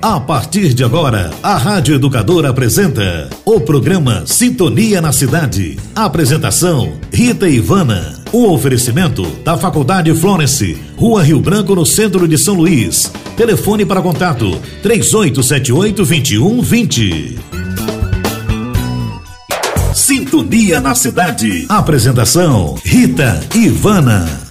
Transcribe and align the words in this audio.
A 0.00 0.20
partir 0.20 0.74
de 0.74 0.84
agora, 0.84 1.32
a 1.42 1.56
Rádio 1.56 1.96
Educadora 1.96 2.50
apresenta 2.50 3.28
o 3.44 3.60
programa 3.60 4.22
Sintonia 4.26 5.00
na 5.00 5.10
Cidade. 5.10 5.76
Apresentação: 5.94 6.92
Rita 7.12 7.48
Ivana. 7.48 8.22
O 8.32 8.52
oferecimento 8.52 9.26
da 9.44 9.58
Faculdade 9.58 10.14
Florence, 10.14 10.78
Rua 10.96 11.24
Rio 11.24 11.40
Branco, 11.40 11.74
no 11.74 11.84
centro 11.84 12.28
de 12.28 12.38
São 12.38 12.54
Luís. 12.54 13.10
Telefone 13.36 13.84
para 13.84 14.00
contato: 14.00 14.56
3878-2120. 14.84 17.36
Sintonia 19.92 20.80
na 20.80 20.94
Cidade. 20.94 21.66
Apresentação: 21.68 22.76
Rita 22.84 23.40
Ivana. 23.52 24.46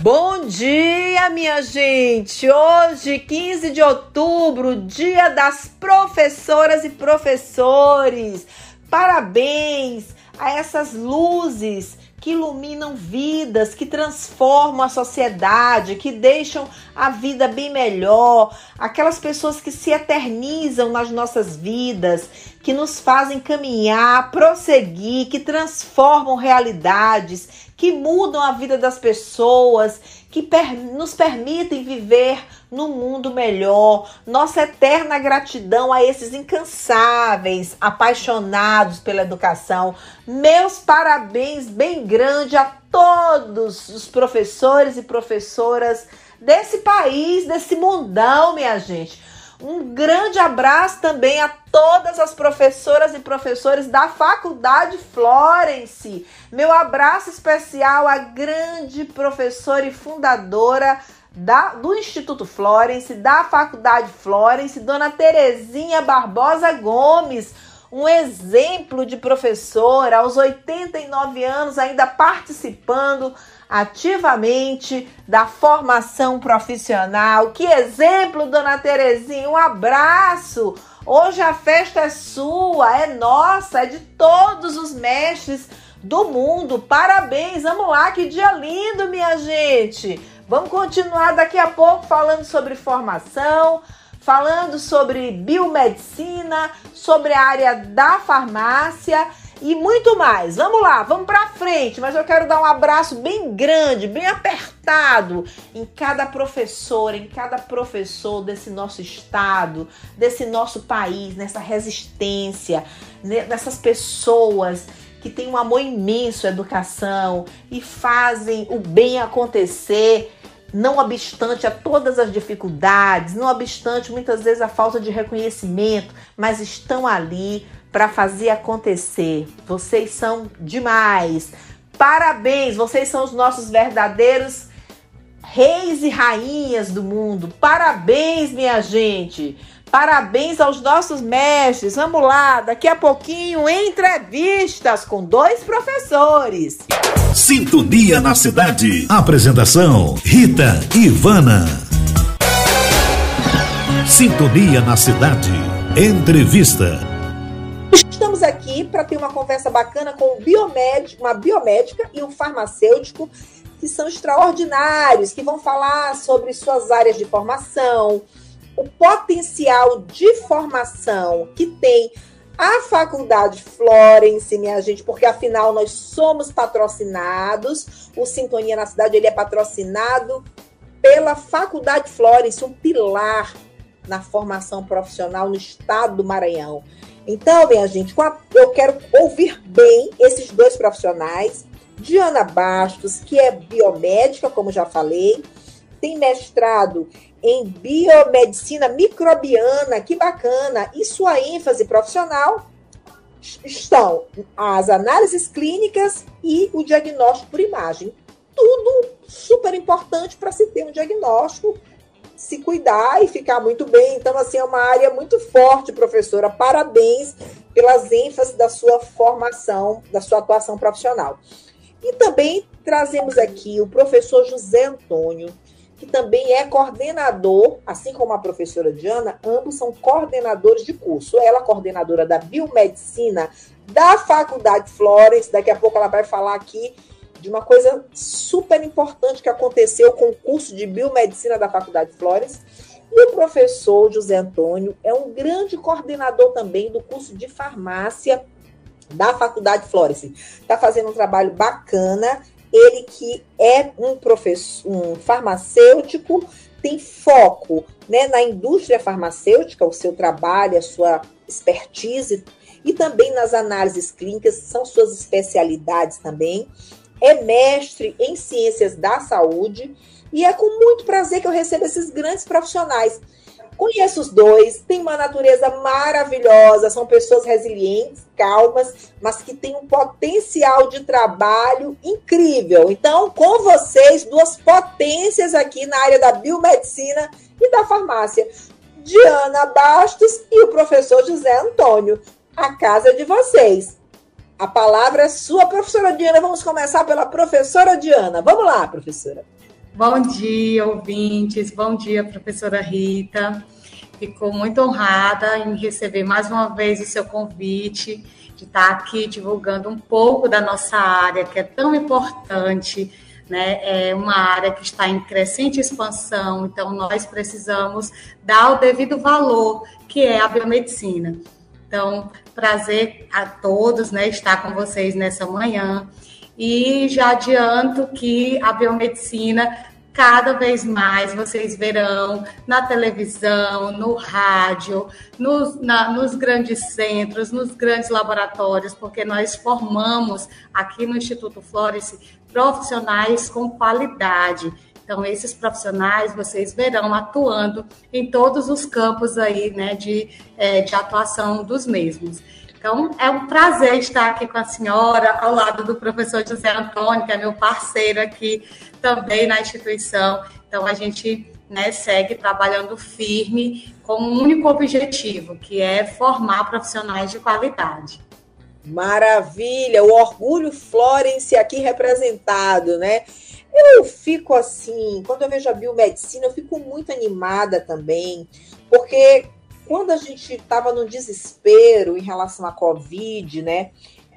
Bom 0.00 0.46
dia, 0.46 1.28
minha 1.28 1.60
gente! 1.60 2.48
Hoje, 2.48 3.18
15 3.18 3.70
de 3.70 3.82
outubro, 3.82 4.82
dia 4.82 5.28
das 5.30 5.68
professoras 5.80 6.84
e 6.84 6.90
professores. 6.90 8.46
Parabéns 8.88 10.14
a 10.38 10.52
essas 10.52 10.92
luzes 10.92 11.98
que 12.20 12.30
iluminam 12.30 12.94
vidas, 12.94 13.74
que 13.74 13.84
transformam 13.84 14.82
a 14.82 14.88
sociedade, 14.88 15.96
que 15.96 16.12
deixam 16.12 16.68
a 16.94 17.10
vida 17.10 17.48
bem 17.48 17.72
melhor, 17.72 18.56
aquelas 18.78 19.18
pessoas 19.18 19.60
que 19.60 19.72
se 19.72 19.90
eternizam 19.90 20.90
nas 20.90 21.10
nossas 21.10 21.56
vidas, 21.56 22.28
que 22.62 22.72
nos 22.72 23.00
fazem 23.00 23.40
caminhar, 23.40 24.30
prosseguir, 24.30 25.28
que 25.28 25.40
transformam 25.40 26.36
realidades, 26.36 27.67
que 27.78 27.92
mudam 27.92 28.42
a 28.42 28.50
vida 28.50 28.76
das 28.76 28.98
pessoas, 28.98 30.00
que 30.28 30.42
per 30.42 30.74
nos 30.74 31.14
permitem 31.14 31.84
viver 31.84 32.44
num 32.68 32.88
mundo 32.88 33.32
melhor. 33.32 34.10
Nossa 34.26 34.62
eterna 34.62 35.16
gratidão 35.20 35.92
a 35.92 36.02
esses 36.02 36.34
incansáveis, 36.34 37.76
apaixonados 37.80 38.98
pela 38.98 39.22
educação. 39.22 39.94
Meus 40.26 40.80
parabéns 40.80 41.68
bem 41.68 42.04
grande 42.04 42.56
a 42.56 42.64
todos 42.90 43.88
os 43.88 44.06
professores 44.08 44.96
e 44.96 45.02
professoras 45.02 46.08
desse 46.40 46.78
país, 46.78 47.46
desse 47.46 47.76
mundão, 47.76 48.56
minha 48.56 48.76
gente. 48.80 49.22
Um 49.60 49.92
grande 49.92 50.38
abraço 50.38 51.00
também 51.00 51.40
a 51.40 51.48
todas 51.48 52.18
as 52.20 52.32
professoras 52.32 53.12
e 53.14 53.18
professores 53.18 53.88
da 53.88 54.08
Faculdade 54.08 54.96
Florence. 54.98 56.24
Meu 56.52 56.70
abraço 56.70 57.28
especial 57.28 58.06
à 58.06 58.18
grande 58.18 59.04
professora 59.04 59.84
e 59.84 59.92
fundadora 59.92 61.00
da, 61.32 61.74
do 61.74 61.92
Instituto 61.94 62.46
Florence, 62.46 63.14
da 63.14 63.42
Faculdade 63.44 64.12
Florence, 64.12 64.78
Dona 64.78 65.10
Terezinha 65.10 66.02
Barbosa 66.02 66.72
Gomes 66.74 67.52
um 67.90 68.06
exemplo 68.06 69.06
de 69.06 69.16
professora 69.16 70.18
aos 70.18 70.36
89 70.36 71.42
anos, 71.42 71.78
ainda 71.78 72.06
participando 72.06 73.34
ativamente 73.68 75.08
da 75.26 75.46
formação 75.46 76.40
profissional. 76.40 77.50
Que 77.50 77.66
exemplo, 77.66 78.46
dona 78.46 78.78
Terezinha! 78.78 79.48
Um 79.48 79.56
abraço! 79.56 80.74
Hoje 81.04 81.40
a 81.40 81.54
festa 81.54 82.00
é 82.00 82.10
sua, 82.10 83.02
é 83.02 83.14
nossa, 83.14 83.82
é 83.82 83.86
de 83.86 83.98
todos 84.00 84.76
os 84.76 84.92
mestres 84.92 85.68
do 86.02 86.26
mundo. 86.26 86.78
Parabéns! 86.78 87.62
Vamos 87.62 87.88
lá, 87.88 88.10
que 88.12 88.28
dia 88.28 88.52
lindo, 88.52 89.08
minha 89.08 89.36
gente! 89.36 90.20
Vamos 90.48 90.70
continuar 90.70 91.34
daqui 91.34 91.58
a 91.58 91.66
pouco 91.66 92.06
falando 92.06 92.44
sobre 92.44 92.74
formação, 92.74 93.82
falando 94.18 94.78
sobre 94.78 95.30
biomedicina, 95.30 96.70
sobre 96.94 97.34
a 97.34 97.40
área 97.40 97.74
da 97.74 98.18
farmácia 98.18 99.26
e 99.60 99.74
muito 99.74 100.16
mais. 100.16 100.56
Vamos 100.56 100.80
lá, 100.80 101.02
vamos 101.02 101.26
para 101.26 101.48
frente, 101.48 102.00
mas 102.00 102.14
eu 102.14 102.24
quero 102.24 102.46
dar 102.46 102.60
um 102.60 102.64
abraço 102.64 103.16
bem 103.16 103.54
grande, 103.54 104.06
bem 104.06 104.26
apertado 104.26 105.44
em 105.74 105.84
cada 105.84 106.26
professor, 106.26 107.14
em 107.14 107.26
cada 107.28 107.58
professor 107.58 108.42
desse 108.42 108.70
nosso 108.70 109.00
estado, 109.00 109.88
desse 110.16 110.46
nosso 110.46 110.80
país, 110.80 111.36
nessa 111.36 111.58
resistência, 111.58 112.84
né, 113.22 113.46
nessas 113.46 113.76
pessoas 113.76 114.86
que 115.20 115.28
têm 115.28 115.48
um 115.48 115.56
amor 115.56 115.80
imenso 115.80 116.46
à 116.46 116.50
educação 116.50 117.44
e 117.70 117.80
fazem 117.80 118.66
o 118.70 118.78
bem 118.78 119.20
acontecer 119.20 120.32
não 120.72 120.98
obstante 120.98 121.66
a 121.66 121.70
todas 121.70 122.18
as 122.18 122.30
dificuldades, 122.32 123.34
não 123.34 123.46
obstante 123.46 124.12
muitas 124.12 124.42
vezes 124.42 124.60
a 124.60 124.68
falta 124.68 125.00
de 125.00 125.10
reconhecimento, 125.10 126.14
mas 126.36 126.60
estão 126.60 127.06
ali 127.06 127.66
para 127.90 128.08
fazer 128.08 128.50
acontecer. 128.50 129.48
Vocês 129.66 130.10
são 130.10 130.50
demais. 130.60 131.52
Parabéns, 131.96 132.76
vocês 132.76 133.08
são 133.08 133.24
os 133.24 133.32
nossos 133.32 133.70
verdadeiros 133.70 134.68
reis 135.42 136.02
e 136.02 136.08
rainhas 136.08 136.90
do 136.90 137.02
mundo. 137.02 137.52
Parabéns, 137.60 138.52
minha 138.52 138.80
gente. 138.80 139.56
Parabéns 139.90 140.60
aos 140.60 140.82
nossos 140.82 141.20
mestres. 141.20 141.96
Vamos 141.96 142.20
lá, 142.22 142.60
daqui 142.60 142.86
a 142.86 142.94
pouquinho 142.94 143.68
entrevistas 143.68 145.04
com 145.04 145.24
dois 145.24 145.60
professores. 145.60 146.78
Sintonia 147.34 148.20
na 148.20 148.34
cidade. 148.34 149.06
Apresentação: 149.08 150.14
Rita 150.22 150.78
Ivana. 150.94 151.64
Sintonia 154.06 154.80
na 154.82 154.96
cidade. 154.96 155.52
Entrevista 155.96 157.07
estamos 158.18 158.42
aqui 158.42 158.82
para 158.82 159.04
ter 159.04 159.16
uma 159.16 159.32
conversa 159.32 159.70
bacana 159.70 160.12
com 160.12 160.38
um 160.38 160.40
biomédico, 160.40 161.22
uma 161.22 161.34
biomédica 161.34 162.10
e 162.12 162.20
um 162.20 162.32
farmacêutico 162.32 163.30
que 163.78 163.86
são 163.86 164.08
extraordinários, 164.08 165.32
que 165.32 165.40
vão 165.40 165.60
falar 165.60 166.16
sobre 166.16 166.52
suas 166.52 166.90
áreas 166.90 167.16
de 167.16 167.24
formação, 167.24 168.20
o 168.76 168.88
potencial 168.88 170.00
de 170.00 170.34
formação 170.48 171.48
que 171.54 171.66
tem 171.66 172.12
a 172.58 172.82
Faculdade 172.82 173.62
Florence, 173.62 174.58
minha 174.58 174.82
gente, 174.82 175.04
porque 175.04 175.24
afinal 175.24 175.72
nós 175.72 175.92
somos 175.92 176.50
patrocinados. 176.50 178.10
O 178.16 178.26
Sintonia 178.26 178.74
na 178.74 178.84
Cidade 178.84 179.16
ele 179.16 179.28
é 179.28 179.30
patrocinado 179.30 180.42
pela 181.00 181.36
Faculdade 181.36 182.10
Florence, 182.10 182.64
um 182.64 182.72
pilar 182.72 183.54
na 184.08 184.20
formação 184.20 184.84
profissional 184.84 185.48
no 185.48 185.54
estado 185.54 186.16
do 186.16 186.24
Maranhão. 186.24 186.82
Então, 187.30 187.68
minha 187.68 187.86
gente, 187.86 188.14
eu 188.54 188.70
quero 188.70 188.96
ouvir 189.20 189.60
bem 189.66 190.08
esses 190.18 190.50
dois 190.50 190.78
profissionais. 190.78 191.66
Diana 191.98 192.42
Bastos, 192.42 193.20
que 193.20 193.38
é 193.38 193.50
biomédica, 193.50 194.48
como 194.48 194.72
já 194.72 194.86
falei, 194.86 195.44
tem 196.00 196.16
mestrado 196.16 197.06
em 197.42 197.66
biomedicina 197.66 198.88
microbiana, 198.88 200.00
que 200.00 200.16
bacana. 200.16 200.90
E 200.94 201.04
sua 201.04 201.38
ênfase 201.38 201.84
profissional 201.84 202.66
estão 203.62 204.24
as 204.56 204.88
análises 204.88 205.48
clínicas 205.48 206.24
e 206.42 206.70
o 206.72 206.82
diagnóstico 206.82 207.50
por 207.50 207.60
imagem. 207.60 208.14
Tudo 208.56 209.10
super 209.28 209.74
importante 209.74 210.34
para 210.38 210.50
se 210.50 210.66
ter 210.68 210.82
um 210.82 210.92
diagnóstico 210.92 211.78
se 212.38 212.58
cuidar 212.58 213.20
e 213.20 213.26
ficar 213.26 213.58
muito 213.58 213.84
bem. 213.84 214.14
Então, 214.14 214.38
assim, 214.38 214.58
é 214.58 214.64
uma 214.64 214.78
área 214.78 215.10
muito 215.10 215.40
forte, 215.40 215.92
professora. 215.92 216.48
Parabéns 216.48 217.34
pelas 217.74 218.12
ênfases 218.12 218.54
da 218.54 218.68
sua 218.68 219.00
formação, 219.00 220.04
da 220.12 220.20
sua 220.20 220.38
atuação 220.38 220.78
profissional. 220.78 221.40
E 222.00 222.12
também 222.12 222.64
trazemos 222.84 223.36
aqui 223.36 223.80
o 223.80 223.88
professor 223.88 224.44
José 224.44 224.84
Antônio, 224.84 225.52
que 225.96 226.06
também 226.06 226.52
é 226.52 226.64
coordenador, 226.64 227.78
assim 227.84 228.12
como 228.12 228.32
a 228.32 228.38
professora 228.38 228.92
Diana, 228.92 229.40
ambos 229.44 229.74
são 229.74 229.92
coordenadores 229.92 230.84
de 230.84 230.92
curso. 230.92 231.36
Ela, 231.38 231.60
coordenadora 231.62 232.24
da 232.24 232.38
biomedicina 232.38 233.50
da 233.86 234.16
Faculdade 234.16 234.92
Flores, 234.92 235.48
daqui 235.48 235.72
a 235.72 235.76
pouco 235.76 235.98
ela 235.98 236.06
vai 236.06 236.22
falar 236.22 236.54
aqui 236.54 236.94
de 237.40 237.48
uma 237.48 237.62
coisa 237.62 238.04
super 238.12 238.82
importante 238.82 239.42
que 239.42 239.48
aconteceu 239.48 240.12
com 240.12 240.30
o 240.30 240.34
curso 240.34 240.74
de 240.74 240.86
biomedicina 240.86 241.58
da 241.58 241.68
Faculdade 241.68 242.12
Flores. 242.12 242.60
E 243.10 243.22
o 243.22 243.32
professor 243.32 244.12
José 244.12 244.36
Antônio 244.36 244.96
é 245.02 245.14
um 245.14 245.32
grande 245.32 245.76
coordenador 245.76 246.52
também 246.52 246.90
do 246.90 247.02
curso 247.02 247.34
de 247.36 247.48
farmácia 247.48 248.44
da 249.10 249.32
Faculdade 249.34 249.88
Flores. 249.88 250.22
Está 250.22 250.76
fazendo 250.76 251.08
um 251.08 251.14
trabalho 251.14 251.52
bacana. 251.52 252.42
Ele 252.70 253.04
que 253.04 253.42
é 253.58 253.92
um 253.96 254.16
professor, 254.16 254.90
um 254.90 255.16
farmacêutico, 255.16 256.46
tem 256.82 256.98
foco 256.98 257.84
né, 258.06 258.28
na 258.28 258.42
indústria 258.42 259.00
farmacêutica, 259.00 259.86
o 259.86 259.92
seu 259.92 260.14
trabalho, 260.14 260.76
a 260.76 260.82
sua 260.82 261.22
expertise, 261.46 262.44
e 262.84 262.92
também 262.92 263.32
nas 263.32 263.54
análises 263.54 264.12
clínicas, 264.12 264.54
são 264.54 264.84
suas 264.84 265.18
especialidades 265.18 266.18
também 266.18 266.68
é 267.20 267.42
mestre 267.42 268.14
em 268.18 268.36
ciências 268.36 268.96
da 268.96 269.20
saúde, 269.20 269.94
E 270.32 270.44
é 270.44 270.52
com 270.52 270.66
muito 270.78 271.04
prazer 271.04 271.40
que 271.40 271.46
eu 271.46 271.50
recebo 271.50 271.86
esses 271.86 272.10
grandes 272.10 272.44
profissionais. 272.44 273.18
Conheço 273.78 274.20
os 274.20 274.28
dois, 274.28 274.82
tem 274.88 275.00
uma 275.00 275.16
natureza 275.16 275.70
maravilhosa, 275.70 276.90
são 276.90 277.06
pessoas 277.06 277.44
resilientes, 277.44 278.26
calmas, 278.36 279.12
mas 279.22 279.36
que 279.36 279.54
têm 279.54 279.76
um 279.76 279.86
potencial 279.86 280.88
de 280.88 281.04
trabalho 281.04 281.96
incrível. 282.02 282.90
Então, 282.90 283.30
com 283.30 283.62
vocês, 283.62 284.24
duas 284.24 284.56
potências 284.56 285.54
aqui 285.54 285.86
na 285.86 285.96
área 285.96 286.18
da 286.18 286.32
biomedicina 286.32 287.30
e 287.60 287.70
da 287.70 287.84
farmácia. 287.84 288.48
Diana 288.98 289.66
Bastos 289.66 290.42
e 290.50 290.64
o 290.64 290.68
professor 290.68 291.24
José 291.24 291.56
Antônio. 291.60 292.20
A 292.56 292.74
casa 292.74 293.14
de 293.14 293.24
vocês. 293.24 293.97
A 294.58 294.66
palavra 294.66 295.22
é 295.22 295.28
sua, 295.28 295.66
professora 295.66 296.12
Diana. 296.16 296.40
Vamos 296.40 296.64
começar 296.64 297.04
pela 297.04 297.24
professora 297.24 297.96
Diana. 297.96 298.42
Vamos 298.42 298.64
lá, 298.64 298.88
professora. 298.88 299.44
Bom 299.94 300.20
dia, 300.20 300.84
ouvintes. 300.84 301.70
Bom 301.70 301.94
dia, 301.94 302.24
professora 302.24 302.80
Rita. 302.80 303.64
Fico 304.18 304.52
muito 304.52 304.80
honrada 304.80 305.58
em 305.58 305.76
receber 305.76 306.24
mais 306.24 306.50
uma 306.50 306.74
vez 306.74 307.00
o 307.00 307.04
seu 307.04 307.24
convite 307.24 308.16
de 308.56 308.64
estar 308.64 308.90
aqui 308.90 309.28
divulgando 309.28 309.88
um 309.88 309.96
pouco 309.96 310.48
da 310.48 310.60
nossa 310.60 310.96
área, 310.96 311.44
que 311.44 311.60
é 311.60 311.62
tão 311.62 311.94
importante, 311.94 313.12
né? 313.48 314.08
É 314.08 314.12
uma 314.12 314.36
área 314.36 314.72
que 314.72 314.82
está 314.82 315.08
em 315.08 315.20
crescente 315.20 315.78
expansão, 315.78 316.66
então 316.66 316.90
nós 316.90 317.24
precisamos 317.24 318.10
dar 318.42 318.72
o 318.72 318.78
devido 318.80 319.20
valor, 319.20 319.84
que 320.08 320.24
é 320.24 320.40
a 320.40 320.48
biomedicina. 320.48 321.38
Então, 321.86 322.28
prazer 322.58 323.28
a 323.32 323.46
todos, 323.46 324.10
né, 324.10 324.28
estar 324.28 324.60
com 324.62 324.74
vocês 324.74 325.14
nessa 325.14 325.46
manhã. 325.46 326.08
E 326.58 327.08
já 327.08 327.30
adianto 327.30 328.08
que 328.08 328.60
a 328.60 328.72
biomedicina 328.72 329.86
cada 330.12 330.54
vez 330.54 330.82
mais 330.82 331.32
vocês 331.32 331.76
verão 331.76 332.42
na 332.66 332.84
televisão, 332.84 333.92
no 333.92 334.16
rádio, 334.16 335.06
nos, 335.38 335.80
na, 335.80 336.10
nos 336.10 336.34
grandes 336.34 336.92
centros, 336.94 337.52
nos 337.52 337.70
grandes 337.70 338.10
laboratórios, 338.10 338.92
porque 338.92 339.24
nós 339.24 339.54
formamos 339.54 340.48
aqui 340.74 341.06
no 341.06 341.16
Instituto 341.16 341.62
Florence 341.62 342.18
profissionais 342.52 343.48
com 343.48 343.70
qualidade. 343.70 344.72
Então, 345.08 345.24
esses 345.24 345.54
profissionais 345.54 346.36
vocês 346.36 346.74
verão 346.74 347.14
atuando 347.14 347.86
em 348.12 348.30
todos 348.30 348.68
os 348.68 348.84
campos 348.84 349.38
aí, 349.38 349.70
né, 349.70 349.94
de, 349.94 350.28
é, 350.54 350.82
de 350.82 350.94
atuação 350.94 351.64
dos 351.64 351.86
mesmos. 351.86 352.42
Então, 352.78 353.10
é 353.18 353.30
um 353.30 353.46
prazer 353.46 353.94
estar 353.94 354.28
aqui 354.28 354.46
com 354.46 354.58
a 354.58 354.64
senhora, 354.64 355.38
ao 355.40 355.54
lado 355.54 355.82
do 355.82 355.94
professor 355.94 356.46
José 356.46 356.70
Antônio, 356.70 357.24
que 357.24 357.32
é 357.32 357.38
meu 357.38 357.54
parceiro 357.54 358.20
aqui 358.20 358.62
também 359.00 359.46
na 359.46 359.62
instituição. 359.62 360.44
Então, 360.68 360.86
a 360.86 360.92
gente 360.92 361.50
né, 361.70 361.90
segue 361.90 362.34
trabalhando 362.34 362.94
firme 362.98 363.94
com 364.02 364.20
um 364.20 364.42
único 364.42 364.68
objetivo, 364.68 365.56
que 365.56 365.80
é 365.80 366.04
formar 366.04 366.68
profissionais 366.68 367.30
de 367.30 367.38
qualidade. 367.38 368.20
Maravilha! 368.84 370.04
O 370.04 370.12
orgulho 370.12 370.70
Florence 370.70 371.56
aqui 371.56 371.78
representado, 371.78 372.98
né? 372.98 373.22
Eu 373.78 374.04
fico 374.04 374.54
assim, 374.54 375.22
quando 375.26 375.42
eu 375.42 375.48
vejo 375.48 375.68
a 375.68 375.72
biomedicina, 375.72 376.46
eu 376.46 376.52
fico 376.52 376.78
muito 376.78 377.12
animada 377.12 377.80
também, 377.80 378.48
porque 378.90 379.46
quando 379.86 380.10
a 380.10 380.16
gente 380.16 380.54
estava 380.54 380.92
no 380.92 381.06
desespero 381.06 382.16
em 382.16 382.22
relação 382.22 382.66
à 382.66 382.72
Covid, 382.72 383.62
né? 383.62 383.90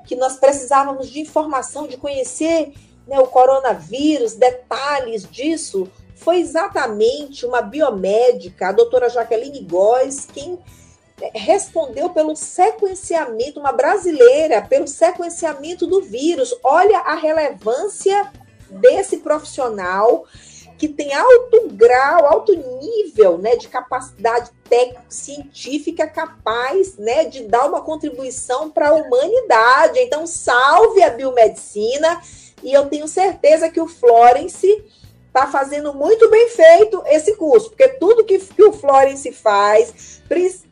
Que 0.06 0.16
nós 0.16 0.38
precisávamos 0.38 1.10
de 1.10 1.20
informação, 1.20 1.88
de 1.88 1.98
conhecer 1.98 2.74
né, 3.08 3.20
o 3.20 3.28
coronavírus, 3.28 4.34
detalhes 4.34 5.30
disso, 5.30 5.90
foi 6.16 6.40
exatamente 6.40 7.46
uma 7.46 7.62
biomédica, 7.62 8.70
a 8.70 8.72
doutora 8.72 9.10
Jaqueline 9.10 9.62
Góes, 9.62 10.26
quem 10.26 10.60
é, 11.20 11.32
respondeu 11.38 12.12
pelo 12.12 12.36
sequenciamento, 12.36 13.60
uma 13.60 13.72
brasileira, 13.72 14.62
pelo 14.62 14.88
sequenciamento 14.88 15.86
do 15.86 16.02
vírus. 16.02 16.56
Olha 16.64 17.00
a 17.00 17.16
relevância 17.16 18.32
desse 18.72 19.18
profissional 19.18 20.26
que 20.78 20.88
tem 20.88 21.14
alto 21.14 21.70
grau, 21.74 22.26
alto 22.26 22.54
nível 22.56 23.38
né, 23.38 23.56
de 23.56 23.68
capacidade 23.68 24.50
técnico-científica 24.68 26.08
capaz 26.08 26.98
né, 26.98 27.26
de 27.26 27.44
dar 27.44 27.68
uma 27.68 27.82
contribuição 27.82 28.72
para 28.72 28.90
a 28.90 28.94
humanidade. 28.94 30.00
Então, 30.00 30.26
salve 30.26 31.04
a 31.04 31.12
biomedicina 31.12 32.20
e 32.64 32.74
eu 32.74 32.88
tenho 32.88 33.08
certeza 33.08 33.70
que 33.70 33.80
o 33.80 33.88
Florence 33.88 34.84
está 35.28 35.46
fazendo 35.46 35.94
muito 35.94 36.30
bem 36.32 36.50
feito 36.50 37.04
esse 37.06 37.36
curso, 37.36 37.70
porque 37.70 37.88
tudo 37.88 38.26
que, 38.26 38.40
que 38.40 38.64
o 38.64 38.74
Florence 38.74 39.32
faz, 39.32 40.22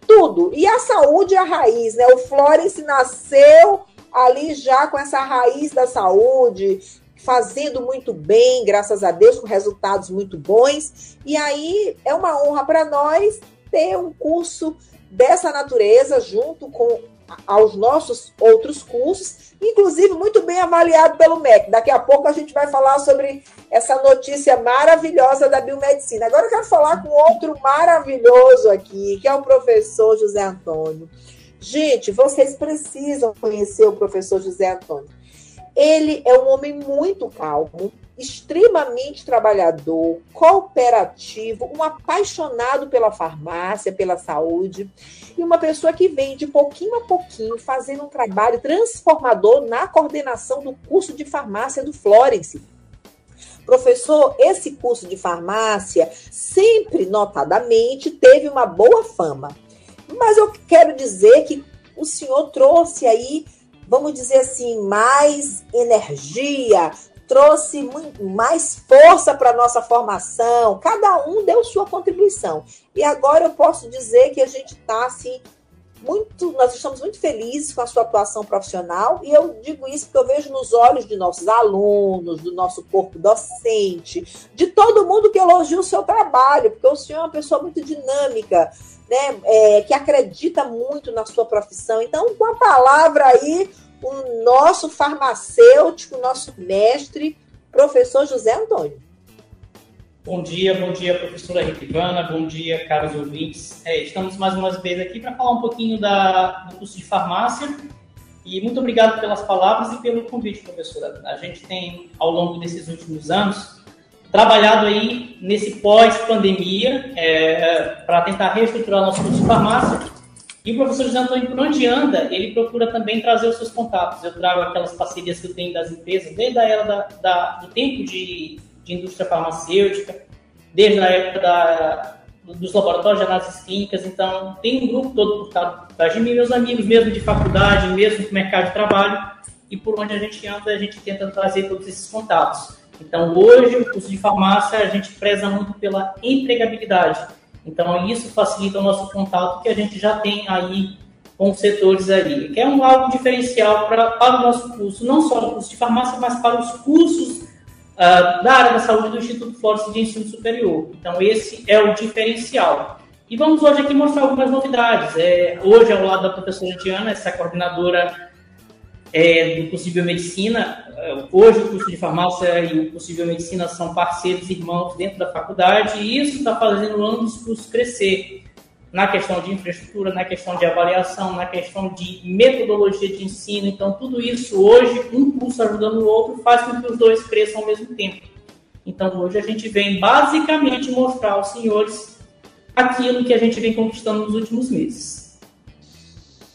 tudo. 0.09 0.51
E 0.55 0.65
a 0.65 0.79
saúde 0.79 1.35
é 1.35 1.37
a 1.37 1.43
raiz, 1.43 1.93
né? 1.93 2.07
O 2.07 2.17
Florence 2.17 2.81
nasceu 2.81 3.81
ali 4.11 4.55
já 4.55 4.87
com 4.87 4.97
essa 4.97 5.19
raiz 5.19 5.71
da 5.71 5.85
saúde, 5.85 6.98
fazendo 7.24 7.81
muito 7.81 8.13
bem, 8.13 8.66
graças 8.66 9.04
a 9.04 9.12
Deus, 9.12 9.39
com 9.39 9.48
resultados 9.48 10.10
muito 10.10 10.38
bons. 10.38 11.18
E 11.25 11.36
aí 11.38 11.95
é 12.04 12.13
uma 12.13 12.42
honra 12.44 12.66
para 12.66 12.86
nós 12.86 13.39
ter 13.69 13.98
um 13.98 14.12
curso 14.12 14.75
dessa 15.12 15.51
natureza 15.51 16.19
junto 16.19 16.69
com 16.69 17.00
aos 17.45 17.75
nossos 17.75 18.33
outros 18.39 18.81
cursos, 18.81 19.54
inclusive 19.62 20.13
muito 20.13 20.42
bem 20.42 20.60
avaliado 20.60 21.18
pelo 21.18 21.39
MEC. 21.39 21.69
Daqui 21.69 21.92
a 21.92 22.00
pouco 22.00 22.27
a 22.27 22.31
gente 22.31 22.54
vai 22.54 22.68
falar 22.68 22.98
sobre 23.00 23.44
essa 23.69 24.01
notícia 24.01 24.57
maravilhosa 24.57 25.48
da 25.48 25.62
biomedicina. 25.62 26.25
Agora 26.25 26.45
eu 26.45 26.50
quero 26.50 26.66
falar 26.66 27.04
com 27.04 27.10
outro 27.10 27.56
maravilhoso 27.62 28.69
aqui, 28.71 29.19
que 29.21 29.27
é 29.27 29.33
o 29.33 29.44
professor 29.44 30.18
José 30.18 30.42
Antônio. 30.42 31.07
Gente, 31.60 32.12
vocês 32.12 32.56
precisam 32.56 33.33
conhecer 33.39 33.86
o 33.86 33.94
professor 33.95 34.42
José 34.42 34.71
Antônio. 34.71 35.19
Ele 35.75 36.21
é 36.25 36.38
um 36.38 36.48
homem 36.48 36.74
muito 36.74 37.30
calmo, 37.30 37.92
extremamente 38.18 39.25
trabalhador, 39.25 40.19
cooperativo, 40.33 41.71
um 41.74 41.81
apaixonado 41.81 42.88
pela 42.88 43.12
farmácia, 43.12 43.94
pela 43.94 44.18
saúde, 44.18 44.89
e 45.38 45.44
uma 45.44 45.57
pessoa 45.57 45.94
que 45.94 46.10
vem 46.10 46.36
de 46.36 46.45
pouquinho 46.45 46.95
a 46.95 47.01
pouquinho 47.01 47.57
fazendo 47.57 48.04
um 48.04 48.10
trabalho 48.10 48.60
transformador 48.60 49.62
na 49.62 49.88
coordenação 49.88 50.62
do 50.62 50.75
curso 50.88 51.13
de 51.13 51.24
farmácia 51.24 51.83
do 51.83 51.94
Florence. 51.94 52.62
Professor, 53.66 54.36
esse 54.39 54.71
curso 54.71 55.07
de 55.07 55.16
farmácia 55.16 56.12
sempre, 56.31 57.06
notadamente, 57.06 58.11
teve 58.11 58.49
uma 58.49 58.66
boa 58.66 59.04
fama. 59.04 59.56
Mas 60.18 60.38
eu 60.38 60.52
quero 60.68 60.95
dizer 60.95 61.44
que 61.44 61.64
o 61.95 62.04
senhor 62.04 62.49
trouxe 62.49 63.06
aí 63.06 63.45
vamos 63.89 64.13
dizer 64.13 64.37
assim, 64.37 64.79
mais 64.81 65.65
energia, 65.73 66.91
trouxe 67.27 67.89
mais 68.21 68.75
força 68.87 69.33
para 69.33 69.49
a 69.49 69.55
nossa 69.55 69.81
formação. 69.81 70.79
Cada 70.79 71.27
um 71.27 71.43
deu 71.43 71.63
sua 71.63 71.85
contribuição. 71.85 72.63
E 72.95 73.03
agora 73.03 73.45
eu 73.45 73.51
posso 73.51 73.89
dizer 73.89 74.29
que 74.29 74.41
a 74.41 74.47
gente 74.47 74.73
está 74.73 75.05
assim. 75.05 75.41
Muito, 76.01 76.51
nós 76.53 76.73
estamos 76.73 77.01
muito 77.01 77.19
felizes 77.19 77.73
com 77.73 77.81
a 77.81 77.87
sua 77.87 78.03
atuação 78.03 78.44
profissional 78.44 79.19
e 79.23 79.33
eu 79.33 79.59
digo 79.61 79.87
isso 79.87 80.06
porque 80.06 80.18
eu 80.18 80.35
vejo 80.35 80.49
nos 80.49 80.73
olhos 80.73 81.06
de 81.06 81.18
nossos 81.18 81.47
alunos, 81.47 82.41
do 82.41 82.53
nosso 82.53 82.83
corpo 82.83 83.19
docente, 83.19 84.25
de 84.56 84.68
todo 84.68 85.06
mundo 85.06 85.29
que 85.29 85.37
elogia 85.39 85.79
o 85.79 85.83
seu 85.83 86.03
trabalho, 86.03 86.71
porque 86.71 86.87
o 86.87 86.95
senhor 86.95 87.19
é 87.19 87.23
uma 87.23 87.29
pessoa 87.29 87.61
muito 87.61 87.83
dinâmica, 87.83 88.71
né, 89.09 89.39
é, 89.44 89.81
que 89.81 89.94
acredita 89.94 90.63
muito 90.63 91.11
na 91.11 91.25
sua 91.25 91.45
profissão. 91.45 92.01
Então, 92.01 92.33
com 92.35 92.45
a 92.45 92.56
palavra 92.56 93.25
aí, 93.25 93.69
o 94.01 94.44
nosso 94.44 94.89
farmacêutico, 94.89 96.18
nosso 96.18 96.53
mestre, 96.57 97.37
professor 97.71 98.25
José 98.25 98.53
Antônio. 98.53 99.08
Bom 100.30 100.44
dia, 100.44 100.76
bom 100.76 100.92
dia, 100.92 101.18
professora 101.18 101.64
Rita 101.64 102.28
bom 102.31 102.45
dia, 102.45 102.86
caros 102.86 103.16
ouvintes. 103.16 103.83
É, 103.83 104.04
estamos 104.04 104.38
mais 104.38 104.54
uma 104.54 104.69
vez 104.69 105.00
aqui 105.00 105.19
para 105.19 105.33
falar 105.33 105.54
um 105.54 105.59
pouquinho 105.59 106.00
da, 106.00 106.68
do 106.69 106.76
curso 106.76 106.95
de 106.98 107.04
farmácia. 107.04 107.68
E 108.45 108.62
muito 108.62 108.80
obrigado 108.80 109.19
pelas 109.19 109.42
palavras 109.42 109.92
e 109.92 110.02
pelo 110.04 110.26
convite, 110.26 110.62
professora. 110.62 111.19
A 111.26 111.36
gente 111.38 111.62
tem, 111.66 112.12
ao 112.19 112.30
longo 112.30 112.59
desses 112.59 112.88
últimos 112.88 113.31
anos, 113.31 113.81
trabalhado 114.31 114.86
aí 114.86 115.36
nesse 115.42 115.78
pós-pandemia 115.78 117.12
é, 117.16 117.86
para 118.06 118.21
tentar 118.21 118.54
reestruturar 118.54 119.02
nosso 119.02 119.24
curso 119.24 119.42
de 119.42 119.48
farmácia. 119.48 120.12
E 120.64 120.74
o 120.74 120.76
professor 120.76 121.06
José 121.06 121.18
Antônio, 121.18 121.48
por 121.48 121.59
onde 121.59 121.88
anda, 121.88 122.28
ele 122.31 122.54
procura 122.54 122.92
também 122.92 123.19
trazer 123.19 123.48
os 123.48 123.56
seus 123.56 123.71
contatos. 123.71 124.24
Eu 124.24 124.33
trago 124.36 124.62
aquelas 124.62 124.94
parcerias 124.94 125.40
que 125.40 125.48
eu 125.48 125.56
tenho 125.56 125.74
das 125.74 125.92
empresas, 125.92 126.36
desde 126.36 126.59
a 126.59 126.69
era 126.69 126.83
da, 126.83 127.07
da, 127.19 127.52
do 127.62 127.69
tempo 127.69 128.04
de, 128.04 128.59
de 128.89 128.95
indústria 128.95 129.29
farmacêutica, 129.29 130.15
desde 130.73 130.99
a 130.99 131.05
época 131.05 131.39
da, 131.39 132.17
dos 132.43 132.73
laboratórios 132.73 133.19
de 133.19 133.25
análises 133.27 133.61
clínicas. 133.61 134.05
Então, 134.05 134.57
tem 134.61 134.83
um 134.83 134.87
grupo 134.87 135.15
todo 135.15 135.45
por 135.45 135.95
trás 135.95 136.13
de 136.13 136.19
mim, 136.19 136.33
meus 136.33 136.51
amigos 136.51 136.85
mesmo 136.85 137.11
de 137.11 137.19
faculdade, 137.21 137.87
mesmo 137.89 138.25
do 138.25 138.33
mercado 138.33 138.67
de 138.67 138.73
trabalho. 138.73 139.39
E 139.69 139.77
por 139.77 139.99
onde 139.99 140.13
a 140.13 140.17
gente 140.17 140.45
anda, 140.47 140.71
a 140.71 140.77
gente 140.77 140.99
tenta 140.99 141.27
trazer 141.27 141.69
todos 141.69 141.87
esses 141.87 142.09
contatos. 142.09 142.79
Então, 142.99 143.37
hoje, 143.37 143.75
o 143.77 143.91
curso 143.91 144.09
de 144.09 144.17
farmácia, 144.17 144.79
a 144.79 144.87
gente 144.87 145.11
preza 145.13 145.47
muito 145.49 145.73
pela 145.73 146.15
empregabilidade. 146.23 147.27
Então, 147.65 148.07
isso 148.07 148.29
facilita 148.29 148.79
o 148.79 148.81
nosso 148.81 149.11
contato 149.11 149.61
que 149.61 149.69
a 149.69 149.75
gente 149.75 149.99
já 149.99 150.17
tem 150.17 150.49
aí 150.49 150.97
com 151.37 151.51
os 151.51 151.59
setores 151.59 152.09
ali, 152.09 152.49
que 152.49 152.59
é 152.59 152.67
um 152.67 152.83
algo 152.83 153.11
diferencial 153.11 153.87
pra, 153.87 154.11
para 154.11 154.39
o 154.39 154.41
nosso 154.41 154.77
curso, 154.77 155.05
não 155.05 155.21
só 155.21 155.47
o 155.47 155.51
curso 155.53 155.69
de 155.69 155.77
farmácia, 155.77 156.19
mas 156.19 156.41
para 156.41 156.59
os 156.59 156.71
cursos 156.81 157.48
uh, 157.99 158.44
da 158.44 158.53
área 158.53 158.73
da 158.73 158.79
saúde 158.79 159.09
do 159.09 159.18
Instituto 159.18 159.59
Flores 159.59 159.91
de 159.91 159.99
Ensino 159.99 160.25
Superior. 160.25 160.89
Então, 160.99 161.21
esse 161.21 161.63
é 161.68 161.79
o 161.79 161.94
diferencial. 161.94 162.99
E 163.29 163.35
vamos 163.37 163.61
hoje 163.61 163.81
aqui 163.81 163.94
mostrar 163.94 164.23
algumas 164.23 164.49
novidades. 164.49 165.15
É, 165.18 165.59
hoje, 165.63 165.91
ao 165.91 166.03
lado 166.03 166.23
da 166.23 166.29
professora 166.29 166.75
Diana, 166.77 167.11
essa 167.11 167.31
coordenadora 167.31 168.29
é, 169.13 169.61
do 169.61 169.69
curso 169.69 169.85
de 169.85 169.91
biomedicina. 169.91 170.85
É, 170.97 171.25
hoje, 171.31 171.59
o 171.59 171.68
curso 171.68 171.91
de 171.91 171.97
farmácia 171.97 172.59
e 172.59 172.79
o 172.79 172.91
curso 172.91 173.07
de 173.07 173.13
biomedicina 173.13 173.68
são 173.68 173.94
parceiros 173.94 174.49
irmãos 174.49 174.95
dentro 174.95 175.19
da 175.19 175.31
faculdade, 175.31 175.99
e 175.99 176.19
isso 176.19 176.37
está 176.37 176.56
fazendo 176.56 177.06
ambos 177.06 177.35
os 177.35 177.44
cursos 177.44 177.65
crescer 177.68 178.38
na 178.91 179.07
questão 179.07 179.39
de 179.41 179.53
infraestrutura, 179.53 180.13
na 180.13 180.25
questão 180.25 180.55
de 180.55 180.65
avaliação, 180.65 181.33
na 181.33 181.45
questão 181.45 181.89
de 181.89 182.21
metodologia 182.23 183.07
de 183.07 183.23
ensino. 183.23 183.67
Então, 183.67 183.93
tudo 183.93 184.19
isso 184.19 184.61
hoje, 184.61 185.09
um 185.13 185.31
curso 185.31 185.61
ajudando 185.61 186.01
o 186.01 186.07
outro, 186.07 186.41
faz 186.41 186.63
com 186.63 186.81
que 186.81 186.91
os 186.91 186.97
dois 186.97 187.23
cresçam 187.23 187.61
ao 187.61 187.67
mesmo 187.67 187.87
tempo. 187.95 188.27
Então, 188.85 189.19
hoje 189.21 189.37
a 189.37 189.41
gente 189.41 189.69
vem 189.69 189.99
basicamente 189.99 190.89
mostrar 190.89 191.33
aos 191.33 191.49
senhores 191.49 192.17
aquilo 192.75 193.23
que 193.23 193.33
a 193.33 193.37
gente 193.37 193.59
vem 193.59 193.73
conquistando 193.73 194.25
nos 194.25 194.33
últimos 194.33 194.71
meses. 194.71 195.39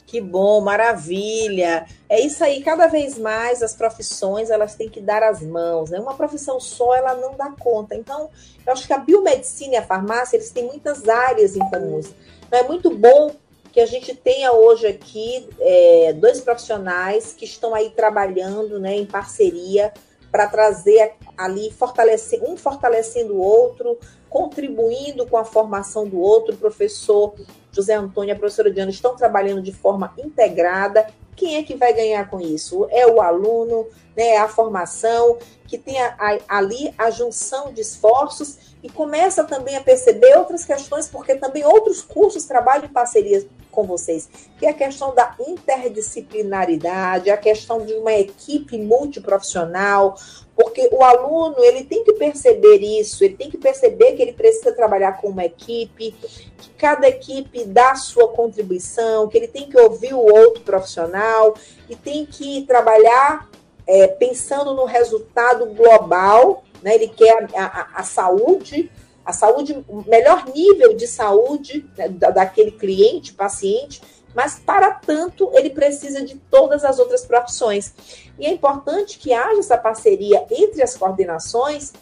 Que 0.07 0.21
bom, 0.21 0.61
maravilha. 0.61 1.87
É 2.15 2.21
isso 2.21 2.45
aí, 2.45 2.63
cada 2.63 2.87
vez 2.87 3.19
mais 3.19 3.61
as 3.61 3.75
profissões, 3.75 4.49
elas 4.49 4.77
têm 4.77 4.89
que 4.89 5.01
dar 5.01 5.21
as 5.25 5.43
mãos, 5.43 5.91
né? 5.91 5.99
Uma 5.99 6.15
profissão 6.15 6.61
só, 6.61 6.95
ela 6.95 7.17
não 7.17 7.35
dá 7.35 7.51
conta. 7.59 7.97
Então, 7.97 8.31
eu 8.65 8.73
acho 8.73 8.87
que 8.87 8.93
a 8.93 8.99
biomedicina 8.99 9.75
e 9.75 9.77
a 9.77 9.83
farmácia, 9.83 10.37
eles 10.37 10.51
têm 10.51 10.63
muitas 10.65 11.09
áreas 11.09 11.57
em 11.57 11.71
comuns. 11.71 12.15
Então, 12.47 12.61
é 12.61 12.63
muito 12.63 12.89
bom 12.97 13.33
que 13.73 13.81
a 13.81 13.87
gente 13.87 14.15
tenha 14.15 14.53
hoje 14.53 14.87
aqui 14.87 15.49
é, 15.59 16.13
dois 16.13 16.41
profissionais 16.41 17.35
que 17.37 17.47
estão 17.47 17.75
aí 17.75 17.91
trabalhando, 17.91 18.79
né, 18.79 18.95
em 18.95 19.07
parceria 19.07 19.93
para 20.31 20.47
trazer 20.47 21.15
ali, 21.37 21.73
fortalecer, 21.73 22.41
um 22.45 22.57
fortalecendo 22.57 23.35
o 23.35 23.41
outro, 23.41 23.99
contribuindo 24.35 25.25
com 25.29 25.37
a 25.37 25.45
formação 25.45 26.09
do 26.09 26.19
outro. 26.19 26.55
O 26.55 26.59
professor 26.59 27.37
José 27.71 27.95
Antônio 27.95 28.31
e 28.31 28.33
a 28.33 28.37
professora 28.37 28.69
Diana 28.69 28.91
estão 28.91 29.15
trabalhando 29.15 29.63
de 29.63 29.73
forma 29.73 30.13
integrada. 30.19 31.07
Quem 31.37 31.55
é 31.55 31.63
que 31.63 31.77
vai 31.77 31.93
ganhar 31.93 32.29
com 32.29 32.41
isso? 32.41 32.89
É 32.91 33.07
o 33.07 33.21
aluno, 33.21 33.87
né, 34.17 34.31
é 34.31 34.39
a 34.39 34.49
formação, 34.49 35.39
que 35.69 35.79
tem 35.79 36.03
a, 36.03 36.17
a, 36.19 36.59
ali 36.59 36.93
a 36.99 37.11
junção 37.11 37.73
de 37.73 37.81
esforços 37.81 38.75
e 38.83 38.89
começa 38.89 39.45
também 39.45 39.77
a 39.77 39.81
perceber 39.81 40.37
outras 40.37 40.65
questões, 40.65 41.07
porque 41.07 41.37
também 41.37 41.65
outros 41.65 42.03
cursos 42.03 42.45
trabalham 42.45 42.87
em 42.87 42.93
parceria 42.93 43.47
com 43.75 43.85
vocês, 43.85 44.29
que 44.59 44.65
é 44.65 44.71
a 44.71 44.75
questão 44.75 45.15
da 45.15 45.35
interdisciplinaridade, 45.41 47.31
a 47.31 47.37
questão 47.37 47.85
de 47.85 47.93
uma 47.95 48.13
equipe 48.13 48.79
multiprofissional, 48.79 50.17
porque 50.57 50.89
o 50.93 51.03
aluno 51.03 51.57
ele 51.59 51.85
tem 51.85 52.05
que 52.05 52.13
perceber 52.13 52.79
isso, 52.79 53.25
ele 53.25 53.35
tem 53.35 53.51
que 53.51 53.59
perceber 53.59 54.13
que 54.13 54.23
ele 54.23 54.33
precisa 54.33 54.73
trabalhar 54.73 55.21
com 55.21 55.29
uma 55.29 55.45
equipe, 55.45 56.15
que 56.57 56.71
cada 56.79 57.09
equipe 57.09 57.65
dá 57.65 57.95
sua 57.97 58.29
contribuição, 58.29 59.29
que 59.29 59.37
ele 59.37 59.49
tem 59.49 59.69
que 59.69 59.79
ouvir 59.79 60.15
o 60.15 60.25
outro 60.25 60.63
profissional 60.63 61.55
e 61.89 61.97
tem 61.97 62.25
que 62.25 62.63
trabalhar 62.63 63.51
é, 63.87 64.07
pensando 64.07 64.75
no 64.75 64.85
resultado 64.85 65.67
global, 65.67 66.65
né? 66.83 66.95
Ele 66.95 67.09
quer 67.09 67.49
a, 67.55 67.65
a, 67.65 67.89
a 67.97 68.03
saúde 68.03 68.91
a 69.25 69.33
saúde, 69.33 69.85
o 69.89 70.03
melhor 70.09 70.47
nível 70.47 70.95
de 70.95 71.07
saúde 71.07 71.89
né, 71.97 72.09
daquele 72.09 72.71
cliente, 72.71 73.33
paciente, 73.33 74.03
mas 74.35 74.59
para 74.59 74.91
tanto 74.91 75.51
ele 75.55 75.71
precisa 75.71 76.25
de 76.25 76.37
todas 76.51 76.85
as 76.85 76.99
outras 76.99 77.25
profissões. 77.25 77.95
E 78.39 78.47
é 78.47 78.51
importante 78.51 79.19
que 79.19 79.33
haja 79.33 79.61
essa 79.61 79.79
parceria 79.79 80.45
entre 80.51 80.83
as 80.83 80.97
coordenações 80.97 81.93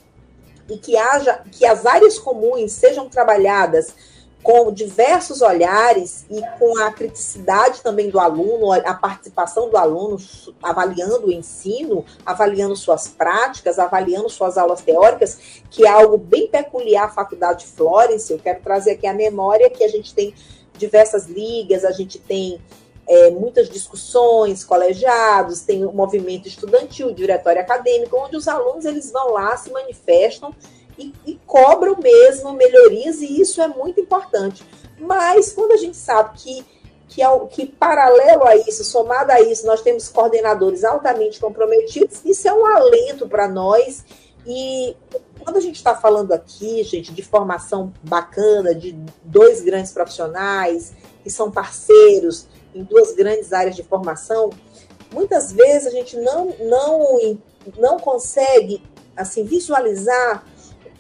e 0.68 0.78
que 0.78 0.96
haja 0.96 1.42
que 1.50 1.66
as 1.66 1.84
áreas 1.84 2.18
comuns 2.18 2.72
sejam 2.72 3.08
trabalhadas 3.08 3.94
com 4.42 4.72
diversos 4.72 5.40
olhares 5.40 6.26
e 6.28 6.40
com 6.58 6.76
a 6.78 6.90
criticidade 6.90 7.80
também 7.80 8.10
do 8.10 8.18
aluno, 8.18 8.72
a 8.72 8.94
participação 8.94 9.70
do 9.70 9.76
aluno, 9.76 10.16
avaliando 10.62 11.26
o 11.26 11.32
ensino, 11.32 12.04
avaliando 12.26 12.74
suas 12.74 13.06
práticas, 13.06 13.78
avaliando 13.78 14.28
suas 14.28 14.58
aulas 14.58 14.82
teóricas, 14.82 15.38
que 15.70 15.86
é 15.86 15.88
algo 15.88 16.18
bem 16.18 16.48
peculiar 16.48 17.04
à 17.04 17.08
Faculdade 17.08 17.66
Florence. 17.66 18.32
Eu 18.32 18.38
quero 18.38 18.60
trazer 18.62 18.92
aqui 18.92 19.06
a 19.06 19.14
memória 19.14 19.70
que 19.70 19.84
a 19.84 19.88
gente 19.88 20.12
tem 20.12 20.34
diversas 20.76 21.26
ligas, 21.26 21.84
a 21.84 21.92
gente 21.92 22.18
tem 22.18 22.60
é, 23.06 23.30
muitas 23.30 23.68
discussões, 23.68 24.64
colegiados, 24.64 25.60
tem 25.60 25.84
o 25.84 25.92
movimento 25.92 26.48
estudantil, 26.48 27.12
diretório 27.12 27.60
acadêmico, 27.60 28.16
onde 28.16 28.36
os 28.36 28.48
alunos 28.48 28.84
eles 28.84 29.12
vão 29.12 29.32
lá, 29.32 29.56
se 29.56 29.70
manifestam 29.70 30.52
e, 30.98 31.14
e 31.26 31.40
cobram 31.46 31.96
mesmo 31.96 32.52
melhorias, 32.52 33.20
e 33.20 33.40
isso 33.40 33.60
é 33.60 33.68
muito 33.68 34.00
importante. 34.00 34.64
Mas 34.98 35.52
quando 35.52 35.72
a 35.72 35.76
gente 35.76 35.96
sabe 35.96 36.38
que, 36.38 36.64
que, 37.08 37.22
que 37.50 37.66
paralelo 37.66 38.44
a 38.44 38.56
isso, 38.56 38.84
somado 38.84 39.32
a 39.32 39.40
isso, 39.40 39.66
nós 39.66 39.82
temos 39.82 40.08
coordenadores 40.08 40.84
altamente 40.84 41.40
comprometidos, 41.40 42.20
isso 42.24 42.48
é 42.48 42.52
um 42.52 42.64
alento 42.64 43.28
para 43.28 43.48
nós. 43.48 44.04
E 44.46 44.96
quando 45.42 45.56
a 45.56 45.60
gente 45.60 45.76
está 45.76 45.94
falando 45.94 46.32
aqui, 46.32 46.82
gente, 46.84 47.12
de 47.12 47.22
formação 47.22 47.92
bacana, 48.02 48.74
de 48.74 48.92
dois 49.24 49.60
grandes 49.62 49.92
profissionais 49.92 50.92
que 51.22 51.30
são 51.30 51.50
parceiros 51.50 52.46
em 52.74 52.82
duas 52.82 53.12
grandes 53.12 53.52
áreas 53.52 53.76
de 53.76 53.82
formação, 53.82 54.50
muitas 55.12 55.52
vezes 55.52 55.86
a 55.86 55.90
gente 55.90 56.16
não, 56.16 56.54
não, 56.60 57.38
não 57.76 57.98
consegue 57.98 58.82
assim 59.16 59.44
visualizar 59.44 60.44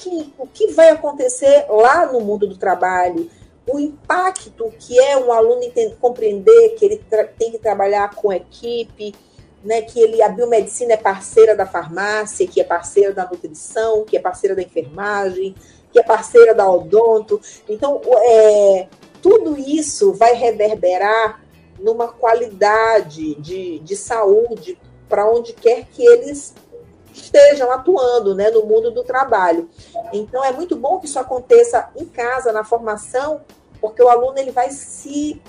que, 0.02 0.32
o 0.38 0.46
que 0.46 0.72
vai 0.72 0.90
acontecer 0.90 1.66
lá 1.68 2.10
no 2.10 2.20
mundo 2.20 2.46
do 2.46 2.56
trabalho, 2.56 3.30
o 3.66 3.78
impacto 3.78 4.72
que 4.78 4.98
é 4.98 5.16
um 5.16 5.32
aluno 5.32 5.62
entender, 5.62 5.96
compreender 6.00 6.70
que 6.70 6.84
ele 6.84 7.04
tem 7.38 7.52
que 7.52 7.58
trabalhar 7.58 8.14
com 8.14 8.32
equipe, 8.32 9.14
né, 9.62 9.82
que 9.82 10.00
ele, 10.00 10.20
a 10.20 10.28
biomedicina 10.28 10.94
é 10.94 10.96
parceira 10.96 11.54
da 11.54 11.64
farmácia, 11.64 12.46
que 12.48 12.60
é 12.60 12.64
parceira 12.64 13.12
da 13.12 13.24
nutrição, 13.24 14.04
que 14.04 14.16
é 14.16 14.20
parceira 14.20 14.56
da 14.56 14.62
enfermagem, 14.62 15.54
que 15.92 16.00
é 16.00 16.02
parceira 16.02 16.52
da 16.52 16.68
odonto. 16.68 17.40
Então, 17.68 18.00
é, 18.22 18.88
tudo 19.20 19.56
isso 19.56 20.12
vai 20.12 20.34
reverberar 20.34 21.40
numa 21.78 22.08
qualidade 22.08 23.36
de, 23.36 23.78
de 23.78 23.96
saúde 23.96 24.76
para 25.08 25.30
onde 25.30 25.52
quer 25.52 25.84
que 25.84 26.04
eles 26.04 26.54
estejam 27.12 27.70
atuando 27.70 28.34
né, 28.34 28.50
no 28.50 28.64
mundo 28.64 28.90
do 28.90 29.04
trabalho. 29.04 29.68
Então, 30.12 30.44
é 30.44 30.52
muito 30.52 30.76
bom 30.76 30.98
que 30.98 31.06
isso 31.06 31.18
aconteça 31.18 31.90
em 31.96 32.04
casa, 32.06 32.52
na 32.52 32.64
formação, 32.64 33.42
porque 33.80 34.02
o 34.02 34.08
aluno 34.08 34.38
ele 34.38 34.50
vai 34.50 34.70
se, 34.70 35.40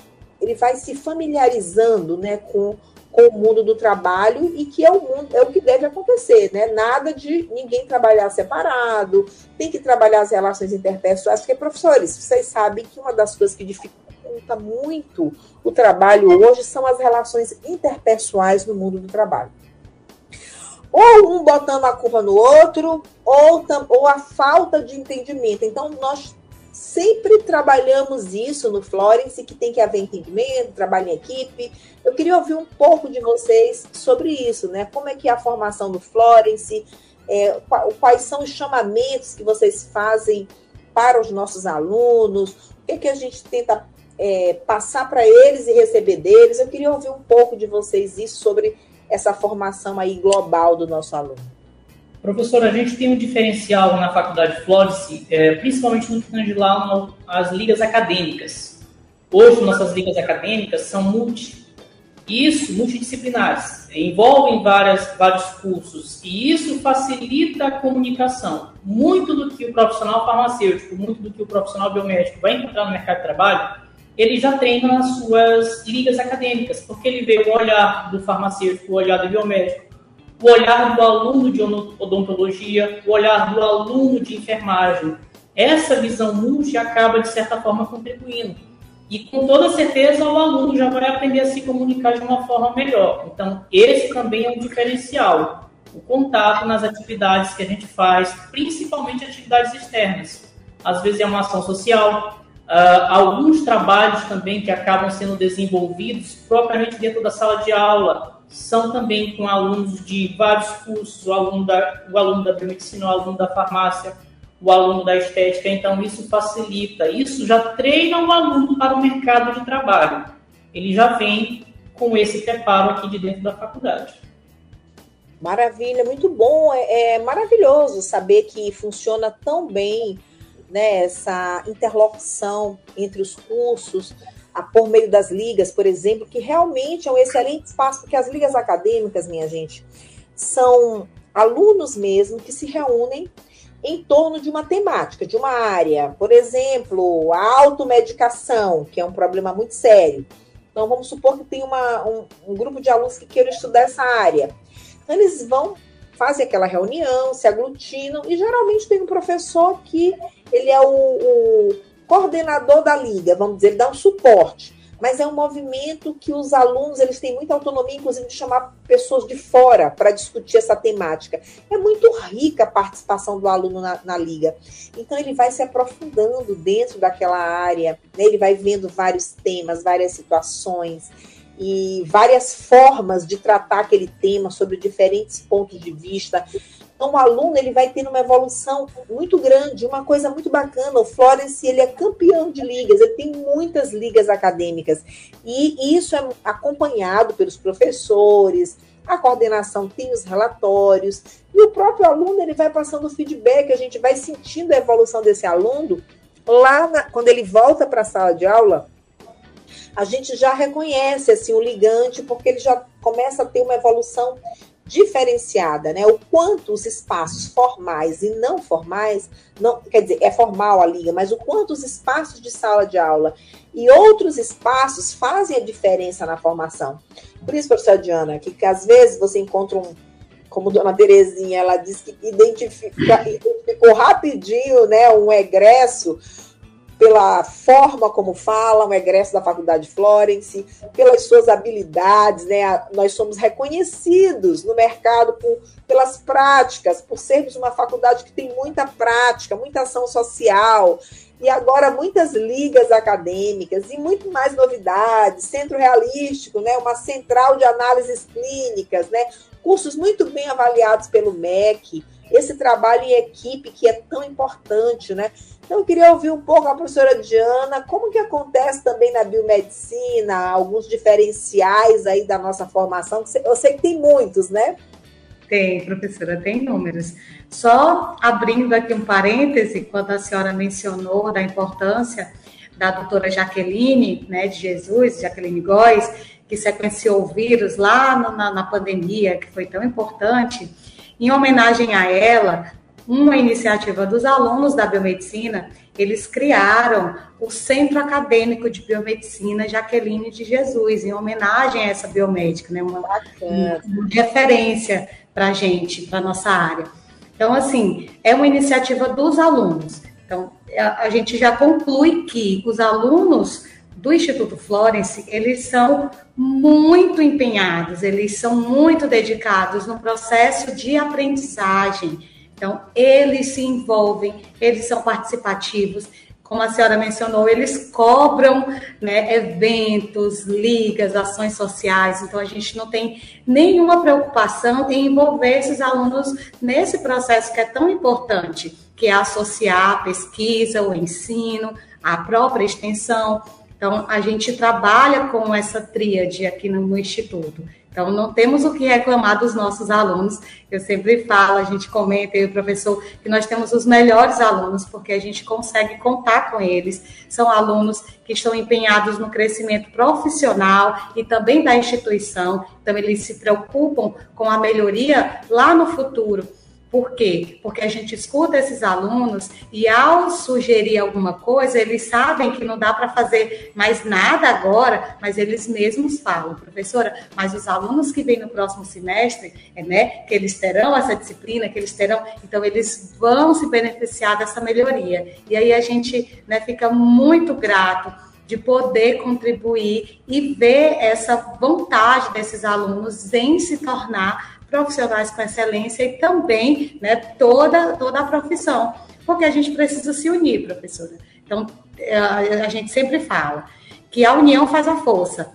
ele 0.42 0.56
vai 0.56 0.76
se 0.76 0.96
familiarizando 0.96 2.18
né, 2.18 2.38
com, 2.38 2.76
com 3.12 3.28
o 3.28 3.32
mundo 3.32 3.64
do 3.64 3.76
trabalho 3.76 4.54
e 4.56 4.66
que 4.66 4.86
é 4.86 4.92
o, 4.92 5.00
mundo, 5.00 5.36
é 5.36 5.42
o 5.42 5.48
que 5.48 5.62
deve 5.62 5.86
acontecer. 5.86 6.52
Né? 6.52 6.68
Nada 6.68 7.14
de 7.14 7.48
ninguém 7.52 7.86
trabalhar 7.86 8.30
separado, 8.30 9.26
tem 9.58 9.72
que 9.72 9.80
trabalhar 9.80 10.22
as 10.22 10.32
relações 10.32 10.74
interpessoais, 10.74 11.42
porque, 11.42 11.56
professores, 11.56 12.16
vocês 12.16 12.48
sabem 12.48 12.86
que 12.86 13.00
uma 13.00 13.14
das 13.14 13.36
coisas 13.36 13.56
que 13.56 13.64
dificulta 13.64 14.04
muito 14.60 15.32
o 15.64 15.72
trabalho 15.72 16.44
hoje 16.44 16.64
são 16.64 16.86
as 16.86 16.98
relações 16.98 17.58
interpessoais 17.64 18.66
no 18.66 18.74
mundo 18.74 19.00
do 19.00 19.08
trabalho 19.08 19.52
ou 20.94 21.32
um 21.32 21.44
botando 21.44 21.86
a 21.86 21.94
culpa 21.94 22.22
no 22.22 22.36
outro, 22.36 23.02
ou, 23.26 23.66
ou 23.90 24.08
a 24.08 24.20
falta 24.20 24.80
de 24.80 24.96
entendimento. 24.96 25.66
Então, 25.66 25.90
nós 25.90 26.36
sempre 26.72 27.40
trabalhamos 27.40 28.36
isso 28.36 28.72
no 28.72 28.82
Florence, 28.84 29.44
que 29.44 29.56
tem 29.56 29.74
que 29.74 29.82
haver 29.82 30.02
entendimento, 30.02 30.74
trabalho 30.74 31.10
em 31.10 31.16
equipe. 31.16 31.72
Eu 32.06 32.14
queria 32.14 32.38
ouvir 32.38 32.54
um 32.54 32.66
pouco 32.66 33.10
de 33.10 33.20
vocês 33.20 33.88
sobre 33.92 34.30
isso, 34.30 34.68
né? 34.68 34.86
Como 34.94 35.10
é 35.10 35.16
que 35.16 35.28
é 35.28 35.32
a 35.32 35.38
formação 35.38 35.92
do 35.92 36.00
Florence, 36.00 36.86
é, 37.28 37.60
quais 38.00 38.22
são 38.22 38.44
os 38.44 38.50
chamamentos 38.50 39.34
que 39.34 39.44
vocês 39.44 39.90
fazem 39.92 40.48
para 40.94 41.20
os 41.20 41.32
nossos 41.32 41.66
alunos, 41.66 42.52
o 42.52 42.86
que, 42.86 42.92
é 42.92 42.98
que 42.98 43.10
a 43.10 43.16
gente 43.16 43.44
tenta 43.44 43.88
é, 44.18 44.54
passar 44.66 45.10
para 45.10 45.26
eles 45.26 45.68
e 45.68 45.74
receber 45.74 46.18
deles. 46.18 46.60
Eu 46.60 46.68
queria 46.68 46.92
ouvir 46.92 47.10
um 47.10 47.22
pouco 47.22 47.58
de 47.58 47.66
vocês 47.66 48.18
isso 48.18 48.38
sobre 48.38 48.78
essa 49.14 49.34
formação 49.34 50.00
aí 50.00 50.16
global 50.16 50.76
do 50.76 50.88
nosso 50.88 51.16
aluno? 51.16 51.54
Professora, 52.22 52.70
a 52.70 52.72
gente 52.72 52.96
tem 52.96 53.10
um 53.10 53.18
diferencial 53.18 53.98
na 53.98 54.12
Faculdade 54.12 54.62
Florence, 54.62 55.28
é, 55.30 55.56
principalmente 55.56 56.12
no 56.12 56.22
que 56.22 56.32
tange 56.32 56.54
lá 56.54 57.10
as 57.28 57.52
ligas 57.52 57.82
acadêmicas. 57.82 58.82
Hoje, 59.30 59.62
nossas 59.62 59.94
ligas 59.94 60.18
acadêmicas 60.18 60.82
são 60.82 61.04
multi, 61.04 61.68
isso 62.28 62.74
multidisciplinares, 62.74 63.90
envolvem 63.94 64.64
várias, 64.64 65.16
vários 65.18 65.44
cursos, 65.56 66.22
e 66.24 66.52
isso 66.52 66.80
facilita 66.80 67.68
a 67.68 67.72
comunicação. 67.72 68.72
Muito 68.84 69.36
do 69.36 69.50
que 69.50 69.66
o 69.66 69.74
profissional 69.74 70.26
farmacêutico, 70.26 70.96
muito 70.96 71.22
do 71.22 71.30
que 71.30 71.42
o 71.42 71.46
profissional 71.46 71.94
biomédico 71.94 72.40
vai 72.40 72.56
encontrar 72.56 72.86
no 72.86 72.92
mercado 72.92 73.18
de 73.18 73.24
trabalho, 73.24 73.83
ele 74.18 74.40
já 74.40 74.58
treina 74.58 74.88
nas 74.88 75.18
suas 75.18 75.88
ligas 75.88 76.20
acadêmicas, 76.20 76.82
porque 76.82 77.08
ele 77.08 77.26
vê 77.26 77.50
o 77.50 77.54
olhar 77.54 78.12
do 78.12 78.20
farmacêutico, 78.22 78.92
o 78.92 78.96
olhar 78.96 79.18
do 79.18 79.30
biomédico, 79.30 79.94
o 80.42 80.52
olhar 80.52 80.96
do 80.96 81.02
aluno 81.02 81.52
de 81.52 81.62
odontologia, 81.62 83.02
o 83.06 83.12
olhar 83.12 83.54
do 83.54 83.62
aluno 83.62 84.20
de 84.20 84.36
enfermagem. 84.36 85.16
Essa 85.56 86.02
visão 86.02 86.34
multi 86.34 86.78
acaba, 86.78 87.20
de 87.22 87.30
certa 87.30 87.62
forma, 87.62 87.86
contribuindo 87.86 88.74
e 89.14 89.20
com 89.20 89.46
toda 89.46 89.70
certeza 89.70 90.28
o 90.28 90.38
aluno 90.38 90.76
já 90.76 90.90
vai 90.90 91.08
aprender 91.08 91.42
a 91.42 91.46
se 91.46 91.62
comunicar 91.62 92.14
de 92.14 92.22
uma 92.22 92.48
forma 92.48 92.74
melhor. 92.76 93.30
Então, 93.32 93.64
esse 93.72 94.12
também 94.12 94.46
é 94.46 94.50
um 94.50 94.58
diferencial. 94.58 95.70
O 95.94 96.02
contato 96.02 96.66
nas 96.66 96.84
atividades 96.84 97.54
que 97.54 97.62
a 97.62 97.66
gente 97.68 97.86
faz, 97.86 98.34
principalmente 98.50 99.24
atividades 99.24 99.74
externas. 99.76 100.52
Às 100.84 101.04
vezes 101.04 101.20
é 101.20 101.28
uma 101.28 101.42
ação 101.42 101.62
social, 101.62 102.43
uh, 102.68 103.06
alguns 103.10 103.64
trabalhos 103.64 104.24
também 104.26 104.62
que 104.62 104.72
acabam 104.72 105.10
sendo 105.10 105.36
desenvolvidos 105.36 106.36
propriamente 106.48 106.98
dentro 106.98 107.22
da 107.22 107.32
sala 107.32 107.64
de 107.64 107.72
aula, 107.72 108.42
são 108.48 108.92
também 108.92 109.36
com 109.36 109.48
alunos 109.48 110.06
de 110.06 110.36
vários 110.38 110.70
cursos, 110.84 111.26
o 111.26 111.34
aluno 111.34 111.66
da, 111.66 112.04
o 112.12 112.18
aluno 112.18 112.44
da 112.44 112.54
biomedicina, 112.54 113.08
o 113.08 113.10
aluno 113.10 113.38
da 113.38 113.48
farmácia, 113.48 114.16
o 114.62 114.72
aluno 114.72 115.04
da 115.04 115.16
estética, 115.16 115.68
então 115.68 116.02
isso 116.02 116.30
facilita, 116.30 117.10
isso 117.10 117.46
já 117.46 117.60
treina 117.60 118.20
o 118.20 118.32
aluno 118.32 118.78
para 118.78 118.96
o 118.96 119.02
mercado 119.02 119.60
de 119.60 119.66
trabalho. 119.66 120.26
Ele 120.74 120.94
já 120.94 121.18
vem 121.18 121.66
com 121.94 122.16
esse 122.16 122.42
preparo 122.42 122.92
aqui 122.92 123.10
de 123.10 123.20
dentro 123.20 123.42
da 123.42 123.54
faculdade. 123.54 124.14
Maravilha, 125.42 126.06
muito 126.06 126.30
bom, 126.30 126.74
é, 126.74 127.16
é 127.16 127.20
maravilhoso 127.20 128.02
saber 128.02 128.44
que 128.44 128.72
funciona 128.72 129.30
tão 129.44 129.68
bem 129.68 130.18
né, 130.74 131.04
essa 131.04 131.64
interlocução 131.68 132.80
entre 132.98 133.22
os 133.22 133.36
cursos, 133.36 134.16
a, 134.52 134.64
por 134.64 134.90
meio 134.90 135.10
das 135.10 135.30
ligas, 135.30 135.72
por 135.72 135.86
exemplo, 135.86 136.26
que 136.26 136.40
realmente 136.40 137.08
é 137.08 137.12
um 137.12 137.18
excelente 137.18 137.68
espaço, 137.68 138.02
porque 138.02 138.16
as 138.16 138.28
ligas 138.28 138.56
acadêmicas, 138.56 139.28
minha 139.28 139.48
gente, 139.48 139.86
são 140.36 141.08
alunos 141.32 141.96
mesmo 141.96 142.40
que 142.40 142.52
se 142.52 142.66
reúnem 142.66 143.30
em 143.84 144.04
torno 144.04 144.40
de 144.40 144.50
uma 144.50 144.64
temática, 144.64 145.28
de 145.28 145.36
uma 145.36 145.50
área. 145.50 146.16
Por 146.18 146.32
exemplo, 146.32 147.32
a 147.34 147.62
automedicação, 147.62 148.84
que 148.84 149.00
é 149.00 149.06
um 149.06 149.14
problema 149.14 149.54
muito 149.54 149.76
sério. 149.76 150.26
Então, 150.72 150.88
vamos 150.88 151.06
supor 151.06 151.38
que 151.38 151.44
tem 151.44 151.62
uma, 151.62 152.08
um, 152.08 152.26
um 152.48 152.56
grupo 152.56 152.82
de 152.82 152.90
alunos 152.90 153.20
que 153.20 153.28
queiram 153.28 153.52
estudar 153.52 153.82
essa 153.82 154.02
área. 154.02 154.50
Então, 155.04 155.16
eles 155.16 155.48
vão 155.48 155.76
fazer 156.18 156.44
aquela 156.44 156.66
reunião, 156.66 157.34
se 157.34 157.48
aglutinam, 157.48 158.22
e 158.28 158.38
geralmente 158.38 158.88
tem 158.88 159.02
um 159.02 159.06
professor 159.06 159.82
que 159.84 160.14
ele 160.52 160.70
é 160.70 160.80
o, 160.80 160.88
o 160.88 161.76
coordenador 162.08 162.84
da 162.84 162.96
liga, 162.96 163.36
vamos 163.36 163.58
dizer, 163.58 163.70
ele 163.70 163.78
dá 163.78 163.90
um 163.90 163.94
suporte 163.94 164.84
mas 165.04 165.20
é 165.20 165.28
um 165.28 165.34
movimento 165.34 166.14
que 166.14 166.32
os 166.32 166.54
alunos 166.54 166.98
eles 166.98 167.20
têm 167.20 167.36
muita 167.36 167.54
autonomia, 167.54 167.98
inclusive 167.98 168.26
de 168.26 168.34
chamar 168.34 168.74
pessoas 168.88 169.28
de 169.28 169.38
fora 169.38 169.92
para 169.92 170.12
discutir 170.12 170.56
essa 170.56 170.78
temática. 170.78 171.42
É 171.70 171.78
muito 171.78 172.10
rica 172.28 172.64
a 172.64 172.68
participação 172.68 173.38
do 173.38 173.50
aluno 173.50 173.82
na, 173.82 174.00
na 174.06 174.18
liga. 174.18 174.56
Então 174.98 175.18
ele 175.20 175.34
vai 175.34 175.52
se 175.52 175.62
aprofundando 175.62 176.56
dentro 176.56 177.00
daquela 177.00 177.38
área, 177.38 178.00
né? 178.18 178.24
ele 178.24 178.38
vai 178.38 178.56
vendo 178.56 178.88
vários 178.88 179.34
temas, 179.34 179.84
várias 179.84 180.14
situações 180.14 181.12
e 181.58 182.04
várias 182.08 182.54
formas 182.54 183.26
de 183.26 183.38
tratar 183.38 183.82
aquele 183.82 184.08
tema 184.08 184.50
sobre 184.50 184.78
diferentes 184.78 185.40
pontos 185.40 185.80
de 185.80 185.92
vista. 185.92 186.46
Então, 186.96 187.12
o 187.12 187.18
aluno 187.18 187.58
ele 187.58 187.72
vai 187.72 187.90
tendo 187.90 188.10
uma 188.10 188.20
evolução 188.20 188.88
muito 189.10 189.38
grande, 189.38 189.86
uma 189.86 190.06
coisa 190.06 190.30
muito 190.30 190.50
bacana. 190.50 191.00
O 191.00 191.06
Florence 191.06 191.66
ele 191.68 191.82
é 191.82 191.88
campeão 191.88 192.52
de 192.52 192.62
ligas, 192.62 193.02
ele 193.02 193.14
tem 193.14 193.32
muitas 193.32 193.92
ligas 193.92 194.30
acadêmicas 194.30 195.04
e 195.44 195.98
isso 195.98 196.16
é 196.16 196.30
acompanhado 196.44 197.34
pelos 197.34 197.58
professores. 197.58 198.78
A 199.06 199.18
coordenação 199.18 199.90
tem 199.90 200.14
os 200.14 200.24
relatórios 200.24 201.22
e 201.54 201.62
o 201.62 201.72
próprio 201.72 202.06
aluno 202.06 202.42
ele 202.42 202.54
vai 202.54 202.70
passando 202.70 203.10
feedback. 203.10 203.74
A 203.74 203.78
gente 203.78 204.00
vai 204.00 204.16
sentindo 204.16 204.72
a 204.72 204.78
evolução 204.78 205.22
desse 205.22 205.46
aluno 205.46 206.02
lá 206.48 206.88
na, 206.88 207.04
quando 207.04 207.28
ele 207.28 207.44
volta 207.44 207.86
para 207.86 208.02
a 208.02 208.06
sala 208.06 208.34
de 208.34 208.46
aula 208.46 208.90
a 209.96 210.04
gente 210.04 210.36
já 210.36 210.54
reconhece 210.54 211.32
assim 211.32 211.54
o 211.54 211.62
ligante 211.62 212.22
porque 212.24 212.50
ele 212.50 212.60
já 212.60 212.84
começa 213.02 213.44
a 213.44 213.46
ter 213.46 213.62
uma 213.62 213.76
evolução 213.76 214.38
diferenciada, 214.86 215.94
né? 215.94 216.06
O 216.06 216.20
quanto 216.30 216.74
os 216.74 216.86
espaços 216.86 217.48
formais 217.48 218.22
e 218.22 218.32
não 218.32 218.60
formais, 218.62 219.30
não, 219.60 219.82
quer 219.82 220.02
dizer, 220.02 220.18
é 220.22 220.30
formal 220.30 220.82
a 220.82 220.86
liga, 220.86 221.14
mas 221.14 221.32
o 221.32 221.38
quanto 221.38 221.72
os 221.72 221.84
espaços 221.84 222.42
de 222.42 222.52
sala 222.52 222.86
de 222.86 222.98
aula 222.98 223.34
e 223.74 223.90
outros 223.90 224.38
espaços 224.38 225.14
fazem 225.14 225.58
a 225.58 225.62
diferença 225.62 226.26
na 226.26 226.38
formação. 226.38 227.00
Por 227.46 227.56
isso, 227.56 227.68
professora 227.68 227.98
Diana, 227.98 228.40
que, 228.40 228.52
que 228.52 228.66
às 228.66 228.86
vezes 228.86 229.20
você 229.20 229.40
encontra 229.40 229.78
um, 229.78 229.96
como 230.50 230.70
dona 230.70 230.94
Terezinha, 230.94 231.60
ela 231.60 231.78
disse 231.78 232.12
que 232.14 232.28
identifica, 232.28 233.28
identificou 233.28 233.94
rapidinho, 233.94 234.86
né, 234.86 235.10
um 235.12 235.32
egresso 235.32 236.20
pela 237.04 237.44
forma 237.44 238.10
como 238.10 238.34
fala, 238.34 238.86
um 238.86 238.94
egresso 238.94 239.34
da 239.34 239.42
Faculdade 239.42 239.90
Florence, 239.90 240.66
pelas 240.94 241.24
suas 241.24 241.50
habilidades, 241.50 242.46
né? 242.46 242.82
Nós 242.94 243.12
somos 243.12 243.36
reconhecidos 243.36 244.64
no 244.64 244.74
mercado 244.74 245.34
por, 245.34 245.60
pelas 245.86 246.18
práticas, 246.18 247.02
por 247.02 247.20
sermos 247.20 247.58
uma 247.58 247.72
faculdade 247.72 248.24
que 248.24 248.32
tem 248.32 248.56
muita 248.56 248.88
prática, 248.88 249.54
muita 249.54 249.82
ação 249.82 250.08
social, 250.08 250.98
e 251.42 251.50
agora 251.50 251.92
muitas 251.92 252.32
ligas 252.32 252.90
acadêmicas 252.90 253.92
e 253.92 253.98
muito 253.98 254.32
mais 254.32 254.56
novidades, 254.56 255.44
centro 255.44 255.78
realístico, 255.78 256.62
né? 256.62 256.78
Uma 256.78 256.96
central 256.96 257.58
de 257.58 257.66
análises 257.66 258.26
clínicas, 258.32 259.10
né? 259.10 259.26
Cursos 259.62 259.94
muito 259.94 260.26
bem 260.30 260.48
avaliados 260.48 261.08
pelo 261.08 261.34
MEC, 261.34 262.02
esse 262.32 262.56
trabalho 262.56 263.04
em 263.04 263.14
equipe 263.14 263.72
que 263.72 263.88
é 263.88 263.94
tão 264.10 264.24
importante, 264.24 265.14
né? 265.14 265.32
Então, 265.66 265.80
eu 265.80 265.86
queria 265.86 266.12
ouvir 266.12 266.30
um 266.30 266.42
pouco 266.42 266.68
a 266.68 266.76
professora 266.76 267.22
Diana, 267.22 267.82
como 267.82 268.12
que 268.12 268.18
acontece 268.18 268.84
também 268.84 269.14
na 269.14 269.24
biomedicina, 269.24 270.36
alguns 270.36 270.88
diferenciais 270.88 272.06
aí 272.06 272.28
da 272.28 272.38
nossa 272.38 272.66
formação, 272.66 273.24
eu 273.46 273.56
sei 273.56 273.74
que 273.74 273.82
tem 273.82 273.98
muitos, 273.98 274.50
né? 274.50 274.76
Tem, 275.48 275.86
professora, 275.86 276.40
tem 276.42 276.64
números. 276.64 277.14
Só 277.50 278.16
abrindo 278.22 278.74
aqui 278.74 278.94
um 278.94 279.06
parêntese, 279.06 279.82
quando 279.82 280.12
a 280.12 280.20
senhora 280.20 280.52
mencionou 280.52 281.32
da 281.32 281.42
importância 281.42 282.32
da 282.78 282.92
doutora 282.92 283.30
Jaqueline, 283.30 284.26
né, 284.28 284.48
de 284.48 284.60
Jesus, 284.60 285.22
Jaqueline 285.22 285.62
Góes, 285.62 286.10
que 286.48 286.58
sequenciou 286.58 287.24
o 287.24 287.28
vírus 287.28 287.78
lá 287.78 288.18
na, 288.18 288.52
na 288.52 288.64
pandemia, 288.64 289.38
que 289.38 289.48
foi 289.48 289.66
tão 289.66 289.84
importante, 289.84 290.70
em 291.20 291.32
homenagem 291.32 291.94
a 291.94 292.10
ela, 292.10 292.72
uma 293.08 293.36
iniciativa 293.36 294.06
dos 294.06 294.26
alunos 294.26 294.74
da 294.76 294.86
biomedicina, 294.86 295.70
eles 295.98 296.26
criaram 296.26 297.16
o 297.40 297.52
Centro 297.52 298.00
Acadêmico 298.00 298.70
de 298.70 298.82
Biomedicina 298.82 299.68
Jaqueline 299.68 300.32
de 300.32 300.44
Jesus, 300.44 301.04
em 301.04 301.14
homenagem 301.14 301.82
a 301.82 301.90
essa 301.90 302.08
biomédica, 302.08 302.74
né? 302.74 302.82
uma, 302.82 303.00
uma 303.42 303.82
referência 304.12 305.10
para 305.34 305.48
a 305.48 305.54
gente, 305.54 306.04
para 306.04 306.20
a 306.20 306.22
nossa 306.22 306.50
área. 306.50 306.86
Então, 307.36 307.54
assim, 307.54 308.10
é 308.24 308.34
uma 308.34 308.48
iniciativa 308.48 309.10
dos 309.10 309.38
alunos. 309.38 310.02
Então, 310.26 310.52
a, 310.78 311.04
a 311.04 311.10
gente 311.10 311.38
já 311.38 311.56
conclui 311.56 312.24
que 312.24 312.64
os 312.66 312.80
alunos 312.80 313.66
do 314.04 314.12
Instituto 314.12 314.58
Florence, 314.58 315.24
eles 315.28 315.66
são 315.66 316.12
muito 316.36 317.22
empenhados, 317.22 318.04
eles 318.04 318.38
são 318.38 318.56
muito 318.56 319.08
dedicados 319.08 319.88
no 319.88 320.00
processo 320.00 320.76
de 320.76 320.98
aprendizagem, 320.98 322.20
então, 322.64 322.80
eles 322.96 323.48
se 323.48 323.62
envolvem, 323.62 324.36
eles 324.62 324.88
são 324.88 325.02
participativos. 325.02 326.08
Como 326.42 326.62
a 326.62 326.70
senhora 326.70 326.98
mencionou, 326.98 327.50
eles 327.50 327.92
cobram 327.92 328.66
né, 329.02 329.36
eventos, 329.36 330.44
ligas, 330.46 331.14
ações 331.14 331.58
sociais. 331.58 332.22
Então, 332.22 332.40
a 332.40 332.46
gente 332.46 332.78
não 332.78 332.90
tem 332.90 333.22
nenhuma 333.46 334.02
preocupação 334.02 334.90
em 334.90 335.08
envolver 335.08 335.60
esses 335.60 335.82
alunos 335.82 336.54
nesse 336.62 337.00
processo 337.00 337.54
que 337.54 337.60
é 337.60 337.66
tão 337.66 337.90
importante, 337.90 338.74
que 338.96 339.08
é 339.08 339.12
associar 339.12 339.92
a 339.92 339.98
pesquisa, 339.98 340.82
o 340.82 340.96
ensino, 340.96 341.74
a 342.02 342.16
própria 342.16 342.64
extensão. 342.64 343.42
Então, 343.76 344.06
a 344.08 344.22
gente 344.22 344.54
trabalha 344.54 345.28
com 345.28 345.54
essa 345.54 345.82
tríade 345.82 346.46
aqui 346.46 346.70
no, 346.70 346.80
no 346.88 346.98
Instituto 346.98 347.62
Então, 347.94 348.10
não 348.10 348.34
temos 348.34 348.66
o 348.66 348.74
que 348.74 348.88
reclamar 348.88 349.38
dos 349.38 349.54
nossos 349.54 349.92
alunos. 349.92 350.40
Eu 350.72 350.80
sempre 350.80 351.26
falo, 351.26 351.60
a 351.60 351.64
gente 351.64 351.88
comenta, 351.92 352.36
eu 352.36 352.46
e 352.46 352.46
o 352.46 352.52
professor, 352.52 353.04
que 353.22 353.30
nós 353.30 353.46
temos 353.46 353.72
os 353.72 353.86
melhores 353.86 354.42
alunos, 354.42 354.84
porque 354.84 355.14
a 355.14 355.22
gente 355.22 355.44
consegue 355.44 356.00
contar 356.00 356.50
com 356.50 356.60
eles. 356.60 357.04
São 357.30 357.48
alunos 357.52 358.02
que 358.26 358.34
estão 358.34 358.56
empenhados 358.56 359.20
no 359.20 359.30
crescimento 359.30 359.92
profissional 359.92 361.12
e 361.16 361.24
também 361.24 361.64
da 361.64 361.76
instituição. 361.76 362.66
Então, 362.82 362.98
eles 362.98 363.22
se 363.22 363.36
preocupam 363.36 364.16
com 364.34 364.50
a 364.50 364.58
melhoria 364.58 365.42
lá 365.48 365.76
no 365.76 365.86
futuro. 365.86 366.48
Por 366.94 367.16
quê? 367.16 367.58
Porque 367.64 367.82
a 367.82 367.88
gente 367.88 368.14
escuta 368.14 368.56
esses 368.56 368.84
alunos 368.84 369.50
e 369.72 369.88
ao 369.88 370.30
sugerir 370.30 371.00
alguma 371.00 371.34
coisa, 371.34 371.80
eles 371.80 372.04
sabem 372.04 372.52
que 372.52 372.64
não 372.64 372.78
dá 372.78 372.94
para 372.94 373.10
fazer 373.10 373.72
mais 373.74 374.06
nada 374.06 374.48
agora, 374.48 375.18
mas 375.20 375.40
eles 375.40 375.68
mesmos 375.68 376.20
falam, 376.20 376.54
professora, 376.54 377.28
mas 377.36 377.56
os 377.56 377.68
alunos 377.68 378.12
que 378.12 378.22
vêm 378.22 378.38
no 378.38 378.48
próximo 378.48 378.86
semestre, 378.86 379.72
é, 379.76 379.82
né, 379.82 380.06
que 380.28 380.36
eles 380.36 380.60
terão 380.60 380.96
essa 380.96 381.16
disciplina, 381.16 381.68
que 381.68 381.80
eles 381.80 381.94
terão, 381.94 382.22
então 382.44 382.64
eles 382.64 383.16
vão 383.18 383.56
se 383.56 383.68
beneficiar 383.68 384.38
dessa 384.38 384.62
melhoria. 384.62 385.36
E 385.50 385.58
aí 385.58 385.74
a 385.74 385.82
gente 385.82 386.44
né, 386.48 386.62
fica 386.62 386.92
muito 386.92 387.56
grato 387.56 388.14
de 388.46 388.58
poder 388.58 389.18
contribuir 389.24 390.22
e 390.28 390.54
ver 390.54 390.98
essa 391.00 391.36
vontade 391.60 392.34
desses 392.34 392.64
alunos 392.64 393.34
em 393.34 393.58
se 393.58 393.78
tornar 393.78 394.53
profissionais 394.74 395.30
com 395.30 395.44
excelência 395.44 396.04
e 396.04 396.14
também 396.14 396.98
né, 397.00 397.16
toda, 397.16 397.96
toda 397.96 398.22
a 398.22 398.24
profissão, 398.24 398.92
porque 399.24 399.46
a 399.46 399.52
gente 399.52 399.70
precisa 399.70 400.12
se 400.14 400.32
unir, 400.32 400.66
professora. 400.66 401.12
Então, 401.46 401.68
é, 401.96 402.18
a, 402.18 402.68
gente 402.70 402.92
sempre 402.92 403.20
fala 403.20 403.66
que 404.10 404.26
a 404.26 404.34
união 404.34 404.66
faz 404.66 404.88
a 404.88 404.96
força. 404.96 405.52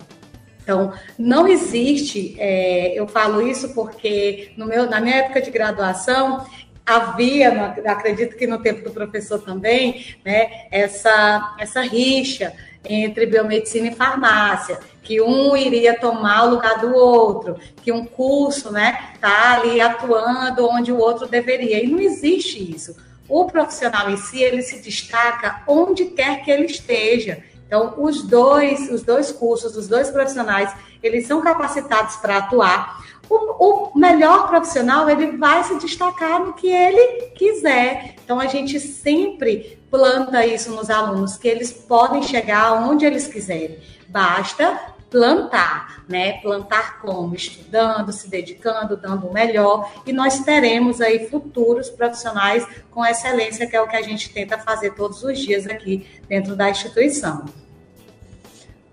Então, 0.63 0.93
não 1.17 1.45
existe, 1.49 2.37
é, 2.39 2.97
eu 2.97 3.09
falo 3.09 3.45
isso 3.45 3.73
porque 3.73 4.53
meu, 4.55 4.89
na 4.89 5.01
minha 5.01 5.17
época 5.17 5.41
de 5.41 5.51
graduação, 5.51 6.45
havia, 6.85 7.75
acredito 7.87 8.37
que 8.37 8.47
no 8.47 8.59
tempo 8.59 8.85
do 8.85 8.91
professor 8.91 9.39
também, 9.39 10.15
né, 10.23 10.67
essa, 10.71 11.57
essa 11.59 11.81
rixa 11.81 12.53
entre 12.85 13.25
biomedicina 13.25 13.87
e 13.87 13.95
farmácia, 13.95 14.79
que 15.03 15.21
um 15.21 15.55
iria 15.55 15.99
tomar 15.99 16.45
o 16.45 16.51
lugar 16.51 16.79
do 16.79 16.95
outro, 16.95 17.57
que 17.81 17.91
um 17.91 18.05
curso, 18.05 18.71
né, 18.71 19.13
tá 19.19 19.55
ali 19.55 19.81
atuando 19.81 20.67
onde 20.67 20.91
o 20.91 20.97
outro 20.97 21.27
deveria. 21.27 21.83
E 21.83 21.87
não 21.87 21.99
existe 21.99 22.75
isso. 22.75 22.95
O 23.27 23.45
profissional 23.45 24.09
em 24.09 24.17
si, 24.17 24.41
ele 24.41 24.61
se 24.61 24.81
destaca 24.81 25.63
onde 25.67 26.05
quer 26.05 26.43
que 26.43 26.49
ele 26.49 26.65
esteja. 26.65 27.43
Então, 27.65 27.93
os 27.97 28.23
dois, 28.23 28.89
os 28.91 29.03
dois 29.03 29.31
cursos, 29.31 29.75
os 29.75 29.87
dois 29.87 30.09
profissionais, 30.09 30.73
eles 31.03 31.27
são 31.27 31.39
capacitados 31.41 32.15
para 32.15 32.37
atuar. 32.37 33.05
O, 33.29 33.91
o, 33.93 33.99
melhor 33.99 34.47
profissional, 34.47 35.07
ele 35.07 35.37
vai 35.37 35.63
se 35.63 35.77
destacar 35.77 36.39
no 36.43 36.53
que 36.53 36.67
ele 36.67 37.27
quiser. 37.35 38.15
Então, 38.23 38.39
a 38.39 38.47
gente 38.47 38.79
sempre 38.79 39.78
planta 39.89 40.45
isso 40.45 40.71
nos 40.71 40.89
alunos, 40.89 41.37
que 41.37 41.47
eles 41.47 41.71
podem 41.71 42.23
chegar 42.23 42.73
onde 42.73 43.05
eles 43.05 43.27
quiserem. 43.27 43.79
Basta 44.07 44.95
plantar, 45.09 46.03
né? 46.07 46.33
Plantar 46.41 47.01
como? 47.01 47.33
Estudando, 47.35 48.11
se 48.11 48.29
dedicando, 48.29 48.95
dando 48.95 49.27
o 49.27 49.33
melhor, 49.33 49.91
e 50.05 50.13
nós 50.13 50.39
teremos 50.39 51.01
aí 51.01 51.27
futuros 51.27 51.89
profissionais 51.89 52.65
com 52.91 53.05
excelência, 53.05 53.67
que 53.67 53.75
é 53.75 53.81
o 53.81 53.87
que 53.87 53.95
a 53.95 54.01
gente 54.01 54.31
tenta 54.31 54.57
fazer 54.57 54.93
todos 54.93 55.23
os 55.23 55.39
dias 55.39 55.65
aqui 55.65 56.07
dentro 56.27 56.55
da 56.55 56.69
instituição. 56.69 57.45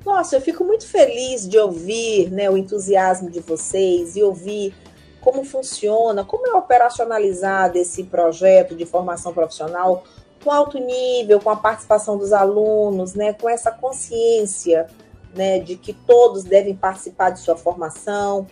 Nossa, 0.04 0.36
eu 0.36 0.40
fico 0.40 0.64
muito 0.64 0.86
feliz 0.86 1.48
de 1.48 1.58
ouvir 1.58 2.30
né, 2.30 2.48
o 2.48 2.56
entusiasmo 2.56 3.28
de 3.28 3.40
vocês 3.40 4.16
e 4.16 4.22
ouvir 4.22 4.72
como 5.20 5.44
funciona, 5.44 6.24
como 6.24 6.46
é 6.46 6.54
operacionalizado 6.54 7.76
esse 7.76 8.04
projeto 8.04 8.76
de 8.76 8.86
formação 8.86 9.34
profissional 9.34 10.04
com 10.46 10.52
alto 10.52 10.78
nível, 10.78 11.40
com 11.40 11.50
a 11.50 11.56
participação 11.56 12.16
dos 12.16 12.32
alunos, 12.32 13.14
né, 13.14 13.32
com 13.32 13.50
essa 13.50 13.72
consciência 13.72 14.86
né, 15.34 15.58
de 15.58 15.76
que 15.76 15.92
todos 15.92 16.44
devem 16.44 16.72
participar 16.72 17.30
de 17.30 17.40
sua 17.40 17.56
formação 17.56 18.46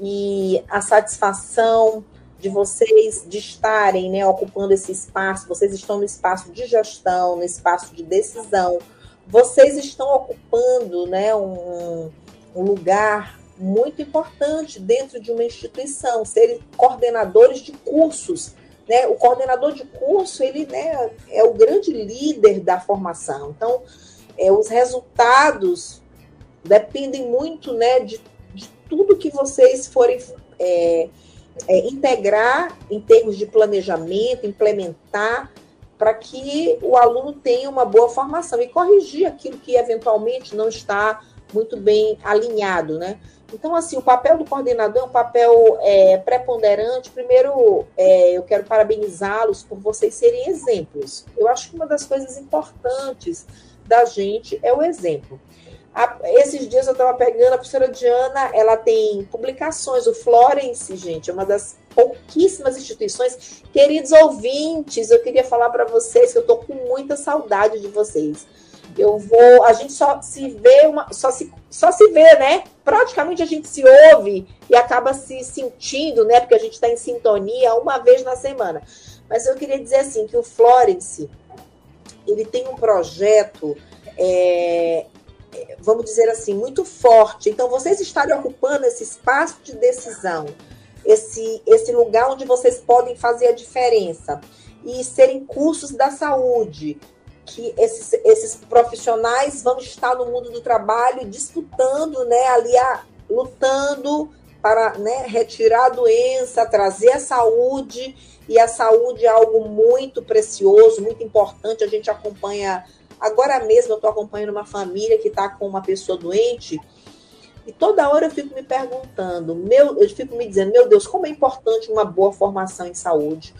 e 0.00 0.62
a 0.70 0.80
satisfação 0.80 2.04
de 2.38 2.48
vocês 2.48 3.24
de 3.28 3.38
estarem 3.38 4.08
né, 4.08 4.24
ocupando 4.24 4.72
esse 4.72 4.92
espaço, 4.92 5.48
vocês 5.48 5.74
estão 5.74 5.98
no 5.98 6.04
espaço 6.04 6.52
de 6.52 6.64
gestão, 6.64 7.34
no 7.34 7.42
espaço 7.42 7.92
de 7.92 8.04
decisão, 8.04 8.78
vocês 9.26 9.76
estão 9.76 10.14
ocupando 10.14 11.08
né, 11.08 11.34
um, 11.34 12.08
um 12.54 12.62
lugar 12.62 13.40
muito 13.58 14.00
importante 14.00 14.78
dentro 14.78 15.18
de 15.20 15.32
uma 15.32 15.42
instituição, 15.42 16.24
serem 16.24 16.60
coordenadores 16.76 17.60
de 17.60 17.72
cursos. 17.72 18.54
Né? 18.88 19.06
O 19.06 19.14
coordenador 19.14 19.72
de 19.72 19.84
curso 19.84 20.42
ele 20.42 20.66
né, 20.66 21.10
é 21.30 21.42
o 21.44 21.54
grande 21.54 21.92
líder 21.92 22.60
da 22.60 22.80
formação. 22.80 23.54
Então, 23.56 23.82
é, 24.38 24.50
os 24.50 24.68
resultados 24.68 26.02
dependem 26.64 27.28
muito 27.28 27.72
né, 27.72 28.00
de, 28.00 28.20
de 28.54 28.68
tudo 28.88 29.16
que 29.16 29.30
vocês 29.30 29.86
forem 29.86 30.18
é, 30.58 31.08
é, 31.68 31.78
integrar 31.86 32.76
em 32.90 33.00
termos 33.00 33.36
de 33.36 33.46
planejamento, 33.46 34.46
implementar, 34.46 35.52
para 35.98 36.14
que 36.14 36.78
o 36.82 36.96
aluno 36.96 37.32
tenha 37.32 37.70
uma 37.70 37.84
boa 37.84 38.08
formação 38.08 38.60
e 38.60 38.66
corrigir 38.66 39.24
aquilo 39.26 39.58
que 39.58 39.76
eventualmente 39.76 40.56
não 40.56 40.68
está 40.68 41.22
muito 41.54 41.76
bem 41.76 42.18
alinhado, 42.24 42.98
né? 42.98 43.20
Então, 43.52 43.74
assim, 43.76 43.96
o 43.96 44.02
papel 44.02 44.38
do 44.38 44.44
coordenador 44.44 45.02
é 45.02 45.06
um 45.06 45.10
papel 45.10 45.78
é, 45.80 46.16
preponderante. 46.18 47.10
Primeiro, 47.10 47.86
é, 47.96 48.32
eu 48.32 48.42
quero 48.42 48.64
parabenizá-los 48.64 49.62
por 49.62 49.78
vocês 49.78 50.14
serem 50.14 50.48
exemplos. 50.48 51.24
Eu 51.36 51.48
acho 51.48 51.70
que 51.70 51.76
uma 51.76 51.86
das 51.86 52.04
coisas 52.04 52.36
importantes 52.38 53.46
da 53.86 54.04
gente 54.04 54.58
é 54.62 54.72
o 54.72 54.82
exemplo. 54.82 55.40
A, 55.94 56.18
esses 56.24 56.66
dias 56.68 56.86
eu 56.86 56.92
estava 56.92 57.12
pegando 57.12 57.52
a 57.52 57.58
professora 57.58 57.88
Diana, 57.88 58.50
ela 58.54 58.78
tem 58.78 59.28
publicações, 59.30 60.06
o 60.06 60.14
Florence, 60.14 60.96
gente, 60.96 61.28
é 61.28 61.32
uma 61.34 61.44
das 61.44 61.76
pouquíssimas 61.94 62.78
instituições. 62.78 63.62
Queridos 63.70 64.10
ouvintes, 64.12 65.10
eu 65.10 65.22
queria 65.22 65.44
falar 65.44 65.68
para 65.68 65.84
vocês 65.84 66.32
que 66.32 66.38
eu 66.38 66.42
estou 66.42 66.58
com 66.58 66.74
muita 66.74 67.16
saudade 67.16 67.78
de 67.78 67.88
vocês. 67.88 68.46
Eu 68.96 69.18
vou, 69.18 69.64
a 69.64 69.72
gente 69.72 69.92
só 69.92 70.20
se 70.20 70.50
vê 70.50 70.86
uma, 70.86 71.12
só 71.12 71.30
se, 71.30 71.52
só 71.70 71.90
se 71.90 72.08
vê, 72.08 72.34
né? 72.36 72.64
Praticamente 72.84 73.42
a 73.42 73.46
gente 73.46 73.68
se 73.68 73.82
ouve 74.14 74.46
e 74.68 74.76
acaba 74.76 75.14
se 75.14 75.42
sentindo, 75.44 76.24
né? 76.24 76.40
Porque 76.40 76.54
a 76.54 76.58
gente 76.58 76.74
está 76.74 76.88
em 76.88 76.96
sintonia 76.96 77.74
uma 77.74 77.98
vez 77.98 78.22
na 78.22 78.36
semana. 78.36 78.82
Mas 79.28 79.46
eu 79.46 79.54
queria 79.54 79.78
dizer 79.78 79.96
assim 79.96 80.26
que 80.26 80.36
o 80.36 80.42
Florence 80.42 81.30
ele 82.26 82.44
tem 82.44 82.68
um 82.68 82.76
projeto 82.76 83.76
é, 84.16 85.06
vamos 85.80 86.04
dizer 86.04 86.28
assim, 86.28 86.54
muito 86.54 86.84
forte. 86.84 87.50
Então, 87.50 87.68
vocês 87.68 88.00
estarem 88.00 88.34
ocupando 88.34 88.86
esse 88.86 89.02
espaço 89.02 89.58
de 89.62 89.74
decisão, 89.76 90.46
esse, 91.04 91.62
esse 91.66 91.92
lugar 91.92 92.30
onde 92.30 92.44
vocês 92.44 92.78
podem 92.78 93.16
fazer 93.16 93.48
a 93.48 93.52
diferença 93.52 94.40
e 94.84 95.04
serem 95.04 95.44
cursos 95.44 95.90
da 95.90 96.10
saúde, 96.10 96.98
que 97.44 97.74
esses, 97.76 98.12
esses 98.24 98.56
profissionais 98.56 99.62
vão 99.62 99.78
estar 99.78 100.14
no 100.14 100.26
mundo 100.26 100.50
do 100.50 100.60
trabalho 100.60 101.28
disputando, 101.28 102.24
né, 102.24 102.46
ali 102.48 102.76
a, 102.76 103.04
lutando 103.28 104.30
para 104.60 104.96
né, 104.98 105.24
retirar 105.26 105.86
a 105.86 105.90
doença, 105.90 106.64
trazer 106.66 107.10
a 107.10 107.20
saúde, 107.20 108.14
e 108.48 108.58
a 108.58 108.68
saúde 108.68 109.24
é 109.24 109.28
algo 109.28 109.68
muito 109.68 110.22
precioso, 110.22 111.00
muito 111.00 111.22
importante. 111.22 111.84
A 111.84 111.88
gente 111.88 112.10
acompanha 112.10 112.84
Agora 113.22 113.64
mesmo 113.64 113.92
eu 113.92 113.96
estou 113.96 114.10
acompanhando 114.10 114.50
uma 114.50 114.66
família 114.66 115.16
que 115.16 115.28
está 115.28 115.48
com 115.48 115.68
uma 115.68 115.80
pessoa 115.80 116.18
doente 116.18 116.80
e 117.64 117.70
toda 117.70 118.08
hora 118.10 118.26
eu 118.26 118.30
fico 118.32 118.52
me 118.52 118.64
perguntando, 118.64 119.54
meu, 119.54 119.96
eu 119.96 120.08
fico 120.08 120.34
me 120.36 120.44
dizendo, 120.44 120.72
meu 120.72 120.88
Deus, 120.88 121.06
como 121.06 121.24
é 121.24 121.28
importante 121.28 121.88
uma 121.88 122.04
boa 122.04 122.32
formação 122.32 122.84
em 122.84 122.94
saúde. 122.94 123.54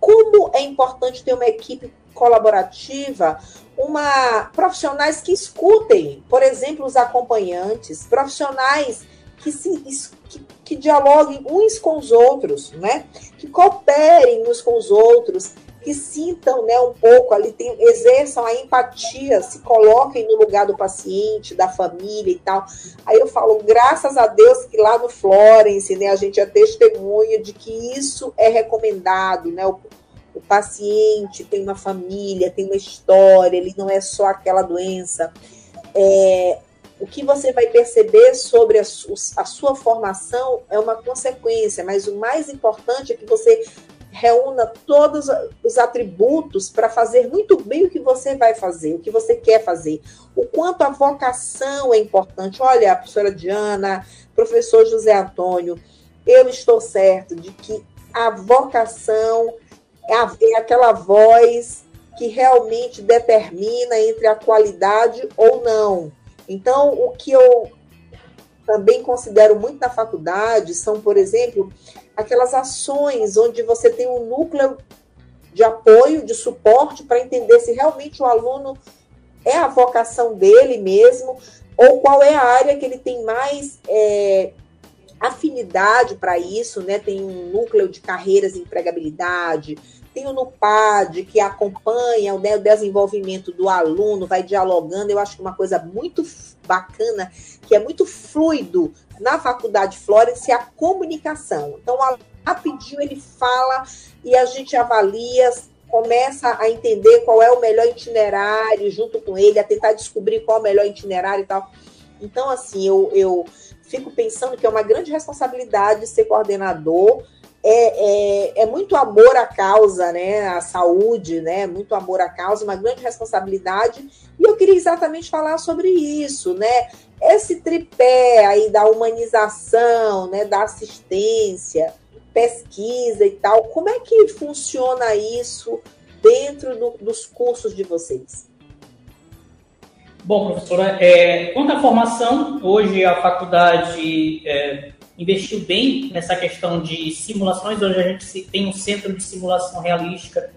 Como 0.00 0.50
é 0.52 0.62
importante 0.62 1.22
ter 1.22 1.32
uma 1.32 1.46
equipe 1.46 1.92
colaborativa, 2.14 3.38
uma 3.76 4.44
profissionais 4.52 5.20
que 5.20 5.32
escutem, 5.32 6.22
por 6.28 6.42
exemplo, 6.42 6.86
os 6.86 6.96
acompanhantes, 6.96 8.06
profissionais 8.06 9.02
que 9.38 9.52
se 9.52 9.78
que, 10.28 10.46
que 10.64 10.76
dialoguem 10.76 11.44
uns 11.48 11.78
com 11.78 11.98
os 11.98 12.10
outros, 12.10 12.72
né? 12.72 13.04
Que 13.36 13.46
cooperem 13.48 14.48
uns 14.48 14.62
com 14.62 14.76
os 14.78 14.90
outros, 14.90 15.52
que 15.84 15.92
sintam 15.92 16.64
né, 16.64 16.80
um 16.80 16.94
pouco 16.94 17.34
ali, 17.34 17.52
tem, 17.52 17.76
exerçam 17.78 18.44
a 18.44 18.54
empatia, 18.54 19.42
se 19.42 19.58
coloquem 19.58 20.26
no 20.26 20.36
lugar 20.36 20.66
do 20.66 20.74
paciente, 20.74 21.54
da 21.54 21.68
família 21.68 22.32
e 22.32 22.38
tal. 22.38 22.64
Aí 23.04 23.18
eu 23.20 23.26
falo, 23.26 23.62
graças 23.62 24.16
a 24.16 24.26
Deus 24.26 24.64
que 24.64 24.78
lá 24.78 24.96
no 24.96 25.10
Florence, 25.10 25.94
né, 25.94 26.08
a 26.08 26.16
gente 26.16 26.40
é 26.40 26.46
testemunha 26.46 27.40
de 27.40 27.52
que 27.52 27.70
isso 27.98 28.32
é 28.38 28.48
recomendado, 28.48 29.52
né? 29.52 29.66
O, 29.66 29.78
o 30.34 30.40
paciente 30.40 31.44
tem 31.44 31.62
uma 31.62 31.76
família, 31.76 32.50
tem 32.50 32.66
uma 32.66 32.76
história, 32.76 33.56
ele 33.56 33.74
não 33.76 33.88
é 33.88 34.00
só 34.00 34.26
aquela 34.26 34.62
doença. 34.62 35.32
É, 35.94 36.58
o 36.98 37.06
que 37.06 37.24
você 37.24 37.52
vai 37.52 37.66
perceber 37.68 38.34
sobre 38.34 38.78
a, 38.78 38.82
a 38.82 39.44
sua 39.44 39.74
formação 39.74 40.62
é 40.70 40.78
uma 40.78 40.96
consequência, 40.96 41.84
mas 41.84 42.06
o 42.06 42.16
mais 42.16 42.48
importante 42.48 43.12
é 43.12 43.16
que 43.16 43.26
você 43.26 43.64
reúna 44.10 44.72
todos 44.86 45.28
os 45.62 45.76
atributos 45.76 46.70
para 46.70 46.88
fazer 46.88 47.28
muito 47.28 47.60
bem 47.60 47.84
o 47.84 47.90
que 47.90 47.98
você 47.98 48.36
vai 48.36 48.54
fazer, 48.54 48.94
o 48.94 49.00
que 49.00 49.10
você 49.10 49.34
quer 49.34 49.64
fazer. 49.64 50.00
O 50.36 50.46
quanto 50.46 50.82
a 50.82 50.90
vocação 50.90 51.92
é 51.92 51.98
importante. 51.98 52.62
Olha, 52.62 52.92
a 52.92 52.96
professora 52.96 53.34
Diana, 53.34 54.06
professor 54.34 54.86
José 54.86 55.12
Antônio, 55.12 55.76
eu 56.24 56.48
estou 56.48 56.80
certo 56.80 57.34
de 57.34 57.50
que 57.50 57.84
a 58.12 58.30
vocação 58.30 59.54
é, 60.08 60.14
é 60.14 60.56
aquela 60.56 60.92
voz 60.92 61.84
que 62.16 62.28
realmente 62.28 63.02
determina 63.02 63.98
entre 63.98 64.26
a 64.26 64.34
qualidade 64.34 65.28
ou 65.36 65.62
não. 65.62 66.12
Então, 66.48 66.92
o 66.92 67.10
que 67.10 67.32
eu 67.32 67.70
também 68.66 69.02
considero 69.02 69.58
muito 69.58 69.80
na 69.80 69.90
faculdade 69.90 70.74
são, 70.74 71.00
por 71.00 71.16
exemplo, 71.16 71.72
aquelas 72.16 72.54
ações 72.54 73.36
onde 73.36 73.62
você 73.62 73.90
tem 73.90 74.06
um 74.06 74.26
núcleo 74.26 74.78
de 75.52 75.62
apoio, 75.62 76.24
de 76.24 76.34
suporte, 76.34 77.02
para 77.02 77.20
entender 77.20 77.60
se 77.60 77.72
realmente 77.72 78.22
o 78.22 78.26
aluno 78.26 78.76
é 79.44 79.56
a 79.56 79.68
vocação 79.68 80.34
dele 80.34 80.78
mesmo, 80.78 81.38
ou 81.76 82.00
qual 82.00 82.22
é 82.22 82.34
a 82.34 82.42
área 82.42 82.76
que 82.76 82.84
ele 82.84 82.98
tem 82.98 83.22
mais 83.24 83.78
é, 83.88 84.52
afinidade 85.20 86.16
para 86.16 86.38
isso, 86.38 86.82
né? 86.82 86.98
Tem 86.98 87.22
um 87.22 87.50
núcleo 87.50 87.88
de 87.88 88.00
carreiras 88.00 88.54
e 88.54 88.60
empregabilidade, 88.60 89.76
tem 90.14 90.28
o 90.28 90.32
NUPAD, 90.32 91.24
que 91.24 91.40
acompanha 91.40 92.38
né, 92.38 92.56
o 92.56 92.60
desenvolvimento 92.60 93.50
do 93.50 93.68
aluno, 93.68 94.28
vai 94.28 94.44
dialogando. 94.44 95.10
Eu 95.10 95.18
acho 95.18 95.34
que 95.34 95.42
uma 95.42 95.56
coisa 95.56 95.80
muito 95.80 96.24
bacana, 96.66 97.30
que 97.66 97.74
é 97.74 97.80
muito 97.80 98.06
fluido 98.06 98.94
na 99.20 99.40
Faculdade 99.40 99.98
Florence, 99.98 100.50
é 100.50 100.54
a 100.54 100.64
comunicação. 100.64 101.78
Então, 101.82 101.98
rapidinho 102.46 103.02
ele 103.02 103.20
fala 103.20 103.84
e 104.24 104.36
a 104.36 104.44
gente 104.44 104.76
avalia, 104.76 105.50
começa 105.88 106.56
a 106.60 106.70
entender 106.70 107.20
qual 107.20 107.42
é 107.42 107.50
o 107.50 107.60
melhor 107.60 107.86
itinerário 107.86 108.90
junto 108.90 109.20
com 109.20 109.36
ele, 109.36 109.58
a 109.58 109.64
tentar 109.64 109.94
descobrir 109.94 110.40
qual 110.40 110.58
é 110.58 110.60
o 110.60 110.62
melhor 110.62 110.86
itinerário 110.86 111.42
e 111.42 111.46
tal. 111.46 111.70
Então, 112.20 112.48
assim, 112.48 112.86
eu, 112.86 113.10
eu 113.12 113.44
fico 113.86 114.10
pensando 114.10 114.56
que 114.56 114.66
é 114.66 114.68
uma 114.68 114.82
grande 114.82 115.10
responsabilidade 115.10 116.06
ser 116.06 116.24
coordenador, 116.24 117.22
é, 117.66 117.70
é, 117.70 118.62
é, 118.62 118.66
muito 118.66 118.94
amor 118.94 119.34
à 119.36 119.46
causa, 119.46 120.12
né? 120.12 120.48
A 120.48 120.60
saúde, 120.60 121.40
né? 121.40 121.66
Muito 121.66 121.94
amor 121.94 122.20
à 122.20 122.28
causa, 122.28 122.62
uma 122.62 122.76
grande 122.76 123.02
responsabilidade. 123.02 124.06
E 124.38 124.42
eu 124.42 124.54
queria 124.54 124.74
exatamente 124.74 125.30
falar 125.30 125.56
sobre 125.56 125.88
isso, 125.88 126.52
né? 126.52 126.90
Esse 127.22 127.56
tripé 127.62 128.44
aí 128.44 128.68
da 128.68 128.84
humanização, 128.84 130.28
né? 130.28 130.44
Da 130.44 130.64
assistência, 130.64 131.94
pesquisa 132.34 133.24
e 133.24 133.30
tal. 133.30 133.64
Como 133.68 133.88
é 133.88 133.98
que 134.00 134.28
funciona 134.28 135.14
isso 135.14 135.80
dentro 136.22 136.76
do, 136.76 136.90
dos 137.00 137.24
cursos 137.24 137.74
de 137.74 137.82
vocês? 137.82 138.46
Bom, 140.26 140.52
professora, 140.52 140.96
é, 141.00 141.48
quanto 141.52 141.74
à 141.74 141.80
formação, 141.80 142.58
hoje 142.62 143.04
a 143.04 143.16
faculdade 143.16 144.40
é, 144.46 144.92
investiu 145.18 145.60
bem 145.60 146.10
nessa 146.14 146.34
questão 146.34 146.80
de 146.80 147.10
simulações. 147.10 147.82
Hoje 147.82 148.00
a 148.00 148.08
gente 148.08 148.40
tem 148.44 148.66
um 148.66 148.72
centro 148.72 149.12
de 149.12 149.22
simulação 149.22 149.82
realística 149.82 150.50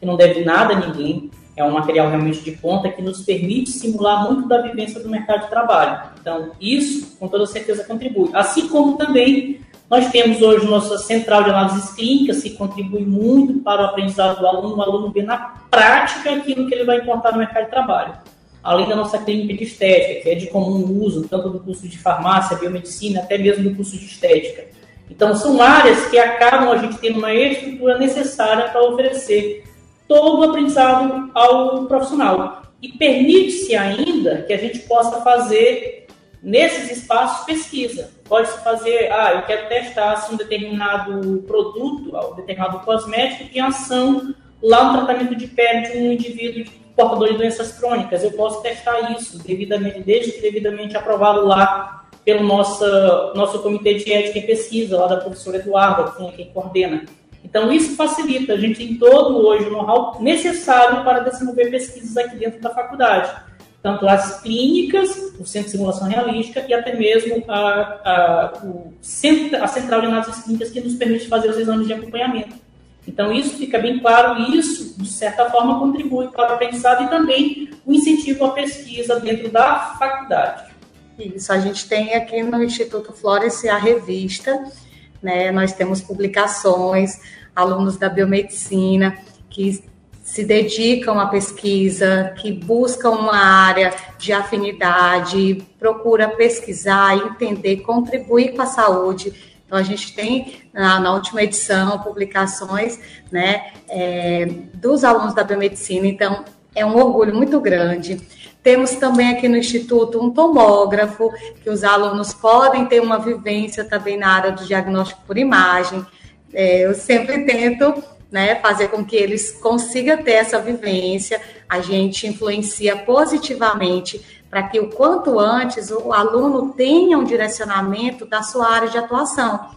que 0.00 0.06
não 0.06 0.16
deve 0.16 0.42
nada 0.46 0.72
a 0.72 0.80
ninguém. 0.80 1.30
É 1.54 1.62
um 1.62 1.72
material 1.72 2.08
realmente 2.08 2.40
de 2.40 2.52
ponta 2.52 2.88
que 2.88 3.02
nos 3.02 3.20
permite 3.20 3.68
simular 3.72 4.24
muito 4.24 4.48
da 4.48 4.62
vivência 4.62 4.98
do 4.98 5.10
mercado 5.10 5.42
de 5.42 5.50
trabalho. 5.50 6.08
Então, 6.18 6.52
isso, 6.58 7.14
com 7.18 7.28
toda 7.28 7.44
certeza, 7.44 7.84
contribui. 7.84 8.30
Assim 8.32 8.66
como 8.66 8.96
também 8.96 9.60
nós 9.90 10.10
temos 10.10 10.40
hoje 10.40 10.64
nossa 10.64 10.96
central 10.96 11.44
de 11.44 11.50
análises 11.50 11.92
clínicas, 11.92 12.42
que 12.42 12.48
contribui 12.48 13.04
muito 13.04 13.58
para 13.58 13.82
o 13.82 13.84
aprendizado 13.84 14.40
do 14.40 14.46
aluno. 14.46 14.74
O 14.74 14.82
aluno 14.82 15.10
vê 15.10 15.22
na 15.22 15.36
prática 15.70 16.32
aquilo 16.32 16.66
que 16.66 16.74
ele 16.74 16.84
vai 16.84 16.96
importar 16.96 17.32
no 17.32 17.38
mercado 17.40 17.64
de 17.64 17.70
trabalho 17.70 18.31
além 18.62 18.88
da 18.88 18.96
nossa 18.96 19.18
clínica 19.18 19.54
de 19.54 19.64
estética, 19.64 20.22
que 20.22 20.30
é 20.30 20.34
de 20.34 20.46
comum 20.46 21.02
uso, 21.02 21.26
tanto 21.28 21.50
do 21.50 21.60
curso 21.60 21.88
de 21.88 21.98
farmácia, 21.98 22.56
biomedicina, 22.56 23.20
até 23.20 23.36
mesmo 23.36 23.64
do 23.64 23.74
curso 23.74 23.96
de 23.98 24.04
estética. 24.04 24.66
Então, 25.10 25.34
são 25.34 25.60
áreas 25.60 26.06
que 26.06 26.18
acabam 26.18 26.70
a 26.70 26.78
gente 26.78 26.98
tendo 26.98 27.18
uma 27.18 27.34
estrutura 27.34 27.98
necessária 27.98 28.68
para 28.70 28.82
oferecer 28.82 29.64
todo 30.06 30.40
o 30.40 30.44
aprendizado 30.44 31.30
ao 31.34 31.86
profissional. 31.86 32.62
E 32.80 32.88
permite-se 32.88 33.74
ainda 33.74 34.42
que 34.42 34.52
a 34.52 34.58
gente 34.58 34.80
possa 34.80 35.20
fazer 35.20 36.06
nesses 36.42 36.90
espaços 36.90 37.44
pesquisa. 37.44 38.10
Pode-se 38.28 38.58
fazer, 38.64 39.12
ah, 39.12 39.34
eu 39.34 39.42
quero 39.42 39.68
testar 39.68 40.16
se 40.16 40.32
um 40.32 40.36
determinado 40.36 41.42
produto, 41.46 42.16
um 42.32 42.34
determinado 42.34 42.80
cosmético 42.80 43.50
tem 43.52 43.60
ação 43.60 44.34
lá 44.62 44.84
no 44.84 45.04
tratamento 45.04 45.36
de 45.36 45.46
pele 45.46 45.90
de 45.90 45.98
um 45.98 46.12
indivíduo 46.12 46.64
portador 46.96 47.28
de 47.28 47.38
doenças 47.38 47.72
crônicas. 47.72 48.22
Eu 48.22 48.32
posso 48.32 48.62
testar 48.62 49.12
isso 49.12 49.38
devidamente, 49.38 50.00
desde 50.00 50.32
que 50.32 50.40
devidamente 50.40 50.96
aprovado 50.96 51.46
lá 51.46 52.04
pelo 52.24 52.44
nosso, 52.44 52.84
nosso 53.34 53.60
comitê 53.60 53.94
de 53.94 54.12
ética 54.12 54.38
e 54.38 54.42
pesquisa, 54.42 54.98
lá 54.98 55.06
da 55.08 55.16
professora 55.16 55.58
Eduarda, 55.58 56.12
que 56.12 56.24
é 56.24 56.32
quem 56.32 56.50
coordena. 56.52 57.04
Então, 57.44 57.72
isso 57.72 57.96
facilita. 57.96 58.54
A 58.54 58.56
gente 58.56 58.76
tem 58.76 58.96
todo 58.96 59.46
hoje 59.46 59.66
o 59.66 59.72
know-how 59.72 60.22
necessário 60.22 61.04
para 61.04 61.20
desenvolver 61.20 61.70
pesquisas 61.70 62.16
aqui 62.16 62.36
dentro 62.36 62.60
da 62.60 62.70
faculdade. 62.70 63.32
Tanto 63.82 64.06
as 64.06 64.40
clínicas, 64.40 65.34
o 65.40 65.44
Centro 65.44 65.66
de 65.66 65.72
Simulação 65.72 66.08
Realística 66.08 66.64
e 66.68 66.72
até 66.72 66.94
mesmo 66.94 67.42
a, 67.48 68.00
a, 68.04 68.52
o 68.62 68.92
a 69.60 69.66
Central 69.66 70.00
de 70.00 70.06
Análises 70.06 70.44
Clínicas, 70.44 70.70
que 70.70 70.80
nos 70.80 70.94
permite 70.94 71.26
fazer 71.26 71.50
os 71.50 71.58
exames 71.58 71.88
de 71.88 71.92
acompanhamento. 71.92 72.54
Então, 73.06 73.32
isso 73.32 73.56
fica 73.56 73.78
bem 73.78 73.98
claro 73.98 74.40
e 74.40 74.56
isso, 74.58 75.00
de 75.00 75.08
certa 75.08 75.50
forma, 75.50 75.78
contribui 75.78 76.28
para 76.28 76.52
o 76.52 76.54
aprendizado 76.54 77.04
e 77.04 77.08
também 77.08 77.70
o 77.84 77.92
incentivo 77.92 78.44
à 78.44 78.52
pesquisa 78.52 79.18
dentro 79.18 79.50
da 79.50 79.96
faculdade. 79.98 80.72
Isso, 81.18 81.52
a 81.52 81.58
gente 81.58 81.88
tem 81.88 82.14
aqui 82.14 82.42
no 82.42 82.62
Instituto 82.62 83.12
Florence 83.12 83.68
a 83.68 83.76
revista, 83.76 84.64
né? 85.22 85.50
nós 85.50 85.72
temos 85.72 86.00
publicações, 86.00 87.20
alunos 87.54 87.96
da 87.96 88.08
biomedicina 88.08 89.18
que 89.50 89.84
se 90.22 90.44
dedicam 90.44 91.18
à 91.18 91.26
pesquisa, 91.26 92.32
que 92.40 92.52
buscam 92.52 93.10
uma 93.10 93.36
área 93.36 93.92
de 94.18 94.32
afinidade, 94.32 95.62
procura 95.78 96.28
pesquisar, 96.28 97.16
entender, 97.16 97.78
contribuir 97.78 98.54
com 98.54 98.62
a 98.62 98.66
saúde 98.66 99.51
então, 99.72 99.80
a 99.80 99.84
gente 99.84 100.14
tem 100.14 100.64
na, 100.70 101.00
na 101.00 101.14
última 101.14 101.42
edição 101.42 101.98
publicações 102.00 103.00
né, 103.30 103.72
é, 103.88 104.44
dos 104.74 105.02
alunos 105.02 105.32
da 105.32 105.42
biomedicina, 105.42 106.06
então 106.06 106.44
é 106.74 106.84
um 106.84 106.94
orgulho 106.94 107.34
muito 107.34 107.58
grande. 107.58 108.20
Temos 108.62 108.90
também 108.96 109.30
aqui 109.30 109.48
no 109.48 109.56
Instituto 109.56 110.22
um 110.22 110.30
tomógrafo, 110.30 111.32
que 111.62 111.70
os 111.70 111.84
alunos 111.84 112.34
podem 112.34 112.84
ter 112.84 113.00
uma 113.00 113.18
vivência 113.18 113.82
também 113.82 114.18
na 114.18 114.28
área 114.28 114.52
do 114.52 114.62
diagnóstico 114.62 115.22
por 115.26 115.38
imagem. 115.38 116.04
É, 116.52 116.84
eu 116.84 116.92
sempre 116.92 117.42
tento 117.46 117.94
né, 118.30 118.56
fazer 118.56 118.88
com 118.88 119.02
que 119.02 119.16
eles 119.16 119.52
consigam 119.52 120.18
ter 120.18 120.32
essa 120.32 120.58
vivência. 120.58 121.40
A 121.66 121.80
gente 121.80 122.26
influencia 122.26 122.94
positivamente 122.94 124.41
para 124.52 124.64
que 124.64 124.78
o 124.78 124.90
quanto 124.90 125.40
antes 125.40 125.90
o 125.90 126.12
aluno 126.12 126.74
tenha 126.74 127.16
um 127.16 127.24
direcionamento 127.24 128.26
da 128.26 128.42
sua 128.42 128.68
área 128.68 128.90
de 128.90 128.98
atuação. 128.98 129.70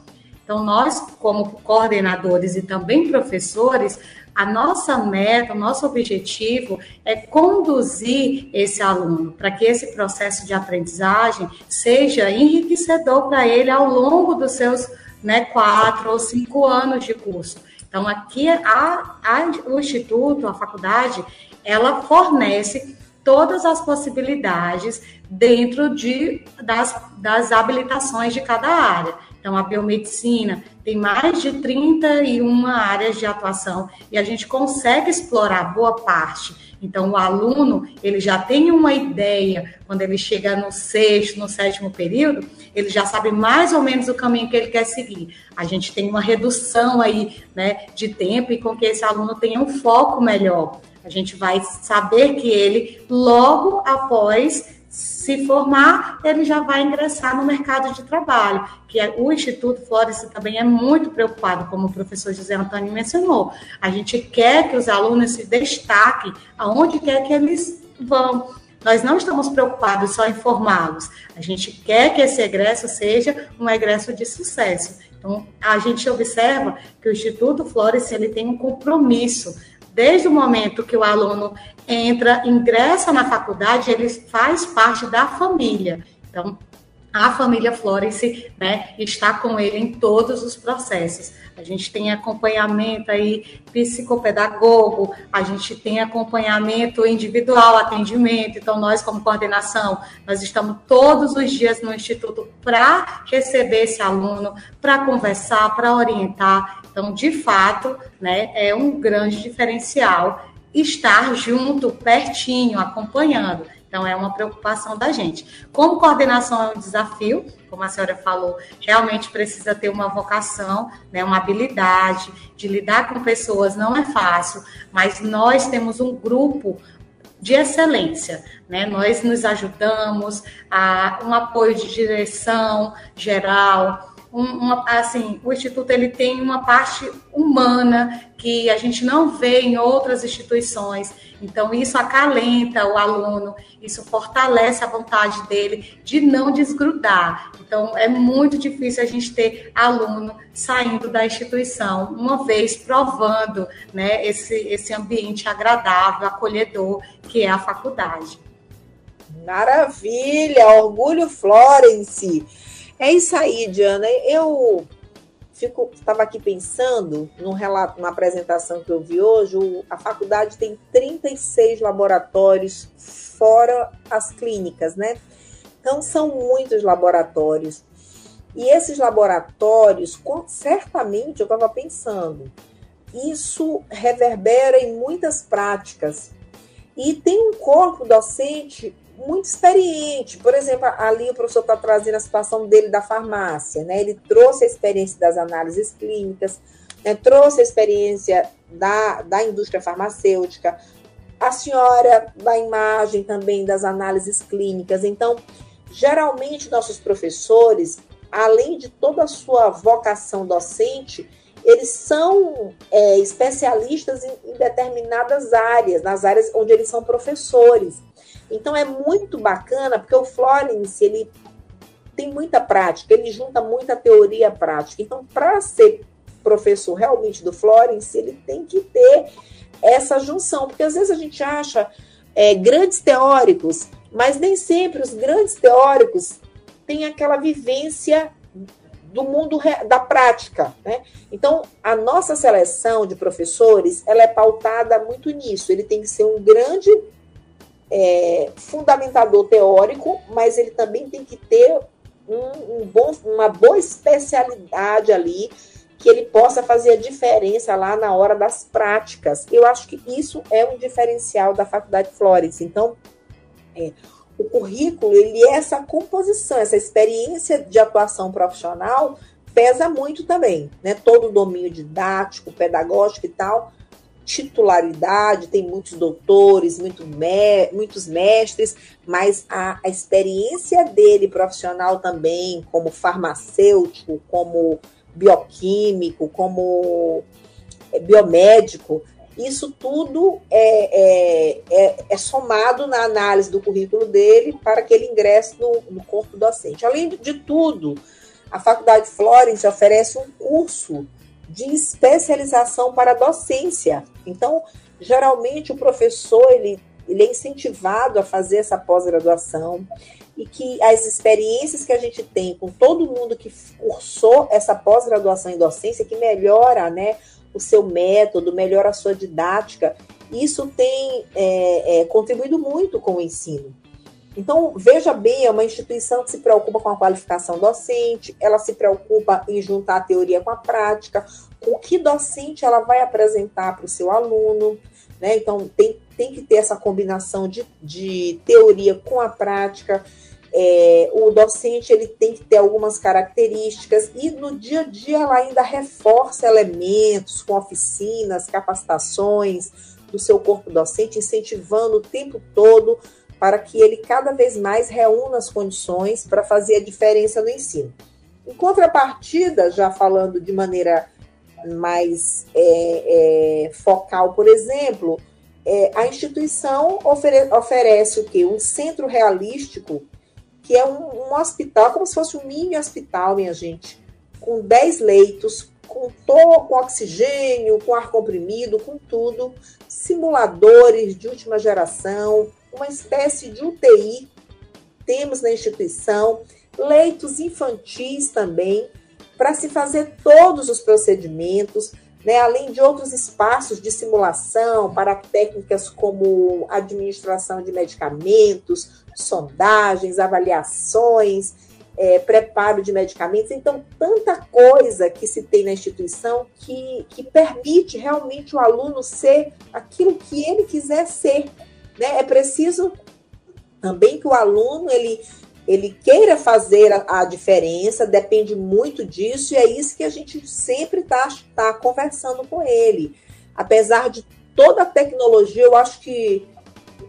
Então, 0.43 0.65
nós, 0.65 0.99
como 1.17 1.61
coordenadores 1.63 2.57
e 2.57 2.61
também 2.61 3.09
professores, 3.09 3.97
a 4.35 4.45
nossa 4.45 4.97
meta, 4.97 5.53
o 5.53 5.57
nosso 5.57 5.85
objetivo 5.85 6.77
é 7.05 7.15
conduzir 7.15 8.49
esse 8.51 8.81
aluno 8.81 9.31
para 9.31 9.49
que 9.49 9.63
esse 9.63 9.95
processo 9.95 10.45
de 10.45 10.53
aprendizagem 10.53 11.49
seja 11.69 12.29
enriquecedor 12.29 13.29
para 13.29 13.47
ele 13.47 13.69
ao 13.69 13.89
longo 13.89 14.35
dos 14.35 14.51
seus 14.51 14.91
né, 15.23 15.45
quatro 15.45 16.11
ou 16.11 16.19
cinco 16.19 16.65
anos 16.65 17.05
de 17.05 17.13
curso. 17.13 17.59
Então, 17.87 18.05
aqui 18.05 18.49
a, 18.49 19.15
a, 19.23 19.51
o 19.67 19.79
Instituto, 19.79 20.49
a 20.49 20.53
faculdade, 20.53 21.23
ela 21.63 22.01
fornece 22.01 23.04
todas 23.25 23.65
as 23.65 23.81
possibilidades 23.83 25.01
dentro 25.29 25.95
de, 25.95 26.45
das, 26.63 26.95
das 27.17 27.51
habilitações 27.51 28.33
de 28.33 28.39
cada 28.39 28.67
área. 28.67 29.15
Então, 29.39 29.57
a 29.57 29.63
biomedicina 29.63 30.63
tem 30.83 30.95
mais 30.95 31.41
de 31.41 31.53
31 31.53 32.65
áreas 32.67 33.17
de 33.17 33.25
atuação 33.25 33.89
e 34.11 34.17
a 34.17 34.23
gente 34.23 34.47
consegue 34.47 35.09
explorar 35.09 35.73
boa 35.73 35.95
parte. 35.97 36.75
Então, 36.81 37.11
o 37.11 37.17
aluno, 37.17 37.87
ele 38.03 38.19
já 38.19 38.37
tem 38.37 38.71
uma 38.71 38.93
ideia, 38.93 39.75
quando 39.87 40.01
ele 40.03 40.17
chega 40.17 40.55
no 40.55 40.71
sexto, 40.71 41.39
no 41.39 41.49
sétimo 41.49 41.89
período, 41.89 42.47
ele 42.75 42.89
já 42.89 43.05
sabe 43.05 43.31
mais 43.31 43.73
ou 43.73 43.81
menos 43.81 44.07
o 44.07 44.13
caminho 44.13 44.49
que 44.49 44.55
ele 44.55 44.67
quer 44.67 44.83
seguir. 44.83 45.35
A 45.55 45.63
gente 45.63 45.93
tem 45.93 46.09
uma 46.09 46.21
redução 46.21 47.01
aí, 47.01 47.43
né, 47.55 47.87
de 47.95 48.09
tempo 48.09 48.51
e 48.51 48.59
com 48.59 48.77
que 48.77 48.85
esse 48.85 49.03
aluno 49.03 49.35
tenha 49.35 49.59
um 49.59 49.79
foco 49.79 50.21
melhor. 50.21 50.79
A 51.05 51.09
gente 51.09 51.35
vai 51.35 51.61
saber 51.61 52.33
que 52.33 52.49
ele, 52.49 53.05
logo 53.07 53.83
após 53.85 54.75
se 54.89 55.45
formar, 55.45 56.19
ele 56.23 56.43
já 56.43 56.61
vai 56.61 56.81
ingressar 56.81 57.37
no 57.37 57.45
mercado 57.45 57.93
de 57.93 58.01
trabalho, 58.03 58.67
que 58.87 58.99
é, 58.99 59.13
o 59.17 59.31
Instituto 59.31 59.85
Florence 59.85 60.27
também 60.31 60.57
é 60.57 60.63
muito 60.63 61.11
preocupado, 61.11 61.69
como 61.69 61.87
o 61.87 61.93
professor 61.93 62.33
José 62.33 62.55
Antônio 62.55 62.91
mencionou. 62.91 63.51
A 63.79 63.91
gente 63.91 64.17
quer 64.17 64.69
que 64.69 64.75
os 64.75 64.89
alunos 64.89 65.31
se 65.31 65.45
destaquem 65.45 66.33
aonde 66.57 66.99
quer 66.99 67.21
que 67.23 67.33
eles 67.33 67.83
vão. 67.99 68.55
Nós 68.83 69.03
não 69.03 69.17
estamos 69.17 69.49
preocupados 69.49 70.15
só 70.15 70.25
em 70.27 70.33
formá-los. 70.33 71.11
A 71.35 71.41
gente 71.41 71.71
quer 71.71 72.15
que 72.15 72.21
esse 72.21 72.41
egresso 72.41 72.87
seja 72.87 73.49
um 73.59 73.69
egresso 73.69 74.11
de 74.11 74.25
sucesso. 74.25 74.99
Então, 75.19 75.45
a 75.59 75.77
gente 75.79 76.07
observa 76.09 76.77
que 77.01 77.09
o 77.09 77.11
Instituto 77.11 77.65
Flores 77.65 78.11
ele 78.11 78.29
tem 78.29 78.47
um 78.47 78.57
compromisso 78.57 79.59
desde 79.95 80.27
o 80.27 80.31
momento 80.31 80.83
que 80.83 80.97
o 80.97 81.03
aluno 81.03 81.55
entra, 81.87 82.43
ingressa 82.45 83.13
na 83.13 83.23
faculdade, 83.29 83.89
ele 83.89 84.09
faz 84.09 84.65
parte 84.65 85.07
da 85.07 85.25
família. 85.25 86.05
Então, 86.29 86.57
a 87.13 87.31
família 87.31 87.71
Florence 87.71 88.51
né, 88.59 88.93
está 88.99 89.35
com 89.35 89.57
ele 89.57 89.77
em 89.77 89.93
todos 89.93 90.43
os 90.43 90.57
processos. 90.57 91.31
A 91.55 91.63
gente 91.63 91.89
tem 91.89 92.11
acompanhamento 92.11 93.09
aí 93.09 93.61
psicopedagogo, 93.71 95.15
a 95.31 95.41
gente 95.41 95.77
tem 95.77 96.01
acompanhamento 96.01 97.07
individual, 97.07 97.77
atendimento. 97.77 98.57
Então, 98.57 98.77
nós, 98.77 99.01
como 99.01 99.21
coordenação, 99.21 99.97
nós 100.27 100.43
estamos 100.43 100.79
todos 100.85 101.37
os 101.37 101.49
dias 101.51 101.81
no 101.81 101.93
Instituto 101.93 102.49
para 102.61 103.23
receber 103.31 103.83
esse 103.83 104.01
aluno, 104.01 104.53
para 104.81 105.05
conversar, 105.05 105.73
para 105.73 105.95
orientar. 105.95 106.81
Então, 106.95 107.13
de 107.13 107.29
fato, 107.29 107.99
né, 108.21 108.51
é 108.55 108.73
um 108.73 109.01
grande 109.01 109.43
diferencial 109.43 110.47
estar 110.73 111.35
junto, 111.35 111.91
pertinho, 111.91 112.79
acompanhando. 112.79 113.65
Então, 113.85 114.07
é 114.07 114.15
uma 114.15 114.33
preocupação 114.33 114.97
da 114.97 115.11
gente. 115.11 115.67
Como 115.73 115.99
coordenação 115.99 116.63
é 116.63 116.73
um 116.73 116.79
desafio, 116.79 117.45
como 117.69 117.83
a 117.83 117.89
senhora 117.89 118.15
falou, 118.15 118.57
realmente 118.79 119.29
precisa 119.29 119.75
ter 119.75 119.89
uma 119.89 120.07
vocação, 120.07 120.89
né, 121.11 121.21
uma 121.21 121.35
habilidade 121.35 122.31
de 122.55 122.65
lidar 122.69 123.09
com 123.09 123.21
pessoas, 123.21 123.75
não 123.75 123.93
é 123.93 124.05
fácil, 124.05 124.63
mas 124.89 125.19
nós 125.19 125.67
temos 125.67 125.99
um 125.99 126.15
grupo 126.15 126.77
de 127.41 127.53
excelência, 127.53 128.43
né? 128.67 128.85
Nós 128.85 129.21
nos 129.21 129.43
ajudamos 129.43 130.43
a 130.71 131.19
um 131.23 131.33
apoio 131.33 131.75
de 131.75 131.93
direção 131.93 132.93
geral, 133.15 134.14
uma, 134.35 134.83
assim, 134.85 135.39
o 135.45 135.53
instituto 135.53 135.89
ele 135.91 136.09
tem 136.09 136.41
uma 136.41 136.65
parte 136.65 137.09
humana 137.31 138.21
que 138.37 138.69
a 138.69 138.77
gente 138.77 139.05
não 139.05 139.29
vê 139.29 139.61
em 139.61 139.77
outras 139.77 140.25
instituições. 140.25 141.13
Então 141.41 141.73
isso 141.73 141.97
acalenta 141.97 142.85
o 142.85 142.97
aluno, 142.97 143.55
isso 143.81 144.03
fortalece 144.03 144.83
a 144.83 144.87
vontade 144.87 145.47
dele 145.47 145.97
de 146.03 146.19
não 146.19 146.51
desgrudar. 146.51 147.53
Então 147.61 147.97
é 147.97 148.09
muito 148.09 148.57
difícil 148.57 149.03
a 149.03 149.05
gente 149.05 149.33
ter 149.33 149.71
aluno 149.73 150.35
saindo 150.53 151.07
da 151.07 151.25
instituição, 151.25 152.13
uma 152.13 152.45
vez 152.45 152.75
provando, 152.75 153.65
né, 153.93 154.25
esse 154.25 154.53
esse 154.53 154.93
ambiente 154.93 155.47
agradável, 155.47 156.27
acolhedor 156.27 157.01
que 157.29 157.43
é 157.43 157.49
a 157.49 157.57
faculdade. 157.57 158.37
Maravilha, 159.45 160.67
orgulho 160.67 161.29
Florence. 161.29 162.45
É 162.97 163.11
isso 163.11 163.35
aí, 163.35 163.67
Diana. 163.67 164.07
Eu 164.25 164.87
fico 165.53 165.89
estava 165.93 166.23
aqui 166.23 166.39
pensando 166.39 167.29
num 167.37 167.53
relato, 167.53 167.97
numa 167.97 168.09
apresentação 168.09 168.83
que 168.83 168.91
eu 168.91 168.99
vi 168.99 169.21
hoje, 169.21 169.57
a 169.89 169.97
faculdade 169.97 170.57
tem 170.57 170.77
36 170.91 171.79
laboratórios 171.79 172.89
fora 172.97 173.91
as 174.09 174.31
clínicas, 174.31 174.95
né? 174.95 175.17
Então 175.79 176.01
são 176.01 176.29
muitos 176.29 176.83
laboratórios. 176.83 177.83
E 178.55 178.69
esses 178.69 178.97
laboratórios, 178.97 180.19
certamente, 180.47 181.41
eu 181.41 181.45
estava 181.45 181.67
pensando, 181.67 182.49
isso 183.13 183.83
reverbera 183.89 184.77
em 184.77 184.93
muitas 184.95 185.41
práticas. 185.41 186.31
E 186.95 187.13
tem 187.13 187.49
um 187.49 187.53
corpo 187.53 188.05
docente 188.05 188.95
muito 189.17 189.45
experiente. 189.45 190.37
Por 190.37 190.53
exemplo, 190.53 190.85
ali 190.97 191.29
o 191.29 191.33
professor 191.33 191.61
está 191.61 191.77
trazendo 191.77 192.15
a 192.15 192.19
situação 192.19 192.67
dele 192.67 192.89
da 192.89 193.01
farmácia, 193.01 193.83
né? 193.83 194.01
Ele 194.01 194.19
trouxe 194.27 194.63
a 194.63 194.67
experiência 194.67 195.19
das 195.19 195.37
análises 195.37 195.93
clínicas, 195.97 196.59
né? 197.03 197.15
trouxe 197.15 197.59
a 197.59 197.63
experiência 197.63 198.49
da, 198.69 199.21
da 199.21 199.43
indústria 199.43 199.81
farmacêutica, 199.81 200.77
a 201.39 201.51
senhora 201.51 202.33
da 202.35 202.57
imagem 202.57 203.23
também 203.23 203.65
das 203.65 203.83
análises 203.83 204.41
clínicas. 204.41 205.03
Então, 205.03 205.35
geralmente, 205.91 206.71
nossos 206.71 206.97
professores, 206.97 207.99
além 208.31 208.77
de 208.77 208.89
toda 208.89 209.23
a 209.23 209.27
sua 209.27 209.69
vocação 209.69 210.45
docente, 210.45 211.29
eles 211.63 211.89
são 211.89 212.73
é, 212.91 213.17
especialistas 213.19 214.23
em, 214.23 214.33
em 214.45 214.53
determinadas 214.53 215.51
áreas, 215.51 216.03
nas 216.03 216.23
áreas 216.23 216.51
onde 216.53 216.71
eles 216.71 216.87
são 216.87 217.03
professores. 217.03 217.95
Então 218.49 218.75
é 218.75 218.85
muito 218.85 219.37
bacana, 219.37 219.99
porque 219.99 220.15
o 220.15 220.25
Florence, 220.25 221.03
ele 221.03 221.29
tem 222.15 222.31
muita 222.31 222.61
prática, 222.61 223.13
ele 223.13 223.31
junta 223.31 223.61
muita 223.61 223.95
teoria 223.95 224.49
prática. 224.49 225.01
Então, 225.01 225.25
para 225.25 225.59
ser 225.61 226.05
professor 226.43 226.93
realmente 226.93 227.43
do 227.43 227.51
Florence, 227.51 228.17
ele 228.17 228.33
tem 228.45 228.65
que 228.65 228.81
ter 228.81 229.25
essa 229.81 230.19
junção, 230.19 230.67
porque 230.67 230.83
às 230.83 230.93
vezes 230.93 231.11
a 231.11 231.15
gente 231.15 231.43
acha 231.43 231.89
é, 232.35 232.53
grandes 232.53 232.99
teóricos, 232.99 233.87
mas 234.11 234.39
nem 234.39 234.55
sempre 234.55 235.01
os 235.01 235.13
grandes 235.13 235.55
teóricos 235.55 236.39
têm 236.85 237.05
aquela 237.05 237.37
vivência 237.37 238.31
do 239.15 239.23
mundo 239.23 239.59
da 239.87 239.97
prática, 239.97 240.73
né? 240.83 241.01
Então, 241.31 241.61
a 241.81 241.95
nossa 241.95 242.35
seleção 242.35 243.05
de 243.05 243.15
professores, 243.15 244.03
ela 244.05 244.23
é 244.23 244.27
pautada 244.27 244.99
muito 244.99 245.29
nisso. 245.31 245.71
Ele 245.71 245.83
tem 245.83 246.01
que 246.01 246.07
ser 246.07 246.25
um 246.25 246.41
grande 246.41 246.91
é, 247.89 248.51
fundamentador 248.55 249.47
teórico, 249.47 250.19
mas 250.29 250.57
ele 250.57 250.71
também 250.71 251.09
tem 251.09 251.23
que 251.23 251.37
ter 251.37 251.79
um, 252.27 252.81
um 252.81 252.85
bom, 252.85 253.11
uma 253.23 253.49
boa 253.49 253.77
especialidade 253.77 255.11
ali 255.11 255.49
que 255.97 256.09
ele 256.09 256.23
possa 256.23 256.61
fazer 256.61 256.91
a 256.91 256.97
diferença 256.97 257.75
lá 257.75 257.95
na 257.95 258.13
hora 258.13 258.35
das 258.35 258.63
práticas. 258.63 259.45
Eu 259.51 259.65
acho 259.65 259.87
que 259.87 260.01
isso 260.07 260.43
é 260.51 260.65
um 260.65 260.77
diferencial 260.77 261.53
da 261.53 261.65
Faculdade 261.65 262.09
Flores. 262.11 262.59
Então, 262.61 262.95
é, 263.75 263.91
o 264.37 264.43
currículo, 264.43 265.13
ele 265.13 265.41
é 265.43 265.55
essa 265.55 265.81
composição, 265.83 266.57
essa 266.57 266.75
experiência 266.75 267.59
de 267.59 267.79
atuação 267.79 268.31
profissional 268.31 269.17
pesa 269.53 269.87
muito 269.87 270.25
também, 270.25 270.69
né? 270.83 270.93
Todo 270.93 271.27
o 271.27 271.31
domínio 271.31 271.71
didático, 271.71 272.51
pedagógico 272.51 273.25
e 273.25 273.29
tal, 273.29 273.71
titularidade, 274.25 275.47
tem 275.47 275.63
muitos 275.63 275.93
doutores, 275.93 276.79
muito 276.79 277.05
me, 277.05 277.69
muitos 277.71 278.07
mestres, 278.07 278.75
mas 279.05 279.45
a, 279.47 279.79
a, 279.85 279.87
experiência 279.87 280.83
dele 280.85 281.27
profissional 281.27 281.99
também, 281.99 282.65
como 282.71 282.89
farmacêutico, 282.89 284.19
como 284.29 284.79
bioquímico, 285.13 286.27
como 286.27 287.23
é, 287.93 287.99
biomédico, 287.99 289.03
isso 289.37 289.71
tudo 289.71 290.41
é, 290.49 291.51
é, 291.51 291.61
é, 291.69 291.95
é, 292.09 292.17
somado 292.17 292.87
na 292.87 293.03
análise 293.03 293.51
do 293.51 293.61
currículo 293.61 294.05
dele 294.05 294.57
para 294.63 294.81
que 294.81 294.93
ele 294.93 295.05
ingresse 295.05 295.55
no, 295.59 295.83
no 295.91 296.03
corpo 296.03 296.37
docente. 296.37 296.85
Além 296.85 297.09
de 297.09 297.33
tudo, 297.33 297.95
a 298.49 298.59
Faculdade 298.59 299.07
Florence 299.07 299.67
oferece 299.67 300.17
um 300.17 300.31
curso 300.39 301.05
de 301.49 301.65
especialização 301.73 302.93
para 302.93 303.13
docência. 303.13 304.03
Então, 304.25 304.63
geralmente 304.99 305.71
o 305.71 305.75
professor 305.75 306.51
ele, 306.51 306.79
ele 307.07 307.23
é 307.23 307.31
incentivado 307.31 308.19
a 308.19 308.23
fazer 308.23 308.57
essa 308.57 308.77
pós-graduação 308.77 309.85
e 310.37 310.45
que 310.45 310.81
as 310.83 311.05
experiências 311.05 311.85
que 311.85 311.93
a 311.93 311.97
gente 311.97 312.21
tem 312.21 312.55
com 312.55 312.69
todo 312.69 313.05
mundo 313.05 313.37
que 313.37 313.51
cursou 313.77 314.47
essa 314.51 314.75
pós-graduação 314.75 315.51
em 315.51 315.57
docência, 315.57 316.03
que 316.03 316.17
melhora 316.17 316.89
né, 316.89 317.15
o 317.53 317.59
seu 317.59 317.83
método, 317.83 318.53
melhora 318.53 318.89
a 318.89 318.93
sua 318.93 319.15
didática, 319.15 319.95
isso 320.31 320.67
tem 320.75 321.25
é, 321.33 322.01
é, 322.01 322.05
contribuído 322.05 322.59
muito 322.59 322.99
com 322.99 323.15
o 323.15 323.21
ensino. 323.21 323.73
Então, 324.37 324.73
veja 324.75 325.13
bem, 325.13 325.45
é 325.45 325.51
uma 325.51 325.63
instituição 325.63 326.23
que 326.23 326.31
se 326.31 326.39
preocupa 326.39 326.79
com 326.79 326.89
a 326.89 326.97
qualificação 326.97 327.57
docente, 327.57 328.35
ela 328.39 328.59
se 328.59 328.73
preocupa 328.73 329.45
em 329.47 329.61
juntar 329.61 329.97
a 329.97 330.01
teoria 330.01 330.41
com 330.41 330.49
a 330.49 330.57
prática, 330.57 331.25
o 331.65 331.79
que 331.79 331.97
docente 331.97 332.65
ela 332.65 332.81
vai 332.81 333.01
apresentar 333.01 333.75
para 333.75 333.85
o 333.85 333.89
seu 333.89 334.11
aluno, 334.11 334.77
né? 335.21 335.37
Então, 335.37 335.69
tem, 335.75 335.97
tem 336.17 336.33
que 336.33 336.41
ter 336.41 336.55
essa 336.55 336.75
combinação 336.75 337.47
de, 337.47 337.65
de 337.81 338.39
teoria 338.45 338.95
com 338.95 339.21
a 339.21 339.29
prática. 339.29 340.03
É, 340.53 341.09
o 341.13 341.31
docente 341.31 341.91
ele 341.91 342.07
tem 342.07 342.33
que 342.33 342.43
ter 342.43 342.57
algumas 342.57 342.97
características 342.97 344.11
e 344.15 344.31
no 344.31 344.57
dia 344.57 344.81
a 344.81 344.83
dia 344.83 345.17
ela 345.17 345.35
ainda 345.35 345.61
reforça 345.61 346.47
elementos 346.47 347.41
com 347.41 347.55
oficinas, 347.55 348.45
capacitações 348.45 349.71
do 350.11 350.19
seu 350.19 350.39
corpo 350.39 350.69
docente, 350.69 351.19
incentivando 351.19 351.97
o 351.97 352.01
tempo 352.01 352.41
todo 352.53 352.97
para 353.45 353.59
que 353.59 353.79
ele 353.79 353.97
cada 353.97 354.31
vez 354.31 354.57
mais 354.57 354.89
reúna 354.89 355.37
as 355.37 355.51
condições 355.51 356.25
para 356.25 356.43
fazer 356.43 356.77
a 356.77 356.83
diferença 356.83 357.43
no 357.43 357.49
ensino. 357.49 357.93
Em 358.47 358.55
contrapartida, 358.55 359.69
já 359.69 359.91
falando 359.91 360.41
de 360.41 360.51
maneira 360.51 361.07
mais 361.75 362.47
é, 362.55 363.65
é, 363.67 363.71
focal, 363.71 364.33
por 364.33 364.47
exemplo, 364.47 365.19
é, 365.63 365.91
a 365.93 366.07
instituição 366.07 366.97
ofere 367.03 367.53
oferece 367.53 368.19
o 368.19 368.23
quê? 368.23 368.47
Um 368.47 368.59
centro 368.59 369.05
realístico, 369.05 370.01
que 370.63 370.75
é 370.75 370.83
um, 370.83 371.27
um, 371.27 371.35
hospital, 371.35 371.93
como 371.93 372.07
se 372.07 372.15
fosse 372.15 372.35
um 372.35 372.47
mini 372.47 372.75
hospital, 372.75 373.35
minha 373.35 373.53
gente, 373.53 374.03
com 374.39 374.59
10 374.59 375.01
leitos, 375.01 375.69
com, 375.87 376.09
com 376.25 376.75
oxigênio, 376.77 377.77
com 377.85 377.93
ar 377.93 378.09
comprimido, 378.09 378.79
com 378.79 378.97
tudo, 378.97 379.53
simuladores 379.87 381.15
de 381.15 381.27
última 381.27 381.59
geração, 381.59 382.49
uma 382.75 382.87
espécie 382.87 383.49
de 383.49 383.63
UTI 383.63 384.29
temos 385.05 385.41
na 385.41 385.51
instituição, 385.51 386.41
leitos 386.77 387.39
infantis 387.39 388.29
também, 388.29 388.89
para 389.37 389.53
se 389.53 389.69
fazer 389.69 390.15
todos 390.23 390.69
os 390.69 390.79
procedimentos, 390.79 391.91
né, 392.23 392.39
além 392.39 392.71
de 392.71 392.81
outros 392.81 393.13
espaços 393.13 393.79
de 393.79 393.91
simulação 393.91 394.93
para 394.93 395.15
técnicas 395.15 395.89
como 395.89 396.65
administração 396.69 397.61
de 397.61 397.71
medicamentos, 397.71 399.05
sondagens, 399.15 400.17
avaliações, 400.17 401.53
é, 401.97 402.19
preparo 402.19 402.81
de 402.81 402.91
medicamentos. 402.91 403.51
Então, 403.51 403.83
tanta 403.97 404.37
coisa 404.37 405.09
que 405.09 405.27
se 405.27 405.43
tem 405.43 405.63
na 405.63 405.71
instituição 405.71 406.45
que, 406.55 407.05
que 407.09 407.23
permite 407.23 407.97
realmente 407.97 408.55
o 408.55 408.59
aluno 408.59 409.01
ser 409.03 409.53
aquilo 409.71 410.15
que 410.15 410.43
ele 410.43 410.63
quiser 410.63 411.05
ser. 411.07 411.45
Né? 411.97 412.19
É 412.19 412.23
preciso 412.23 412.91
também 413.81 414.19
que 414.19 414.27
o 414.27 414.33
aluno 414.33 414.89
ele 414.89 415.21
ele 415.67 415.97
queira 416.03 416.37
fazer 416.37 416.93
a, 416.93 417.21
a, 417.21 417.25
diferença, 417.25 418.05
depende 418.05 418.55
muito 418.55 419.03
disso, 419.03 419.53
e 419.53 419.57
é 419.57 419.65
isso 419.65 419.97
que 419.97 420.03
a 420.03 420.09
gente 420.09 420.47
sempre 420.47 420.99
está 420.99 421.27
tá 421.55 421.73
conversando 421.73 422.47
com 422.47 422.61
ele. 422.61 423.15
Apesar 423.55 424.09
de 424.09 424.23
toda 424.55 424.83
a 424.83 424.85
tecnologia, 424.85 425.63
eu 425.63 425.75
acho 425.75 426.01
que 426.01 426.47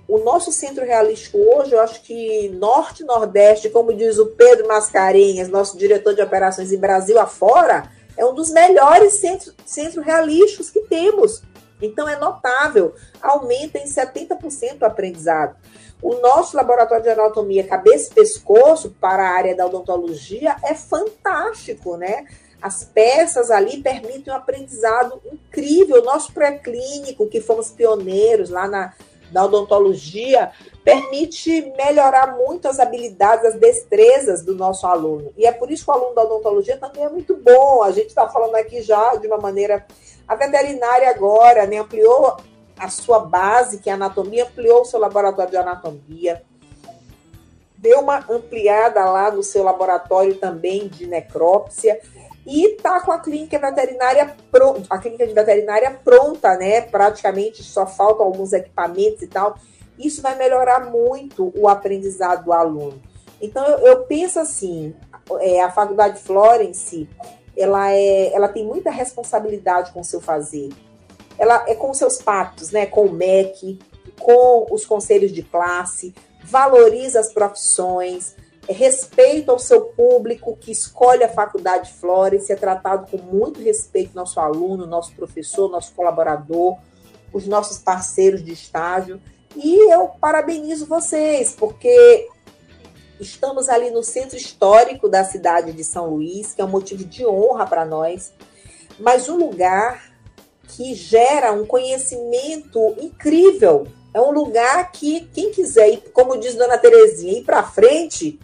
o 0.08 0.18
nosso 0.18 0.50
centro 0.52 0.84
realístico 0.84 1.38
hoje, 1.38 1.72
eu 1.72 1.80
acho 1.80 2.02
que 2.02 2.48
Norte 2.50 3.04
Nordeste, 3.04 3.68
como 3.68 3.92
diz 3.92 4.18
o 4.18 4.26
Pedro 4.26 4.68
Mascarenhas, 4.68 5.48
nosso 5.48 5.76
diretor 5.76 6.14
de 6.14 6.22
operações 6.22 6.72
em 6.72 6.78
Brasil 6.78 7.18
afora, 7.18 7.90
é 8.16 8.24
um 8.24 8.34
dos 8.34 8.50
melhores 8.50 9.14
centros 9.14 9.54
centro 9.66 10.00
realísticos 10.00 10.70
que 10.70 10.80
temos. 10.80 11.42
Então 11.80 12.08
é 12.08 12.16
notável, 12.16 12.94
aumenta 13.20 13.78
em 13.78 13.84
70% 13.84 14.82
o 14.82 14.84
aprendizado. 14.84 15.56
O 16.02 16.14
nosso 16.20 16.56
laboratório 16.56 17.02
de 17.02 17.10
anatomia 17.10 17.66
cabeça 17.66 18.10
e 18.10 18.14
pescoço 18.14 18.94
para 19.00 19.28
a 19.28 19.32
área 19.32 19.54
da 19.54 19.66
odontologia 19.66 20.56
é 20.62 20.74
fantástico, 20.74 21.96
né? 21.96 22.26
As 22.60 22.84
peças 22.84 23.50
ali 23.50 23.82
permitem 23.82 24.32
um 24.32 24.36
aprendizado 24.36 25.20
incrível. 25.30 26.00
O 26.00 26.04
nosso 26.04 26.32
pré-clínico, 26.32 27.28
que 27.28 27.40
fomos 27.40 27.70
pioneiros 27.70 28.50
lá 28.50 28.66
na, 28.66 28.92
na 29.32 29.44
odontologia, 29.44 30.50
permite 30.84 31.72
melhorar 31.76 32.36
muito 32.36 32.68
as 32.68 32.78
habilidades, 32.78 33.44
as 33.44 33.54
destrezas 33.60 34.42
do 34.42 34.54
nosso 34.54 34.86
aluno. 34.86 35.32
E 35.36 35.46
é 35.46 35.52
por 35.52 35.70
isso 35.70 35.84
que 35.84 35.90
o 35.90 35.94
aluno 35.94 36.14
da 36.14 36.22
odontologia 36.22 36.76
também 36.76 37.04
é 37.04 37.08
muito 37.08 37.36
bom. 37.36 37.82
A 37.82 37.90
gente 37.90 38.08
está 38.08 38.28
falando 38.28 38.54
aqui 38.54 38.82
já 38.82 39.16
de 39.16 39.26
uma 39.26 39.38
maneira. 39.38 39.86
A 40.28 40.34
veterinária 40.34 41.10
agora 41.10 41.66
né, 41.66 41.78
ampliou 41.78 42.36
a 42.78 42.88
sua 42.88 43.20
base, 43.20 43.78
que 43.78 43.88
é 43.88 43.92
a 43.92 43.96
anatomia, 43.96 44.44
ampliou 44.44 44.82
o 44.82 44.84
seu 44.84 45.00
laboratório 45.00 45.50
de 45.50 45.56
anatomia, 45.56 46.42
deu 47.78 48.00
uma 48.00 48.24
ampliada 48.28 49.04
lá 49.04 49.30
no 49.30 49.42
seu 49.42 49.62
laboratório 49.62 50.36
também 50.36 50.88
de 50.88 51.06
necrópsia 51.06 52.00
e 52.46 52.74
está 52.74 53.00
com 53.00 53.10
a 53.10 53.18
clínica 53.18 53.58
veterinária 53.58 54.34
pronta, 54.50 54.86
a 54.88 54.98
clínica 54.98 55.26
de 55.26 55.34
veterinária 55.34 55.90
pronta, 56.04 56.56
né? 56.56 56.80
Praticamente 56.80 57.62
só 57.62 57.86
faltam 57.86 58.24
alguns 58.24 58.52
equipamentos 58.52 59.22
e 59.22 59.26
tal. 59.26 59.56
Isso 59.98 60.22
vai 60.22 60.36
melhorar 60.36 60.90
muito 60.90 61.52
o 61.56 61.68
aprendizado 61.68 62.44
do 62.44 62.52
aluno. 62.52 63.02
Então 63.40 63.66
eu, 63.66 63.78
eu 63.78 64.04
penso 64.04 64.38
assim, 64.38 64.94
é, 65.40 65.62
a 65.62 65.70
faculdade 65.70 66.20
Florence, 66.20 67.08
ela 67.56 67.90
é, 67.90 68.32
ela 68.32 68.48
tem 68.48 68.64
muita 68.64 68.90
responsabilidade 68.90 69.92
com 69.92 70.00
o 70.00 70.04
seu 70.04 70.20
fazer 70.20 70.70
ela 71.38 71.64
é 71.66 71.74
com 71.74 71.92
seus 71.92 72.20
pactos, 72.20 72.70
né, 72.70 72.86
com 72.86 73.06
o 73.06 73.12
MEC, 73.12 73.78
com 74.20 74.66
os 74.70 74.86
conselhos 74.86 75.32
de 75.32 75.42
classe, 75.42 76.14
valoriza 76.42 77.20
as 77.20 77.32
profissões, 77.32 78.34
respeita 78.68 79.52
o 79.52 79.58
seu 79.58 79.82
público 79.86 80.56
que 80.56 80.72
escolhe 80.72 81.22
a 81.22 81.28
faculdade 81.28 81.92
Flores, 81.94 82.50
é 82.50 82.56
tratado 82.56 83.10
com 83.10 83.18
muito 83.18 83.60
respeito 83.60 84.14
nosso 84.14 84.40
aluno, 84.40 84.86
nosso 84.86 85.14
professor, 85.14 85.70
nosso 85.70 85.92
colaborador, 85.94 86.76
os 87.32 87.46
nossos 87.46 87.78
parceiros 87.78 88.44
de 88.44 88.52
estágio. 88.52 89.20
E 89.54 89.92
eu 89.92 90.08
parabenizo 90.20 90.86
vocês, 90.86 91.54
porque 91.56 92.28
estamos 93.20 93.68
ali 93.68 93.90
no 93.90 94.02
centro 94.02 94.36
histórico 94.36 95.08
da 95.08 95.24
cidade 95.24 95.72
de 95.72 95.84
São 95.84 96.10
Luís, 96.10 96.52
que 96.52 96.60
é 96.60 96.64
um 96.64 96.68
motivo 96.68 97.04
de 97.04 97.24
honra 97.24 97.66
para 97.66 97.84
nós, 97.84 98.32
mas 98.98 99.28
um 99.28 99.36
lugar 99.36 100.12
que 100.68 100.94
gera 100.94 101.52
um 101.52 101.64
conhecimento 101.64 102.94
incrível. 103.00 103.86
É 104.12 104.20
um 104.20 104.30
lugar 104.30 104.90
que 104.92 105.28
quem 105.32 105.52
quiser, 105.52 105.90
ir, 105.90 106.02
como 106.12 106.38
diz 106.38 106.54
Dona 106.54 106.78
Terezinha, 106.78 107.38
ir 107.38 107.44
para 107.44 107.62
frente, 107.62 108.38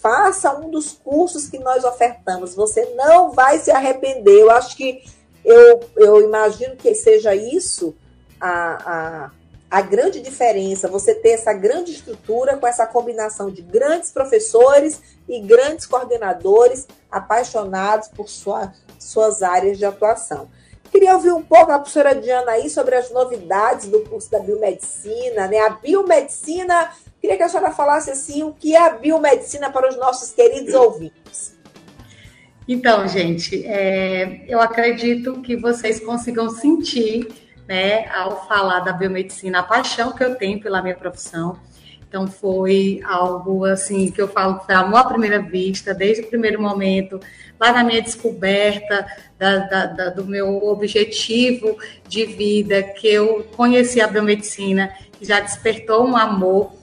faça 0.00 0.54
um 0.58 0.70
dos 0.70 0.92
cursos 0.92 1.48
que 1.48 1.58
nós 1.58 1.84
ofertamos. 1.84 2.54
Você 2.54 2.84
não 2.96 3.32
vai 3.32 3.58
se 3.58 3.70
arrepender. 3.70 4.40
Eu 4.40 4.50
acho 4.50 4.76
que 4.76 5.04
eu, 5.44 5.80
eu 5.96 6.20
imagino 6.22 6.76
que 6.76 6.94
seja 6.94 7.34
isso 7.34 7.94
a, 8.40 8.50
a, 8.50 9.30
a 9.70 9.80
grande 9.80 10.20
diferença, 10.20 10.88
você 10.88 11.14
ter 11.14 11.30
essa 11.30 11.52
grande 11.52 11.92
estrutura 11.92 12.56
com 12.56 12.66
essa 12.66 12.86
combinação 12.86 13.50
de 13.50 13.62
grandes 13.62 14.10
professores 14.10 15.00
e 15.28 15.40
grandes 15.40 15.86
coordenadores 15.86 16.86
apaixonados 17.10 18.08
por 18.08 18.28
sua, 18.28 18.72
suas 18.98 19.42
áreas 19.42 19.78
de 19.78 19.84
atuação. 19.84 20.48
Queria 20.90 21.14
ouvir 21.14 21.32
um 21.32 21.42
pouco 21.42 21.72
a 21.72 21.78
professora 21.78 22.14
Diana 22.14 22.52
aí 22.52 22.68
sobre 22.68 22.94
as 22.94 23.10
novidades 23.10 23.88
do 23.88 24.00
curso 24.00 24.30
da 24.30 24.38
biomedicina, 24.38 25.48
né? 25.48 25.58
A 25.60 25.70
biomedicina, 25.70 26.90
queria 27.22 27.36
que 27.36 27.42
a 27.44 27.48
senhora 27.48 27.70
falasse 27.70 28.10
assim, 28.10 28.42
o 28.42 28.52
que 28.52 28.74
é 28.74 28.84
a 28.84 28.90
biomedicina 28.90 29.70
para 29.70 29.88
os 29.88 29.96
nossos 29.96 30.32
queridos 30.32 30.74
ouvintes. 30.74 31.56
Então, 32.66 33.06
gente, 33.06 33.64
é, 33.64 34.44
eu 34.48 34.60
acredito 34.60 35.40
que 35.40 35.56
vocês 35.56 36.00
consigam 36.00 36.50
sentir, 36.50 37.28
né, 37.68 38.08
ao 38.08 38.46
falar 38.48 38.80
da 38.80 38.92
biomedicina, 38.92 39.60
a 39.60 39.62
paixão 39.62 40.12
que 40.12 40.22
eu 40.22 40.34
tenho 40.34 40.60
pela 40.60 40.82
minha 40.82 40.96
profissão. 40.96 41.58
Então, 42.08 42.26
foi 42.26 43.00
algo 43.04 43.64
assim 43.64 44.10
que 44.10 44.20
eu 44.20 44.28
falo 44.28 44.58
que 44.58 44.66
foi 44.66 44.74
amor 44.74 44.98
à 44.98 45.04
primeira 45.04 45.40
vista, 45.40 45.94
desde 45.94 46.24
o 46.24 46.26
primeiro 46.26 46.60
momento 46.60 47.20
lá 47.58 47.72
na 47.72 47.84
minha 47.84 48.02
descoberta 48.02 49.06
da, 49.38 49.58
da, 49.58 49.86
da, 49.86 50.10
do 50.10 50.24
meu 50.24 50.64
objetivo 50.64 51.78
de 52.08 52.26
vida, 52.26 52.82
que 52.82 53.06
eu 53.06 53.44
conheci 53.56 54.00
a 54.00 54.08
biomedicina, 54.08 54.92
que 55.12 55.24
já 55.24 55.38
despertou 55.38 56.04
um 56.04 56.16
amor. 56.16 56.81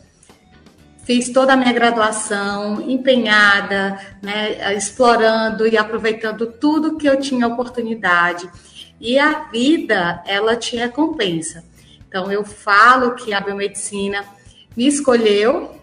Fiz 1.10 1.30
toda 1.30 1.54
a 1.54 1.58
minha 1.58 1.74
graduação 1.74 2.88
empenhada, 2.88 4.00
né, 4.22 4.76
explorando 4.76 5.66
e 5.66 5.76
aproveitando 5.76 6.46
tudo 6.46 7.00
que 7.00 7.10
eu 7.10 7.20
tinha 7.20 7.48
oportunidade. 7.48 8.48
E 9.02 9.18
a 9.18 9.46
vida, 9.46 10.22
ela 10.28 10.56
te 10.56 10.76
recompensa. 10.76 11.64
Então, 12.08 12.32
eu 12.32 12.46
falo 12.46 13.16
que 13.16 13.34
a 13.34 13.42
biomedicina 13.42 14.24
me 14.78 14.86
escolheu 14.86 15.82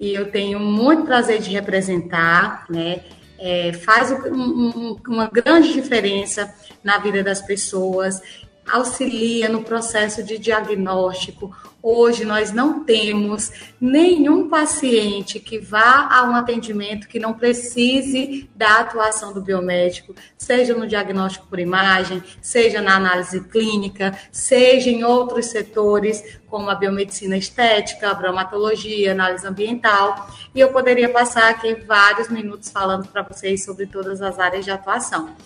e 0.00 0.14
eu 0.14 0.30
tenho 0.30 0.58
muito 0.58 1.04
prazer 1.04 1.42
de 1.42 1.50
representar, 1.50 2.64
né? 2.70 3.02
é, 3.38 3.74
faz 3.74 4.10
um, 4.10 4.34
um, 4.34 5.00
uma 5.06 5.26
grande 5.26 5.74
diferença 5.74 6.50
na 6.82 6.96
vida 6.96 7.22
das 7.22 7.42
pessoas, 7.42 8.22
auxilia 8.70 9.48
no 9.48 9.62
processo 9.62 10.22
de 10.22 10.38
diagnóstico. 10.38 11.54
Hoje 11.82 12.24
nós 12.24 12.50
não 12.50 12.82
temos 12.82 13.52
nenhum 13.78 14.48
paciente 14.48 15.38
que 15.38 15.58
vá 15.58 16.08
a 16.10 16.24
um 16.24 16.34
atendimento 16.34 17.06
que 17.06 17.18
não 17.18 17.34
precise 17.34 18.48
da 18.56 18.80
atuação 18.80 19.34
do 19.34 19.42
biomédico, 19.42 20.14
seja 20.38 20.72
no 20.72 20.86
diagnóstico 20.86 21.46
por 21.46 21.58
imagem, 21.58 22.22
seja 22.40 22.80
na 22.80 22.96
análise 22.96 23.38
clínica, 23.48 24.18
seja 24.32 24.88
em 24.88 25.04
outros 25.04 25.46
setores, 25.46 26.38
como 26.46 26.70
a 26.70 26.74
biomedicina 26.74 27.36
estética, 27.36 28.10
a 28.10 28.14
bromatologia, 28.14 29.12
análise 29.12 29.46
ambiental. 29.46 30.30
E 30.54 30.60
eu 30.60 30.72
poderia 30.72 31.10
passar 31.10 31.50
aqui 31.50 31.74
vários 31.74 32.30
minutos 32.30 32.70
falando 32.70 33.08
para 33.08 33.20
vocês 33.20 33.62
sobre 33.62 33.84
todas 33.84 34.22
as 34.22 34.38
áreas 34.38 34.64
de 34.64 34.70
atuação. 34.70 35.36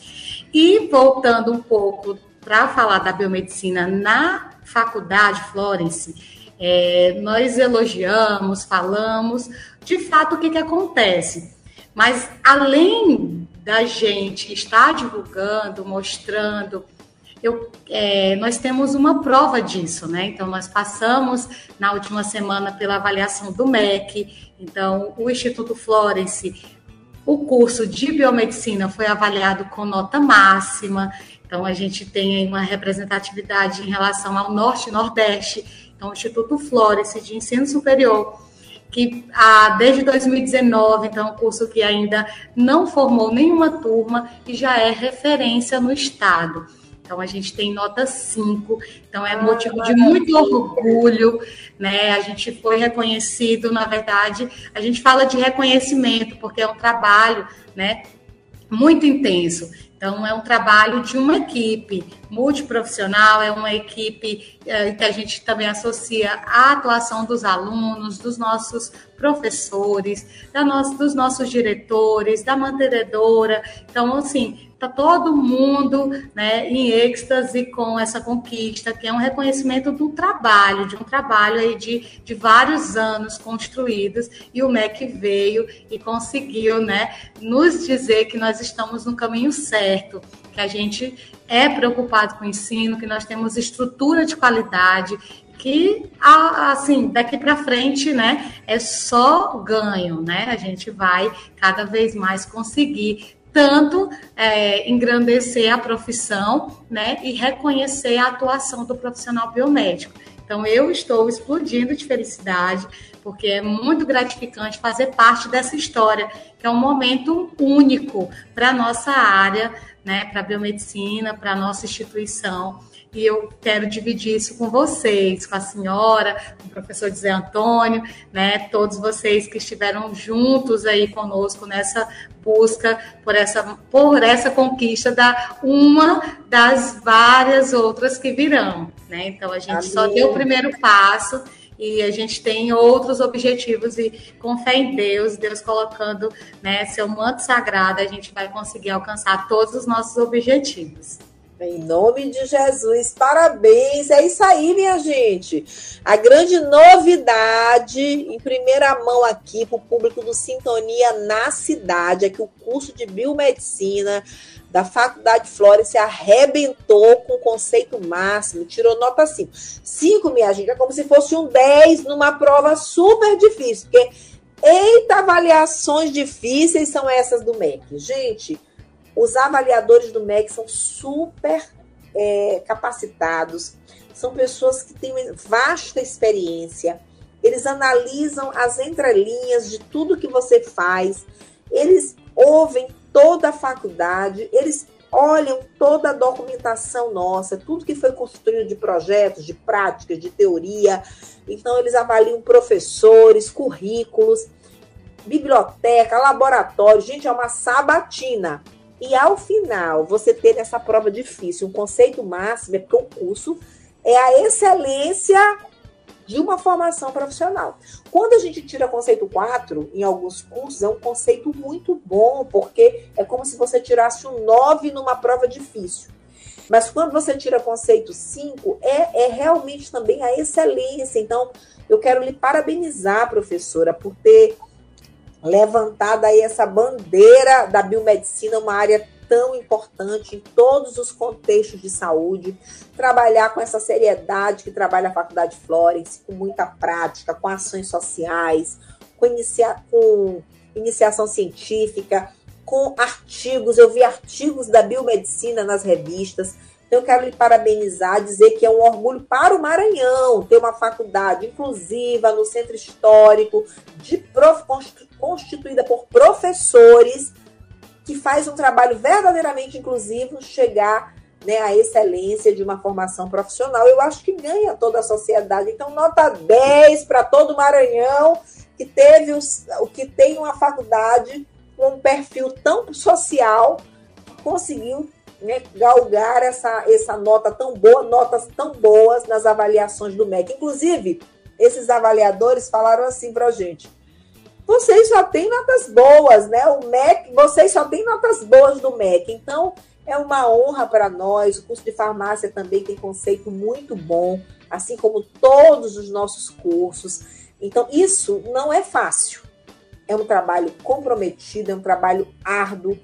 E 0.54 0.88
voltando 0.88 1.52
um 1.52 1.60
pouco 1.60 2.16
para 2.40 2.68
falar 2.68 2.98
da 2.98 3.12
biomedicina 3.12 3.86
na 3.86 4.50
faculdade 4.64 5.42
Florence, 5.52 6.14
É, 6.60 7.20
nós 7.22 7.56
elogiamos, 7.56 8.64
falamos, 8.64 9.48
de 9.84 9.96
fato, 10.00 10.34
o 10.34 10.38
que, 10.38 10.50
que 10.50 10.58
acontece. 10.58 11.54
Mas 11.94 12.28
além 12.42 13.46
da 13.62 13.84
gente 13.84 14.52
estar 14.52 14.92
divulgando, 14.92 15.84
mostrando, 15.84 16.84
eu, 17.40 17.70
é, 17.88 18.34
nós 18.36 18.58
temos 18.58 18.96
uma 18.96 19.22
prova 19.22 19.62
disso, 19.62 20.08
né? 20.08 20.24
Então, 20.24 20.48
nós 20.48 20.66
passamos 20.66 21.48
na 21.78 21.92
última 21.92 22.24
semana 22.24 22.72
pela 22.72 22.96
avaliação 22.96 23.52
do 23.52 23.64
MEC, 23.64 24.52
então, 24.58 25.14
o 25.16 25.30
Instituto 25.30 25.76
Florence, 25.76 26.60
o 27.24 27.44
curso 27.46 27.86
de 27.86 28.10
biomedicina 28.10 28.88
foi 28.88 29.06
avaliado 29.06 29.66
com 29.66 29.84
nota 29.84 30.18
máxima, 30.18 31.12
então, 31.48 31.64
a 31.64 31.72
gente 31.72 32.04
tem 32.04 32.36
aí 32.36 32.46
uma 32.46 32.60
representatividade 32.60 33.80
em 33.80 33.90
relação 33.90 34.36
ao 34.36 34.52
Norte 34.52 34.90
e 34.90 34.92
Nordeste, 34.92 35.64
então, 35.96 36.10
o 36.10 36.12
Instituto 36.12 36.58
Florence 36.58 37.18
de 37.22 37.34
Ensino 37.34 37.66
Superior 37.66 38.46
que 38.90 39.24
ah, 39.34 39.76
desde 39.78 40.02
2019, 40.02 41.08
então, 41.08 41.28
é 41.28 41.30
um 41.30 41.34
curso 41.34 41.68
que 41.68 41.82
ainda 41.82 42.26
não 42.56 42.86
formou 42.86 43.32
nenhuma 43.32 43.80
turma 43.80 44.30
e 44.46 44.54
já 44.54 44.78
é 44.78 44.90
referência 44.90 45.80
no 45.80 45.92
estado. 45.92 46.66
Então, 47.02 47.20
a 47.20 47.26
gente 47.26 47.54
tem 47.54 47.72
nota 47.72 48.04
5, 48.04 48.78
então 49.08 49.26
é 49.26 49.40
motivo 49.40 49.82
de 49.82 49.94
muito 49.94 50.36
orgulho, 50.36 51.40
né? 51.78 52.10
A 52.10 52.20
gente 52.20 52.52
foi 52.52 52.76
reconhecido, 52.76 53.72
na 53.72 53.86
verdade, 53.86 54.48
a 54.74 54.80
gente 54.80 55.00
fala 55.00 55.24
de 55.24 55.38
reconhecimento, 55.38 56.36
porque 56.36 56.60
é 56.60 56.66
um 56.66 56.74
trabalho, 56.74 57.48
né? 57.74 58.02
Muito 58.70 59.06
intenso. 59.06 59.70
Então, 59.98 60.24
é 60.24 60.32
um 60.32 60.40
trabalho 60.40 61.02
de 61.02 61.18
uma 61.18 61.38
equipe 61.38 62.04
multiprofissional, 62.30 63.42
é 63.42 63.50
uma 63.50 63.72
equipe 63.72 64.58
é, 64.66 64.92
que 64.92 65.04
a 65.04 65.10
gente 65.10 65.44
também 65.44 65.66
associa 65.66 66.34
à 66.46 66.72
atuação 66.72 67.24
dos 67.24 67.44
alunos, 67.44 68.18
dos 68.18 68.38
nossos 68.38 68.92
professores, 69.16 70.48
da 70.52 70.64
nossa, 70.64 70.94
dos 70.96 71.14
nossos 71.14 71.50
diretores, 71.50 72.42
da 72.42 72.56
mantenedora. 72.56 73.62
Então, 73.90 74.14
assim, 74.14 74.68
está 74.78 74.88
todo 74.88 75.36
mundo 75.36 76.08
né, 76.32 76.68
em 76.68 76.90
êxtase 76.90 77.66
com 77.66 77.98
essa 77.98 78.20
conquista, 78.20 78.92
que 78.92 79.08
é 79.08 79.12
um 79.12 79.16
reconhecimento 79.16 79.90
do 79.90 80.10
trabalho, 80.10 80.86
de 80.86 80.94
um 80.94 81.02
trabalho 81.02 81.58
aí 81.58 81.74
de, 81.74 82.20
de 82.24 82.34
vários 82.34 82.96
anos 82.96 83.36
construídos, 83.36 84.30
e 84.54 84.62
o 84.62 84.68
MEC 84.68 85.06
veio 85.08 85.66
e 85.90 85.98
conseguiu 85.98 86.80
né, 86.80 87.12
nos 87.40 87.84
dizer 87.86 88.26
que 88.26 88.38
nós 88.38 88.60
estamos 88.60 89.04
no 89.04 89.16
caminho 89.16 89.50
certo, 89.50 90.22
que 90.52 90.60
a 90.60 90.68
gente 90.68 91.34
é 91.48 91.68
preocupado 91.68 92.34
com 92.34 92.44
o 92.44 92.48
ensino, 92.48 92.98
que 92.98 93.06
nós 93.06 93.24
temos 93.24 93.56
estrutura 93.56 94.24
de 94.26 94.36
qualidade, 94.36 95.18
que 95.58 96.06
assim 96.20 97.08
daqui 97.08 97.36
para 97.36 97.56
frente, 97.56 98.12
né, 98.12 98.52
é 98.66 98.78
só 98.78 99.58
ganho, 99.58 100.20
né? 100.20 100.46
A 100.48 100.56
gente 100.56 100.90
vai 100.90 101.32
cada 101.56 101.84
vez 101.84 102.14
mais 102.14 102.46
conseguir 102.46 103.36
tanto 103.52 104.08
é, 104.36 104.88
engrandecer 104.88 105.72
a 105.72 105.78
profissão 105.78 106.78
né, 106.88 107.18
e 107.24 107.32
reconhecer 107.32 108.16
a 108.18 108.28
atuação 108.28 108.84
do 108.84 108.94
profissional 108.94 109.50
biomédico. 109.50 110.12
Então, 110.44 110.64
eu 110.64 110.90
estou 110.90 111.28
explodindo 111.28 111.94
de 111.94 112.06
felicidade, 112.06 112.86
porque 113.22 113.48
é 113.48 113.60
muito 113.60 114.06
gratificante 114.06 114.78
fazer 114.78 115.08
parte 115.08 115.48
dessa 115.48 115.76
história, 115.76 116.30
que 116.58 116.66
é 116.66 116.70
um 116.70 116.78
momento 116.78 117.50
único 117.60 118.30
para 118.54 118.72
nossa 118.72 119.10
área, 119.10 119.74
né, 120.04 120.26
para 120.26 120.40
a 120.40 120.44
biomedicina, 120.44 121.34
para 121.34 121.52
a 121.52 121.56
nossa 121.56 121.86
instituição 121.86 122.80
e 123.12 123.24
eu 123.24 123.48
quero 123.60 123.88
dividir 123.88 124.36
isso 124.36 124.56
com 124.58 124.70
vocês, 124.70 125.46
com 125.46 125.56
a 125.56 125.60
senhora, 125.60 126.36
com 126.58 126.66
o 126.66 126.70
professor 126.70 127.08
José 127.08 127.30
Antônio, 127.30 128.02
né, 128.32 128.68
todos 128.70 128.98
vocês 128.98 129.46
que 129.46 129.58
estiveram 129.58 130.14
juntos 130.14 130.84
aí 130.84 131.08
conosco 131.08 131.66
nessa 131.66 132.06
busca 132.42 132.98
por 133.24 133.34
essa, 133.34 133.62
por 133.90 134.22
essa 134.22 134.50
conquista 134.50 135.10
da 135.10 135.56
uma 135.62 136.38
das 136.48 137.00
várias 137.02 137.72
outras 137.72 138.18
que 138.18 138.32
virão, 138.32 138.92
né? 139.08 139.28
Então 139.28 139.52
a 139.52 139.58
gente 139.58 139.72
Amém. 139.72 139.90
só 139.90 140.06
deu 140.06 140.30
o 140.30 140.34
primeiro 140.34 140.78
passo 140.78 141.42
e 141.78 142.02
a 142.02 142.10
gente 142.10 142.42
tem 142.42 142.72
outros 142.72 143.20
objetivos 143.20 143.98
e 143.98 144.10
com 144.38 144.58
fé 144.58 144.76
em 144.76 144.96
Deus, 144.96 145.36
Deus 145.36 145.60
colocando 145.60 146.32
né, 146.60 146.84
seu 146.86 147.06
manto 147.06 147.40
sagrado, 147.40 148.00
a 148.00 148.06
gente 148.06 148.32
vai 148.34 148.50
conseguir 148.50 148.90
alcançar 148.90 149.46
todos 149.48 149.74
os 149.74 149.86
nossos 149.86 150.16
objetivos. 150.16 151.18
Em 151.60 151.80
nome 151.80 152.30
de 152.30 152.46
Jesus, 152.46 153.12
parabéns. 153.18 154.10
É 154.10 154.24
isso 154.24 154.44
aí, 154.44 154.72
minha 154.74 154.96
gente. 154.98 155.64
A 156.04 156.14
grande 156.14 156.60
novidade, 156.60 158.00
em 158.00 158.38
primeira 158.38 159.04
mão 159.04 159.24
aqui 159.24 159.66
para 159.66 159.74
o 159.74 159.80
público 159.80 160.22
do 160.22 160.32
Sintonia 160.32 161.14
na 161.26 161.50
cidade, 161.50 162.26
é 162.26 162.30
que 162.30 162.40
o 162.40 162.46
curso 162.46 162.92
de 162.94 163.06
biomedicina 163.06 164.22
da 164.70 164.84
Faculdade 164.84 165.48
Flores 165.48 165.94
arrebentou 165.94 167.16
com 167.22 167.34
o 167.34 167.38
conceito 167.38 167.98
máximo, 168.06 168.66
tirou 168.66 168.98
nota 168.98 169.26
5. 169.26 169.50
5, 169.52 170.30
minha 170.30 170.52
gente, 170.52 170.70
é 170.70 170.74
como 170.74 170.92
se 170.92 171.04
fosse 171.04 171.34
um 171.34 171.46
10 171.46 172.04
numa 172.04 172.32
prova 172.32 172.76
super 172.76 173.36
difícil, 173.38 173.88
porque 173.90 174.10
eita, 174.62 175.16
avaliações 175.16 176.12
difíceis 176.12 176.90
são 176.90 177.08
essas 177.08 177.42
do 177.42 177.54
MEC. 177.54 177.98
Gente, 177.98 178.60
os 179.16 179.36
avaliadores 179.36 180.12
do 180.12 180.20
MEC 180.20 180.52
são 180.52 180.68
super 180.68 181.64
é, 182.14 182.62
capacitados, 182.66 183.74
são 184.12 184.34
pessoas 184.34 184.82
que 184.82 184.92
têm 184.92 185.14
vasta 185.34 186.00
experiência, 186.00 187.00
eles 187.42 187.66
analisam 187.66 188.50
as 188.54 188.78
entrelinhas 188.78 189.70
de 189.70 189.78
tudo 189.78 190.18
que 190.18 190.28
você 190.28 190.60
faz, 190.60 191.24
eles 191.70 192.16
ouvem 192.34 192.88
toda 193.12 193.50
a 193.50 193.52
faculdade, 193.52 194.48
eles 194.52 194.86
olham 195.10 195.60
toda 195.78 196.10
a 196.10 196.12
documentação 196.12 197.12
nossa, 197.12 197.56
tudo 197.56 197.84
que 197.84 197.94
foi 197.94 198.12
construído 198.12 198.68
de 198.68 198.76
projetos, 198.76 199.44
de 199.44 199.54
práticas, 199.54 200.18
de 200.18 200.30
teoria. 200.30 201.02
Então, 201.48 201.78
eles 201.78 201.94
avaliam 201.94 202.40
professores, 202.42 203.50
currículos, 203.50 204.46
biblioteca, 205.24 206.18
laboratório. 206.18 207.00
Gente, 207.00 207.26
é 207.26 207.32
uma 207.32 207.48
sabatina. 207.48 208.62
E 209.00 209.14
ao 209.14 209.36
final, 209.36 210.04
você 210.04 210.34
ter 210.34 210.58
essa 210.58 210.78
prova 210.78 211.10
difícil, 211.10 211.68
um 211.68 211.72
conceito 211.72 212.22
máximo, 212.22 212.76
é 212.76 212.78
porque 212.80 212.96
o 212.96 213.24
curso 213.26 213.58
é 214.04 214.16
a 214.16 214.42
excelência 214.42 215.58
de 216.28 216.38
uma 216.38 216.58
formação 216.58 217.10
profissional. 217.10 217.78
Quando 218.10 218.34
a 218.34 218.38
gente 218.38 218.60
tira 218.60 218.86
conceito 218.86 219.26
4, 219.26 219.90
em 219.94 220.02
alguns 220.02 220.42
cursos, 220.42 220.82
é 220.82 220.88
um 220.88 221.00
conceito 221.00 221.56
muito 221.56 222.00
bom, 222.04 222.44
porque 222.44 223.06
é 223.16 223.24
como 223.24 223.46
se 223.46 223.56
você 223.56 223.80
tirasse 223.80 224.26
um 224.26 224.44
9 224.44 224.92
numa 224.92 225.16
prova 225.16 225.48
difícil. 225.48 226.10
Mas 226.68 226.90
quando 226.90 227.12
você 227.12 227.34
tira 227.34 227.58
conceito 227.58 228.12
5, 228.12 228.78
é, 228.82 229.24
é 229.24 229.28
realmente 229.28 229.90
também 229.90 230.22
a 230.22 230.38
excelência. 230.38 231.18
Então, 231.18 231.50
eu 231.88 231.98
quero 231.98 232.22
lhe 232.22 232.34
parabenizar, 232.34 233.30
professora, 233.30 233.94
por 233.94 234.14
ter 234.22 234.54
levantada 235.42 236.26
aí 236.26 236.40
essa 236.40 236.66
bandeira 236.66 237.64
da 237.66 237.82
biomedicina, 237.82 238.58
uma 238.58 238.74
área 238.74 239.08
tão 239.28 239.54
importante 239.54 240.36
em 240.36 240.40
todos 240.40 240.96
os 240.96 241.12
contextos 241.12 241.80
de 241.80 241.90
saúde, 241.90 242.56
trabalhar 242.96 243.52
com 243.54 243.60
essa 243.60 243.78
seriedade 243.78 244.64
que 244.64 244.70
trabalha 244.70 245.08
a 245.08 245.12
Faculdade 245.12 245.56
Florence, 245.56 246.20
com 246.26 246.32
muita 246.32 246.66
prática, 246.66 247.34
com 247.34 247.46
ações 247.46 247.88
sociais, 247.88 248.78
com, 249.16 249.26
inicia 249.26 249.76
com 249.90 250.42
iniciação 250.74 251.26
científica, 251.26 252.32
com 252.64 252.94
artigos. 252.98 253.78
Eu 253.78 253.90
vi 253.90 254.02
artigos 254.02 254.68
da 254.68 254.82
biomedicina 254.82 255.64
nas 255.64 255.82
revistas. 255.82 256.54
Então, 256.86 257.00
eu 257.00 257.04
quero 257.04 257.26
lhe 257.26 257.32
parabenizar, 257.32 258.24
dizer 258.24 258.52
que 258.52 258.64
é 258.64 258.70
um 258.70 258.80
orgulho 258.80 259.20
para 259.20 259.54
o 259.54 259.60
Maranhão 259.60 260.42
ter 260.42 260.56
uma 260.56 260.72
faculdade 260.72 261.46
inclusiva 261.46 262.32
no 262.32 262.46
centro 262.46 262.74
histórico, 262.74 263.66
de 263.98 264.16
prof, 264.16 264.64
constituída 265.18 265.84
por 265.84 266.06
professores, 266.06 267.32
que 268.08 268.14
faz 268.14 268.48
um 268.48 268.54
trabalho 268.54 268.98
verdadeiramente 268.98 269.76
inclusivo, 269.76 270.40
chegar 270.40 271.14
né, 271.44 271.58
à 271.58 271.76
excelência 271.76 272.54
de 272.54 272.62
uma 272.62 272.80
formação 272.80 273.28
profissional. 273.28 273.86
Eu 273.86 274.00
acho 274.00 274.24
que 274.24 274.32
ganha 274.32 274.74
toda 274.74 275.00
a 275.00 275.02
sociedade. 275.02 275.70
Então, 275.70 275.90
nota 275.90 276.30
10 276.30 277.04
para 277.04 277.22
todo 277.22 277.54
Maranhão, 277.54 278.40
que 278.78 278.86
teve 278.86 279.34
o 279.34 279.86
que 279.86 280.06
tem 280.06 280.38
uma 280.38 280.54
faculdade 280.54 281.46
com 281.76 281.88
um 281.88 282.00
perfil 282.00 282.50
tão 282.50 282.94
social, 282.94 283.76
conseguiu 284.42 285.10
né, 285.42 285.62
galgar 285.76 286.42
essa, 286.42 286.84
essa 286.88 287.14
nota 287.14 287.52
tão 287.52 287.74
boa, 287.74 288.04
notas 288.04 288.48
tão 288.56 288.72
boas 288.72 289.26
nas 289.26 289.44
avaliações 289.44 290.14
do 290.14 290.24
MEC. 290.24 290.54
Inclusive, 290.54 291.20
esses 291.58 291.90
avaliadores 291.90 292.70
falaram 292.70 293.04
assim 293.04 293.34
para 293.34 293.48
a 293.48 293.50
gente: 293.50 293.86
vocês 294.68 295.08
só 295.08 295.24
têm 295.24 295.48
notas 295.48 295.88
boas, 295.88 296.46
né? 296.46 296.66
O 296.66 296.88
MEC, 296.88 297.32
vocês 297.32 297.72
só 297.72 297.86
têm 297.86 298.04
notas 298.04 298.44
boas 298.44 298.78
do 298.82 298.94
MEC. 298.94 299.32
Então, 299.32 299.72
é 300.06 300.14
uma 300.18 300.46
honra 300.46 300.86
para 300.86 301.08
nós. 301.08 301.58
O 301.58 301.62
curso 301.62 301.82
de 301.82 301.90
farmácia 301.90 302.52
também 302.52 302.84
tem 302.84 302.94
conceito 302.94 303.50
muito 303.50 303.96
bom. 303.96 304.38
assim 304.68 304.98
como 304.98 305.22
todos 305.22 305.96
os 305.96 306.10
nossos 306.10 306.50
cursos. 306.50 307.22
Então, 307.58 307.88
isso 307.90 308.42
não 308.52 308.70
é 308.70 308.82
fácil. 308.82 309.40
É 310.06 310.14
um 310.14 310.26
trabalho 310.26 310.70
comprometido, 310.84 311.70
é 311.70 311.74
um 311.74 311.80
trabalho 311.80 312.28
árduo, 312.44 312.98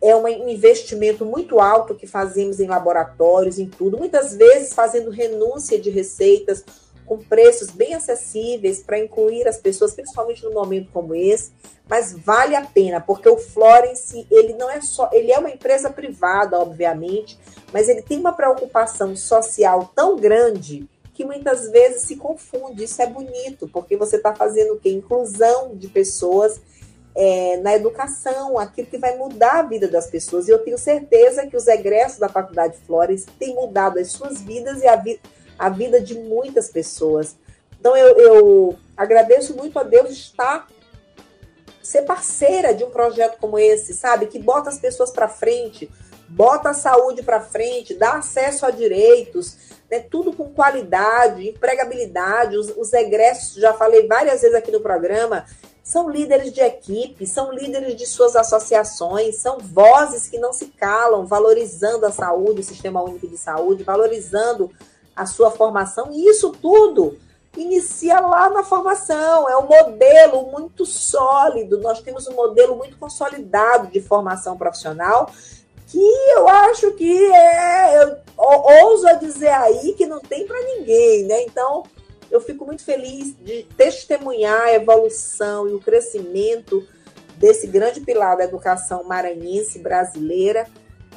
é 0.00 0.14
um 0.14 0.28
investimento 0.48 1.26
muito 1.26 1.58
alto 1.58 1.96
que 1.96 2.06
fazemos 2.06 2.60
em 2.60 2.68
laboratórios, 2.68 3.58
em 3.58 3.68
tudo, 3.68 3.98
muitas 3.98 4.36
vezes 4.36 4.72
fazendo 4.72 5.10
renúncia 5.10 5.80
de 5.80 5.90
receitas 5.90 6.64
com 7.08 7.18
preços 7.18 7.70
bem 7.70 7.94
acessíveis 7.94 8.82
para 8.82 8.98
incluir 8.98 9.48
as 9.48 9.56
pessoas, 9.56 9.94
principalmente 9.94 10.44
num 10.44 10.52
momento 10.52 10.90
como 10.92 11.14
esse, 11.14 11.50
mas 11.88 12.12
vale 12.12 12.54
a 12.54 12.66
pena, 12.66 13.00
porque 13.00 13.28
o 13.28 13.38
Florence, 13.38 14.26
ele 14.30 14.52
não 14.52 14.68
é 14.68 14.80
só, 14.82 15.08
ele 15.10 15.32
é 15.32 15.38
uma 15.38 15.50
empresa 15.50 15.88
privada, 15.88 16.58
obviamente, 16.58 17.38
mas 17.72 17.88
ele 17.88 18.02
tem 18.02 18.18
uma 18.18 18.32
preocupação 18.32 19.16
social 19.16 19.90
tão 19.96 20.16
grande 20.16 20.86
que 21.14 21.24
muitas 21.24 21.68
vezes 21.70 22.02
se 22.02 22.14
confunde. 22.14 22.84
Isso 22.84 23.00
é 23.02 23.06
bonito, 23.06 23.68
porque 23.68 23.96
você 23.96 24.16
está 24.16 24.34
fazendo 24.34 24.74
o 24.74 24.78
quê? 24.78 24.90
Inclusão 24.90 25.74
de 25.74 25.88
pessoas 25.88 26.60
é, 27.16 27.56
na 27.56 27.74
educação, 27.74 28.56
aquilo 28.56 28.86
que 28.86 28.98
vai 28.98 29.16
mudar 29.16 29.58
a 29.58 29.62
vida 29.62 29.88
das 29.88 30.06
pessoas. 30.06 30.46
E 30.46 30.52
eu 30.52 30.60
tenho 30.60 30.78
certeza 30.78 31.46
que 31.46 31.56
os 31.56 31.66
egressos 31.66 32.18
da 32.18 32.28
Faculdade 32.28 32.76
Flores 32.86 33.26
têm 33.38 33.54
mudado 33.54 33.98
as 33.98 34.12
suas 34.12 34.40
vidas 34.40 34.82
e 34.82 34.86
a, 34.86 34.94
vi 34.94 35.20
a 35.58 35.68
vida 35.68 36.00
de 36.00 36.14
muitas 36.14 36.68
pessoas. 36.68 37.36
Então 37.78 37.96
eu, 37.96 38.16
eu 38.18 38.78
agradeço 38.96 39.54
muito 39.56 39.78
a 39.78 39.82
Deus 39.82 40.10
estar 40.10 40.66
ser 41.82 42.02
parceira 42.02 42.74
de 42.74 42.84
um 42.84 42.90
projeto 42.90 43.38
como 43.40 43.58
esse, 43.58 43.94
sabe? 43.94 44.26
Que 44.26 44.38
bota 44.38 44.68
as 44.68 44.78
pessoas 44.78 45.10
para 45.10 45.26
frente, 45.26 45.90
bota 46.28 46.68
a 46.68 46.74
saúde 46.74 47.22
para 47.22 47.40
frente, 47.40 47.94
dá 47.94 48.16
acesso 48.16 48.66
a 48.66 48.70
direitos, 48.70 49.56
né? 49.90 50.00
tudo 50.00 50.34
com 50.34 50.50
qualidade, 50.50 51.48
empregabilidade. 51.48 52.58
Os, 52.58 52.68
os 52.76 52.92
egressos, 52.92 53.54
já 53.54 53.72
falei 53.72 54.06
várias 54.06 54.42
vezes 54.42 54.54
aqui 54.54 54.70
no 54.70 54.80
programa, 54.80 55.46
são 55.82 56.10
líderes 56.10 56.52
de 56.52 56.60
equipe, 56.60 57.26
são 57.26 57.50
líderes 57.50 57.96
de 57.96 58.04
suas 58.04 58.36
associações, 58.36 59.36
são 59.36 59.56
vozes 59.58 60.28
que 60.28 60.38
não 60.38 60.52
se 60.52 60.66
calam, 60.66 61.24
valorizando 61.24 62.04
a 62.04 62.12
saúde, 62.12 62.60
o 62.60 62.64
Sistema 62.64 63.02
Único 63.02 63.26
de 63.26 63.38
Saúde, 63.38 63.82
valorizando 63.82 64.70
a 65.18 65.26
sua 65.26 65.50
formação, 65.50 66.10
e 66.12 66.30
isso 66.30 66.50
tudo 66.62 67.18
inicia 67.56 68.20
lá 68.20 68.48
na 68.48 68.62
formação, 68.62 69.48
é 69.48 69.56
um 69.56 69.66
modelo 69.66 70.50
muito 70.50 70.86
sólido, 70.86 71.80
nós 71.80 72.00
temos 72.00 72.28
um 72.28 72.34
modelo 72.34 72.76
muito 72.76 72.96
consolidado 72.96 73.88
de 73.88 74.00
formação 74.00 74.56
profissional, 74.56 75.28
que 75.88 75.98
eu 76.36 76.48
acho 76.48 76.92
que 76.92 77.32
é, 77.32 78.02
eu 78.02 78.16
ouso 78.38 79.06
dizer 79.18 79.48
aí 79.48 79.94
que 79.94 80.06
não 80.06 80.20
tem 80.20 80.46
para 80.46 80.60
ninguém, 80.60 81.24
né? 81.24 81.42
Então, 81.42 81.82
eu 82.30 82.40
fico 82.40 82.64
muito 82.64 82.84
feliz 82.84 83.34
de 83.40 83.64
testemunhar 83.76 84.64
a 84.64 84.74
evolução 84.74 85.66
e 85.66 85.72
o 85.72 85.80
crescimento 85.80 86.86
desse 87.38 87.66
grande 87.66 88.00
pilar 88.00 88.36
da 88.36 88.44
educação 88.44 89.02
maranhense 89.04 89.78
brasileira, 89.78 90.66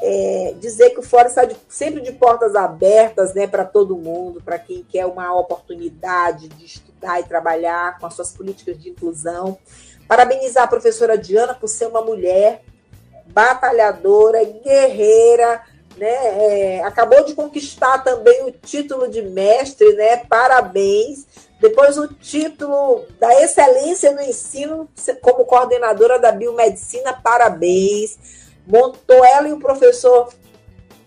é, 0.02 0.56
dizer 0.60 0.90
que 0.92 1.00
o 1.00 1.04
Fórum 1.04 1.28
está 1.28 1.46
de, 1.46 1.56
sempre 1.70 2.02
de 2.02 2.12
portas 2.12 2.56
abertas 2.56 3.34
né, 3.34 3.46
para 3.46 3.64
todo 3.64 3.96
mundo, 3.96 4.42
para 4.42 4.58
quem 4.58 4.84
quer 4.84 5.06
uma 5.06 5.34
oportunidade 5.38 6.48
de 6.50 6.66
estudar 6.66 7.20
e 7.20 7.24
trabalhar 7.24 8.00
com 8.00 8.08
as 8.08 8.14
suas 8.16 8.32
políticas 8.32 8.82
de 8.82 8.90
inclusão. 8.90 9.58
Parabenizar 10.08 10.64
a 10.64 10.68
professora 10.68 11.18
Diana 11.18 11.54
por 11.54 11.68
ser 11.68 11.88
uma 11.88 12.02
mulher 12.02 12.64
batalhadora, 13.28 14.44
guerreira, 14.44 15.62
né? 15.98 16.78
É, 16.80 16.84
acabou 16.84 17.24
de 17.24 17.36
conquistar 17.36 18.00
também 18.00 18.44
o 18.46 18.52
título 18.52 19.08
de 19.08 19.22
mestre, 19.22 19.94
né? 19.94 20.18
Parabéns. 20.18 21.28
Depois 21.62 21.98
o 21.98 22.08
título 22.08 23.06
da 23.20 23.42
excelência 23.42 24.12
no 24.12 24.22
ensino 24.22 24.90
como 25.22 25.46
coordenadora 25.46 26.18
da 26.18 26.32
biomedicina, 26.32 27.14
parabéns 27.14 28.41
montou 28.66 29.24
ela 29.26 29.48
e 29.48 29.54
o 29.54 29.60
professor 29.60 30.30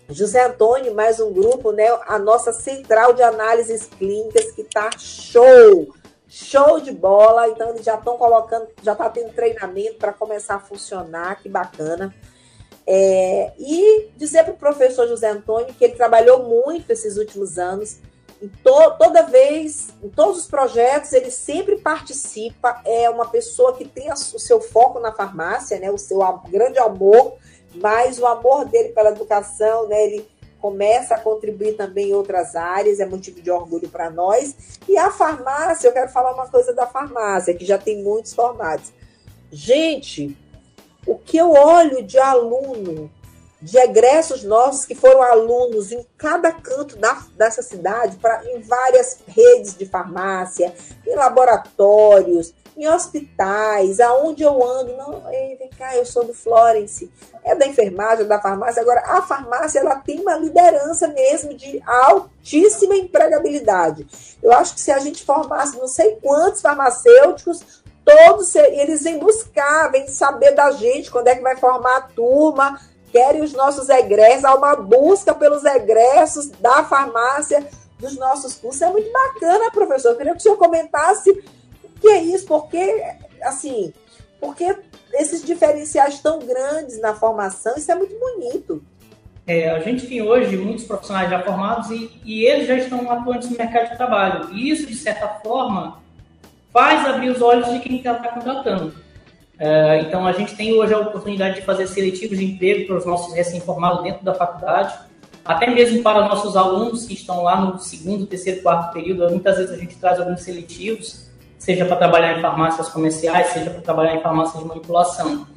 José 0.09 0.45
Antônio, 0.45 0.93
mais 0.93 1.19
um 1.19 1.33
grupo, 1.33 1.71
né? 1.71 1.87
A 2.07 2.19
nossa 2.19 2.51
central 2.51 3.13
de 3.13 3.23
análises 3.23 3.85
clínicas 3.85 4.51
que 4.51 4.63
tá 4.63 4.89
show, 4.97 5.93
show 6.27 6.79
de 6.79 6.91
bola. 6.91 7.47
Então 7.49 7.69
eles 7.69 7.83
já 7.83 7.95
estão 7.95 8.17
colocando, 8.17 8.67
já 8.83 8.91
está 8.91 9.09
tendo 9.09 9.33
treinamento 9.33 9.95
para 9.95 10.13
começar 10.13 10.55
a 10.55 10.59
funcionar, 10.59 11.41
que 11.41 11.49
bacana. 11.49 12.13
É, 12.87 13.51
e 13.57 14.09
dizer 14.15 14.43
para 14.43 14.53
o 14.53 14.57
professor 14.57 15.07
José 15.07 15.29
Antônio 15.29 15.73
que 15.73 15.83
ele 15.83 15.95
trabalhou 15.95 16.43
muito 16.43 16.91
esses 16.91 17.17
últimos 17.17 17.57
anos 17.57 17.99
to, 18.63 18.97
toda 18.97 19.23
vez, 19.23 19.89
em 20.03 20.09
todos 20.09 20.39
os 20.39 20.47
projetos, 20.47 21.13
ele 21.13 21.31
sempre 21.31 21.77
participa, 21.77 22.81
é 22.85 23.09
uma 23.09 23.27
pessoa 23.27 23.75
que 23.75 23.85
tem 23.85 24.09
a, 24.09 24.13
o 24.13 24.39
seu 24.39 24.59
foco 24.59 24.99
na 24.99 25.11
farmácia, 25.11 25.79
né, 25.79 25.89
o 25.91 25.97
seu 25.97 26.19
grande 26.49 26.79
amor, 26.79 27.37
mas 27.81 28.19
o 28.19 28.25
amor 28.25 28.65
dele 28.65 28.89
pela 28.89 29.09
educação, 29.09 29.87
né, 29.87 30.05
ele 30.05 30.27
começa 30.59 31.15
a 31.15 31.19
contribuir 31.19 31.73
também 31.73 32.09
em 32.09 32.13
outras 32.13 32.55
áreas, 32.55 32.99
é 32.99 33.05
motivo 33.05 33.41
de 33.41 33.51
orgulho 33.51 33.87
para 33.87 34.09
nós. 34.09 34.55
E 34.87 34.97
a 34.97 35.11
farmácia, 35.11 35.87
eu 35.87 35.93
quero 35.93 36.09
falar 36.09 36.33
uma 36.33 36.47
coisa 36.47 36.73
da 36.73 36.87
farmácia, 36.87 37.53
que 37.53 37.65
já 37.65 37.77
tem 37.77 38.03
muitos 38.03 38.33
formatos. 38.33 38.91
Gente, 39.51 40.35
o 41.05 41.17
que 41.17 41.37
eu 41.37 41.51
olho 41.51 42.01
de 42.01 42.17
aluno 42.17 43.11
de 43.61 43.77
egressos 43.77 44.43
nossos 44.43 44.85
que 44.85 44.93
foram 44.93 45.21
alunos 45.23 45.91
em 45.91 46.05
cada 46.17 46.51
canto 46.51 46.97
da, 46.97 47.25
dessa 47.35 47.61
cidade, 47.61 48.17
pra, 48.17 48.43
em 48.45 48.59
várias 48.61 49.19
redes 49.27 49.75
de 49.75 49.85
farmácia, 49.85 50.73
em 51.05 51.15
laboratórios, 51.15 52.53
em 52.77 52.87
hospitais, 52.87 53.99
aonde 53.99 54.43
eu 54.43 54.63
ando. 54.63 54.95
Não, 54.95 55.31
ei, 55.31 55.55
vem 55.55 55.69
cá, 55.69 55.95
eu 55.95 56.05
sou 56.05 56.25
do 56.25 56.33
Florence, 56.33 57.11
é 57.43 57.55
da 57.55 57.67
enfermagem, 57.67 58.27
da 58.27 58.41
farmácia. 58.41 58.81
Agora, 58.81 59.01
a 59.05 59.21
farmácia 59.21 59.79
ela 59.79 59.95
tem 59.95 60.19
uma 60.19 60.37
liderança 60.37 61.07
mesmo 61.07 61.53
de 61.53 61.81
altíssima 61.85 62.95
empregabilidade. 62.95 64.05
Eu 64.41 64.51
acho 64.51 64.75
que 64.75 64.81
se 64.81 64.91
a 64.91 64.99
gente 64.99 65.23
formasse 65.23 65.77
não 65.77 65.87
sei 65.87 66.17
quantos 66.21 66.61
farmacêuticos, 66.61 67.83
todos 68.03 68.53
eles 68.55 69.03
vêm 69.03 69.17
buscar, 69.17 69.91
vêm 69.91 70.07
saber 70.07 70.51
da 70.51 70.71
gente 70.71 71.09
quando 71.09 71.27
é 71.27 71.35
que 71.35 71.41
vai 71.41 71.55
formar 71.55 71.97
a 71.97 72.01
turma 72.01 72.79
querem 73.15 73.41
os 73.41 73.53
nossos 73.53 73.87
egressos, 73.87 74.43
há 74.43 74.53
uma 74.53 74.75
busca 74.75 75.33
pelos 75.33 75.63
egressos 75.63 76.49
da 76.49 76.83
farmácia 76.83 77.65
dos 77.97 78.17
nossos 78.17 78.55
cursos. 78.55 78.81
É 78.81 78.89
muito 78.89 79.09
bacana, 79.09 79.71
professor. 79.71 80.09
Eu 80.09 80.17
queria 80.17 80.33
que 80.33 80.39
o 80.39 80.41
senhor 80.41 80.57
comentasse 80.57 81.41
que 81.99 82.07
é 82.07 82.21
isso, 82.23 82.45
porque, 82.45 83.03
assim, 83.41 83.93
porque 84.39 84.75
esses 85.13 85.43
diferenciais 85.43 86.19
tão 86.19 86.39
grandes 86.39 86.99
na 87.01 87.15
formação, 87.15 87.73
isso 87.77 87.91
é 87.91 87.95
muito 87.95 88.15
bonito. 88.17 88.83
É, 89.47 89.69
a 89.69 89.79
gente 89.79 90.07
tem 90.07 90.21
hoje 90.21 90.57
muitos 90.57 90.85
profissionais 90.85 91.29
já 91.29 91.41
formados 91.41 91.91
e, 91.91 92.19
e 92.23 92.45
eles 92.45 92.67
já 92.67 92.75
estão 92.75 93.09
atuantes 93.11 93.49
no 93.49 93.57
mercado 93.57 93.91
de 93.91 93.97
trabalho. 93.97 94.49
E 94.53 94.69
isso, 94.69 94.87
de 94.87 94.95
certa 94.95 95.27
forma, 95.43 96.01
faz 96.73 97.05
abrir 97.05 97.29
os 97.29 97.41
olhos 97.41 97.71
de 97.71 97.79
quem 97.79 97.97
está 97.97 98.15
contratando. 98.15 98.93
É, 99.57 100.01
então, 100.01 100.25
a 100.25 100.31
gente 100.31 100.55
tem 100.55 100.73
hoje 100.73 100.93
a 100.93 100.99
oportunidade 100.99 101.55
de 101.55 101.61
fazer 101.61 101.87
seletivos 101.87 102.37
de 102.37 102.45
emprego 102.45 102.87
para 102.87 102.97
os 102.97 103.05
nossos 103.05 103.33
recém-formados 103.33 104.03
dentro 104.03 104.25
da 104.25 104.33
faculdade, 104.33 104.97
até 105.45 105.69
mesmo 105.69 106.01
para 106.01 106.27
nossos 106.27 106.57
alunos 106.57 107.05
que 107.05 107.13
estão 107.13 107.43
lá 107.43 107.61
no 107.61 107.79
segundo, 107.79 108.25
terceiro, 108.25 108.63
quarto 108.63 108.93
período. 108.93 109.29
Muitas 109.29 109.57
vezes 109.57 109.71
a 109.71 109.77
gente 109.77 109.95
traz 109.95 110.19
alguns 110.19 110.41
seletivos, 110.41 111.24
seja 111.57 111.85
para 111.85 111.95
trabalhar 111.95 112.37
em 112.37 112.41
farmácias 112.41 112.89
comerciais, 112.89 113.47
seja 113.47 113.69
para 113.69 113.81
trabalhar 113.81 114.15
em 114.15 114.21
farmácias 114.21 114.61
de 114.61 114.67
manipulação. 114.67 115.47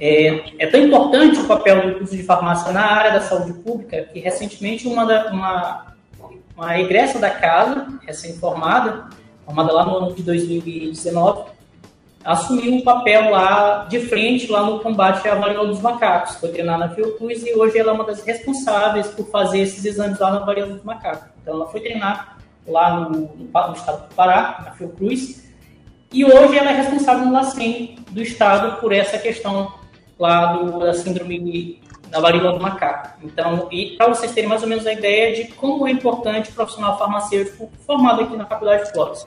É, 0.00 0.64
é, 0.64 0.66
tão 0.66 0.80
importante 0.80 1.38
o 1.38 1.46
papel 1.46 1.90
do 1.90 1.98
curso 1.98 2.16
de 2.16 2.22
farmácia 2.22 2.72
na 2.72 2.84
área 2.84 3.12
da 3.12 3.20
saúde 3.20 3.52
pública 3.52 4.02
que 4.12 4.18
recentemente 4.18 4.88
uma, 4.88 5.04
da, 5.04 5.30
uma, 5.30 5.94
uma 6.56 6.78
egressa 6.80 7.18
da 7.18 7.30
casa, 7.30 7.86
recém-formada, 8.04 9.10
formada 9.44 9.72
lá 9.72 9.84
no 9.84 9.96
ano 9.98 10.14
de 10.14 10.22
2019, 10.22 11.52
assumiu 12.24 12.72
um 12.74 12.82
papel 12.82 13.30
lá 13.30 13.86
de 13.88 14.00
frente 14.00 14.50
lá 14.50 14.64
no 14.64 14.80
combate 14.80 15.28
à 15.28 15.34
varíola 15.34 15.68
dos 15.68 15.80
macacos. 15.80 16.36
Foi 16.36 16.50
treinar 16.50 16.78
na 16.78 16.88
Fiocruz 16.88 17.44
e 17.44 17.54
hoje 17.54 17.78
ela 17.78 17.92
é 17.92 17.94
uma 17.94 18.04
das 18.04 18.24
responsáveis 18.24 19.08
por 19.08 19.26
fazer 19.26 19.60
esses 19.60 19.84
exames 19.84 20.18
lá 20.18 20.30
na 20.30 20.38
varíola 20.40 20.74
dos 20.74 20.84
macacos. 20.84 21.28
Então 21.40 21.54
ela 21.54 21.66
foi 21.66 21.80
treinar 21.80 22.38
lá 22.66 23.00
no, 23.00 23.10
no, 23.10 23.28
no 23.28 23.72
estado 23.74 24.08
do 24.08 24.14
Pará, 24.14 24.62
na 24.64 24.72
Fiocruz, 24.72 25.50
e 26.12 26.24
hoje 26.24 26.58
ela 26.58 26.70
é 26.70 26.76
responsável 26.76 27.26
no 27.26 27.32
LACEN 27.32 27.96
do 28.10 28.22
estado 28.22 28.80
por 28.80 28.92
essa 28.92 29.18
questão 29.18 29.72
lá 30.18 30.52
do, 30.52 30.78
da 30.78 30.94
síndrome 30.94 31.80
da 32.08 32.20
varíola 32.20 32.52
do 32.52 32.62
macaco. 32.62 33.18
Então, 33.22 33.68
e 33.70 33.96
para 33.96 34.08
vocês 34.08 34.32
terem 34.32 34.48
mais 34.48 34.62
ou 34.62 34.68
menos 34.68 34.86
a 34.86 34.92
ideia 34.92 35.34
de 35.34 35.52
como 35.52 35.88
é 35.88 35.90
importante 35.90 36.50
o 36.50 36.52
profissional 36.52 36.98
farmacêutico 36.98 37.70
formado 37.86 38.22
aqui 38.22 38.36
na 38.36 38.44
Faculdade 38.44 38.84
de 38.84 38.92
Flores 38.92 39.26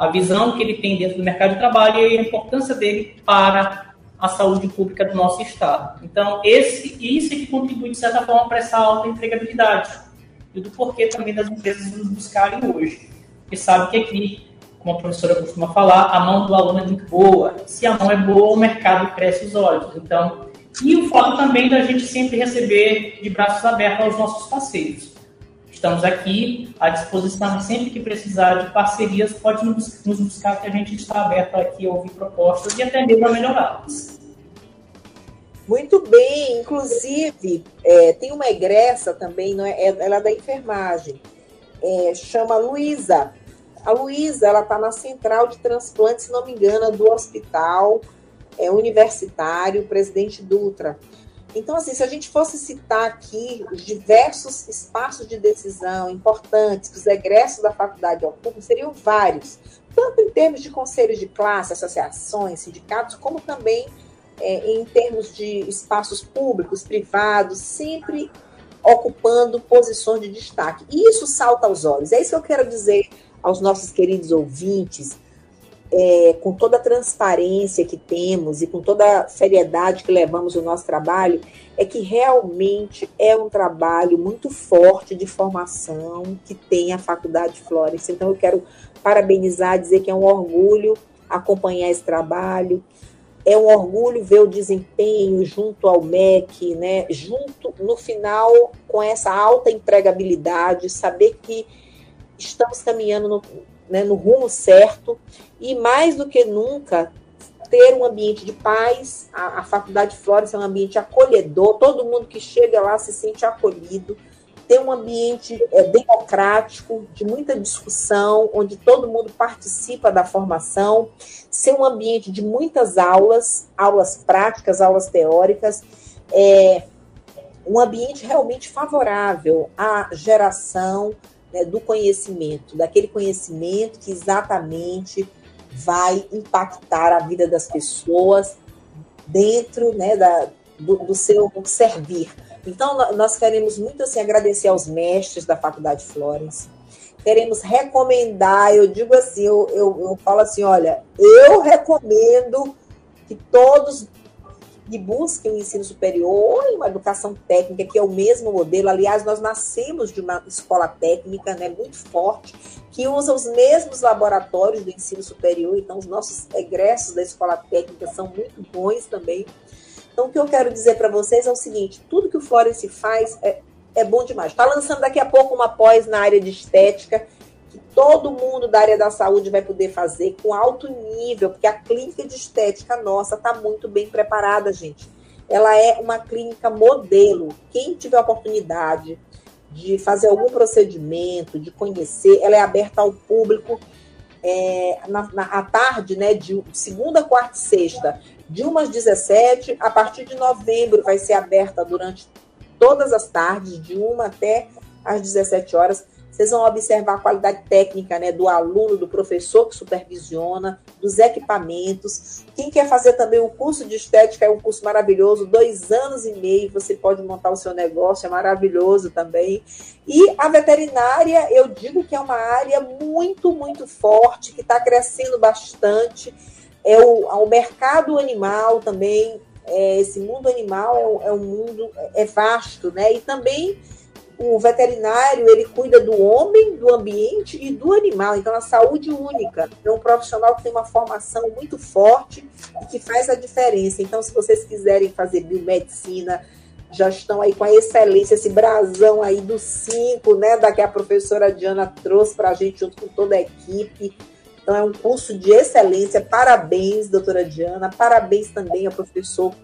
a 0.00 0.08
visão 0.08 0.56
que 0.56 0.62
ele 0.62 0.76
tem 0.76 0.96
dentro 0.96 1.18
do 1.18 1.22
mercado 1.22 1.50
de 1.50 1.58
trabalho 1.58 1.98
e 1.98 2.16
a 2.16 2.22
importância 2.22 2.74
dele 2.74 3.16
para 3.22 3.92
a 4.18 4.28
saúde 4.28 4.66
pública 4.66 5.04
do 5.04 5.14
nosso 5.14 5.42
estado. 5.42 6.02
Então, 6.02 6.40
esse, 6.42 6.96
isso 6.98 7.34
é 7.34 7.36
que 7.36 7.46
contribui, 7.46 7.90
de 7.90 7.98
certa 7.98 8.22
forma, 8.22 8.48
para 8.48 8.58
essa 8.58 8.78
alta 8.78 9.08
empregabilidade. 9.08 9.90
E 10.54 10.60
do 10.60 10.70
porquê 10.70 11.06
também 11.06 11.34
das 11.34 11.48
empresas 11.48 11.92
nos 11.92 12.08
buscarem 12.08 12.58
hoje. 12.70 13.08
Porque 13.42 13.56
sabe 13.56 13.90
que 13.90 13.96
aqui, 13.96 14.46
como 14.78 14.96
a 14.96 15.00
professora 15.00 15.36
costuma 15.36 15.72
falar, 15.72 16.04
a 16.06 16.20
mão 16.20 16.46
do 16.46 16.54
aluno 16.54 16.78
é 16.80 16.86
muito 16.86 17.04
boa. 17.06 17.56
Se 17.66 17.86
a 17.86 17.96
mão 17.96 18.10
é 18.10 18.16
boa, 18.16 18.52
o 18.52 18.56
mercado 18.56 19.14
cresce 19.14 19.46
os 19.46 19.54
olhos. 19.54 19.94
Então, 19.96 20.46
e 20.82 20.96
o 20.96 21.08
fato 21.08 21.36
também 21.36 21.68
da 21.68 21.82
gente 21.82 22.06
sempre 22.06 22.38
receber 22.38 23.20
de 23.22 23.30
braços 23.30 23.64
abertos 23.64 24.06
aos 24.06 24.18
nossos 24.18 24.48
parceiros. 24.48 25.12
Estamos 25.70 26.04
aqui 26.04 26.74
à 26.78 26.90
disposição 26.90 27.58
sempre 27.60 27.90
que 27.90 28.00
precisar 28.00 28.54
de 28.56 28.70
parcerias, 28.70 29.32
pode 29.32 29.64
nos 29.64 30.20
buscar 30.20 30.60
que 30.60 30.66
a 30.66 30.70
gente 30.70 30.94
está 30.94 31.22
aberto 31.24 31.54
aqui 31.56 31.86
a 31.86 31.90
ouvir 31.90 32.10
propostas 32.10 32.76
e 32.78 32.82
até 32.82 33.06
mesmo 33.06 33.26
a 33.26 33.32
melhorá-las. 33.32 34.19
Muito 35.70 36.00
bem, 36.00 36.58
inclusive 36.58 37.62
é, 37.84 38.12
tem 38.14 38.32
uma 38.32 38.48
egressa 38.48 39.14
também, 39.14 39.54
não 39.54 39.64
é? 39.64 39.70
é 39.70 39.86
ela 40.00 40.16
é 40.16 40.20
da 40.20 40.32
enfermagem, 40.32 41.22
é, 41.80 42.12
chama 42.12 42.56
Luísa. 42.56 43.32
A 43.84 43.92
Luísa, 43.92 44.48
ela 44.48 44.62
está 44.62 44.76
na 44.80 44.90
central 44.90 45.46
de 45.46 45.58
transplante, 45.58 46.24
se 46.24 46.32
não 46.32 46.44
me 46.44 46.54
engano, 46.54 46.90
do 46.90 47.08
hospital 47.08 48.00
é, 48.58 48.68
universitário 48.68 49.86
Presidente 49.86 50.42
Dutra. 50.42 50.98
Então, 51.54 51.76
assim, 51.76 51.94
se 51.94 52.02
a 52.02 52.08
gente 52.08 52.28
fosse 52.28 52.58
citar 52.58 53.04
aqui 53.04 53.64
os 53.70 53.82
diversos 53.82 54.66
espaços 54.66 55.28
de 55.28 55.38
decisão 55.38 56.10
importantes 56.10 56.90
que 56.90 56.98
os 56.98 57.06
egressos 57.06 57.62
da 57.62 57.70
faculdade 57.70 58.24
ocupam, 58.24 58.60
seriam 58.60 58.90
vários, 58.90 59.56
tanto 59.94 60.20
em 60.20 60.30
termos 60.30 60.62
de 60.62 60.70
conselhos 60.70 61.20
de 61.20 61.28
classe, 61.28 61.72
associações, 61.72 62.58
sindicatos, 62.58 63.14
como 63.14 63.40
também 63.40 63.86
é, 64.40 64.72
em 64.72 64.84
termos 64.84 65.34
de 65.34 65.60
espaços 65.68 66.22
públicos, 66.22 66.82
privados, 66.82 67.58
sempre 67.58 68.30
ocupando 68.82 69.60
posições 69.60 70.22
de 70.22 70.28
destaque. 70.28 70.84
E 70.90 71.08
isso 71.08 71.26
salta 71.26 71.66
aos 71.66 71.84
olhos. 71.84 72.12
É 72.12 72.20
isso 72.20 72.30
que 72.30 72.36
eu 72.36 72.42
quero 72.42 72.68
dizer 72.68 73.08
aos 73.42 73.60
nossos 73.60 73.90
queridos 73.90 74.32
ouvintes, 74.32 75.18
é, 75.92 76.36
com 76.40 76.52
toda 76.52 76.76
a 76.76 76.80
transparência 76.80 77.84
que 77.84 77.96
temos 77.96 78.62
e 78.62 78.66
com 78.66 78.80
toda 78.80 79.22
a 79.22 79.28
seriedade 79.28 80.04
que 80.04 80.12
levamos 80.12 80.54
o 80.54 80.62
nosso 80.62 80.86
trabalho, 80.86 81.40
é 81.76 81.84
que 81.84 82.00
realmente 82.00 83.10
é 83.18 83.36
um 83.36 83.48
trabalho 83.48 84.16
muito 84.16 84.50
forte 84.50 85.14
de 85.14 85.26
formação 85.26 86.38
que 86.44 86.54
tem 86.54 86.92
a 86.92 86.98
Faculdade 86.98 87.60
Florence. 87.60 88.12
Então, 88.12 88.28
eu 88.28 88.36
quero 88.36 88.62
parabenizar, 89.02 89.78
dizer 89.78 90.00
que 90.00 90.10
é 90.10 90.14
um 90.14 90.24
orgulho 90.24 90.96
acompanhar 91.28 91.88
esse 91.88 92.02
trabalho, 92.02 92.82
é 93.44 93.56
um 93.56 93.66
orgulho 93.66 94.22
ver 94.22 94.40
o 94.40 94.46
desempenho 94.46 95.44
junto 95.44 95.88
ao 95.88 96.02
MEC, 96.02 96.74
né? 96.74 97.06
junto 97.10 97.74
no 97.78 97.96
final 97.96 98.72
com 98.86 99.02
essa 99.02 99.32
alta 99.32 99.70
empregabilidade, 99.70 100.90
saber 100.90 101.38
que 101.42 101.66
estamos 102.38 102.82
caminhando 102.82 103.28
no, 103.28 103.42
né, 103.88 104.04
no 104.04 104.14
rumo 104.14 104.48
certo 104.48 105.18
e 105.60 105.74
mais 105.74 106.16
do 106.16 106.28
que 106.28 106.44
nunca 106.44 107.12
ter 107.70 107.94
um 107.94 108.04
ambiente 108.04 108.44
de 108.44 108.52
paz. 108.52 109.28
A, 109.32 109.60
a 109.60 109.62
Faculdade 109.62 110.16
Flores 110.16 110.52
é 110.52 110.58
um 110.58 110.62
ambiente 110.62 110.98
acolhedor, 110.98 111.78
todo 111.78 112.04
mundo 112.04 112.26
que 112.26 112.40
chega 112.40 112.80
lá 112.80 112.98
se 112.98 113.12
sente 113.12 113.44
acolhido 113.44 114.16
ter 114.70 114.78
um 114.78 114.92
ambiente 114.92 115.60
é, 115.72 115.82
democrático, 115.82 117.04
de 117.12 117.24
muita 117.24 117.58
discussão, 117.58 118.48
onde 118.54 118.76
todo 118.76 119.08
mundo 119.08 119.32
participa 119.36 120.12
da 120.12 120.24
formação, 120.24 121.08
ser 121.50 121.72
um 121.72 121.84
ambiente 121.84 122.30
de 122.30 122.40
muitas 122.40 122.96
aulas, 122.96 123.66
aulas 123.76 124.22
práticas, 124.24 124.80
aulas 124.80 125.08
teóricas, 125.08 125.82
é, 126.32 126.84
um 127.66 127.80
ambiente 127.80 128.24
realmente 128.24 128.68
favorável 128.68 129.68
à 129.76 130.08
geração 130.12 131.16
né, 131.52 131.64
do 131.64 131.80
conhecimento, 131.80 132.76
daquele 132.76 133.08
conhecimento 133.08 133.98
que 133.98 134.12
exatamente 134.12 135.28
vai 135.72 136.24
impactar 136.30 137.12
a 137.12 137.26
vida 137.26 137.48
das 137.48 137.66
pessoas 137.66 138.56
dentro 139.26 139.92
né, 139.96 140.16
da, 140.16 140.46
do, 140.78 140.96
do 140.98 141.14
seu 141.16 141.50
servir 141.64 142.30
então, 142.66 143.12
nós 143.14 143.36
queremos 143.36 143.78
muito 143.78 144.02
assim, 144.02 144.20
agradecer 144.20 144.68
aos 144.68 144.86
mestres 144.86 145.44
da 145.44 145.56
Faculdade 145.56 146.04
Florence. 146.04 146.68
Queremos 147.22 147.60
recomendar, 147.60 148.74
eu 148.74 148.86
digo 148.86 149.14
assim, 149.14 149.44
eu, 149.44 149.68
eu, 149.70 150.00
eu 150.00 150.18
falo 150.24 150.40
assim, 150.40 150.62
olha, 150.62 151.02
eu 151.18 151.60
recomendo 151.60 152.74
que 153.28 153.34
todos 153.34 154.08
que 154.90 154.98
busquem 154.98 155.52
o 155.52 155.56
ensino 155.56 155.84
superior 155.84 156.64
e 156.68 156.74
uma 156.74 156.88
educação 156.88 157.32
técnica, 157.46 157.84
que 157.84 157.96
é 157.96 158.02
o 158.02 158.08
mesmo 158.08 158.52
modelo. 158.52 158.88
Aliás, 158.88 159.24
nós 159.24 159.40
nascemos 159.40 160.10
de 160.10 160.20
uma 160.20 160.42
escola 160.48 160.88
técnica 160.88 161.54
né, 161.54 161.68
muito 161.68 161.96
forte, 161.96 162.52
que 162.90 163.06
usa 163.06 163.32
os 163.32 163.46
mesmos 163.46 164.00
laboratórios 164.00 164.82
do 164.82 164.90
ensino 164.90 165.22
superior, 165.22 165.78
então 165.78 165.96
os 165.96 166.06
nossos 166.06 166.48
egressos 166.52 167.14
da 167.14 167.22
escola 167.22 167.56
técnica 167.56 168.08
são 168.08 168.26
muito 168.26 168.60
bons 168.72 169.06
também. 169.06 169.46
Então, 170.20 170.28
o 170.28 170.32
que 170.32 170.38
eu 170.38 170.46
quero 170.46 170.70
dizer 170.70 170.96
para 170.98 171.08
vocês 171.08 171.46
é 171.46 171.50
o 171.50 171.56
seguinte: 171.56 172.02
tudo 172.10 172.28
que 172.28 172.36
o 172.36 172.42
Florence 172.42 172.86
faz 172.90 173.38
é, 173.40 173.60
é 173.94 174.04
bom 174.04 174.22
demais. 174.22 174.52
Está 174.52 174.66
lançando 174.66 175.00
daqui 175.00 175.18
a 175.18 175.24
pouco 175.24 175.54
uma 175.54 175.68
pós 175.68 176.06
na 176.06 176.20
área 176.20 176.38
de 176.38 176.50
estética, 176.50 177.26
que 177.70 177.78
todo 177.94 178.30
mundo 178.30 178.68
da 178.68 178.80
área 178.80 178.98
da 178.98 179.10
saúde 179.10 179.48
vai 179.48 179.62
poder 179.62 179.90
fazer 179.90 180.36
com 180.42 180.52
alto 180.52 180.88
nível, 180.92 181.48
porque 181.48 181.66
a 181.66 181.72
clínica 181.72 182.26
de 182.26 182.34
estética 182.34 182.96
nossa 182.98 183.36
está 183.36 183.54
muito 183.54 183.88
bem 183.88 184.10
preparada, 184.10 184.70
gente. 184.74 185.08
Ela 185.48 185.74
é 185.74 185.98
uma 185.98 186.18
clínica 186.18 186.68
modelo. 186.68 187.48
Quem 187.70 187.94
tiver 187.94 188.20
oportunidade 188.20 189.18
de 189.70 189.96
fazer 189.98 190.28
algum 190.28 190.50
procedimento, 190.50 191.58
de 191.58 191.70
conhecer, 191.70 192.40
ela 192.42 192.56
é 192.56 192.60
aberta 192.60 193.00
ao 193.00 193.12
público 193.12 193.80
é, 194.42 194.98
na, 195.08 195.28
na, 195.32 195.42
à 195.44 195.62
tarde, 195.62 196.16
né, 196.16 196.34
de 196.34 196.62
segunda, 196.72 197.22
quarta 197.22 197.56
e 197.56 197.58
sexta, 197.58 198.20
de 198.48 198.62
umas 198.62 198.88
17, 198.88 199.76
a 199.78 199.90
partir 199.90 200.24
de 200.24 200.34
novembro 200.34 201.02
vai 201.02 201.18
ser 201.18 201.34
aberta 201.34 201.84
durante 201.84 202.28
todas 202.78 203.12
as 203.12 203.28
tardes, 203.28 203.80
de 203.82 203.94
uma 203.94 204.26
até 204.26 204.68
às 205.04 205.20
17 205.20 205.76
horas. 205.76 206.04
Vocês 206.40 206.52
vão 206.52 206.64
observar 206.64 207.16
a 207.16 207.18
qualidade 207.18 207.64
técnica 207.68 208.18
né, 208.18 208.32
do 208.32 208.48
aluno, 208.48 208.96
do 208.96 209.06
professor 209.06 209.68
que 209.68 209.76
supervisiona, 209.76 210.80
dos 210.98 211.18
equipamentos. 211.18 212.46
Quem 212.56 212.70
quer 212.70 212.88
fazer 212.88 213.12
também 213.12 213.38
o 213.38 213.50
curso 213.50 213.84
de 213.84 213.96
estética 213.96 214.46
é 214.46 214.48
um 214.48 214.58
curso 214.58 214.82
maravilhoso, 214.82 215.44
dois 215.44 215.92
anos 215.92 216.24
e 216.24 216.32
meio, 216.32 216.70
você 216.70 216.94
pode 216.94 217.22
montar 217.22 217.50
o 217.50 217.56
seu 217.56 217.74
negócio, 217.74 218.26
é 218.26 218.30
maravilhoso 218.30 219.10
também. 219.10 219.62
E 220.08 220.34
a 220.38 220.48
veterinária, 220.48 221.46
eu 221.52 221.68
digo 221.68 222.02
que 222.04 222.14
é 222.14 222.20
uma 222.20 222.38
área 222.38 222.80
muito, 222.80 223.52
muito 223.52 223.86
forte, 223.86 224.54
que 224.54 224.62
está 224.62 224.80
crescendo 224.80 225.38
bastante 225.38 226.34
é 226.82 226.98
o, 226.98 227.26
o 227.26 227.46
mercado 227.46 228.18
animal 228.18 228.80
também, 228.80 229.38
é, 229.66 230.00
esse 230.00 230.18
mundo 230.18 230.48
animal 230.48 231.20
é, 231.22 231.26
é 231.26 231.32
um 231.32 231.44
mundo 231.44 231.90
é 232.14 232.24
vasto, 232.24 232.90
né? 232.90 233.12
E 233.12 233.20
também 233.20 233.78
o 234.42 234.58
veterinário 234.58 235.48
ele 235.48 235.66
cuida 235.66 236.00
do 236.00 236.18
homem, 236.18 236.76
do 236.76 236.92
ambiente 236.94 237.62
e 237.62 237.70
do 237.70 237.92
animal. 237.92 238.36
Então 238.36 238.54
a 238.54 238.60
saúde 238.60 239.10
única 239.10 239.68
é 239.84 239.90
um 239.90 239.98
profissional 239.98 240.56
que 240.56 240.62
tem 240.62 240.72
uma 240.72 240.84
formação 240.84 241.50
muito 241.50 241.78
forte 241.78 242.48
e 242.82 242.86
que 242.86 242.98
faz 242.98 243.28
a 243.28 243.34
diferença. 243.34 244.00
Então 244.00 244.22
se 244.22 244.32
vocês 244.32 244.64
quiserem 244.64 245.10
fazer 245.10 245.42
biomedicina 245.42 246.42
já 246.92 247.08
estão 247.08 247.40
aí 247.40 247.54
com 247.54 247.64
a 247.64 247.72
excelência, 247.72 248.34
esse 248.34 248.48
brasão 248.48 249.22
aí 249.22 249.40
dos 249.40 249.62
cinco, 249.62 250.34
né, 250.34 250.56
da 250.56 250.72
que 250.72 250.80
a 250.80 250.88
professora 250.88 251.52
Diana 251.52 251.86
trouxe 252.02 252.34
para 252.34 252.50
a 252.50 252.54
gente 252.54 252.80
junto 252.80 253.00
com 253.00 253.08
toda 253.08 253.36
a 253.36 253.40
equipe. 253.40 254.16
Então, 254.62 254.74
é 254.74 254.82
um 254.82 254.92
curso 254.92 255.36
de 255.38 255.50
excelência. 255.52 256.20
Parabéns, 256.20 257.08
doutora 257.08 257.44
Diana. 257.44 257.90
Parabéns 257.96 258.50
também 258.50 258.86
ao 258.86 258.92
professor 258.92 259.54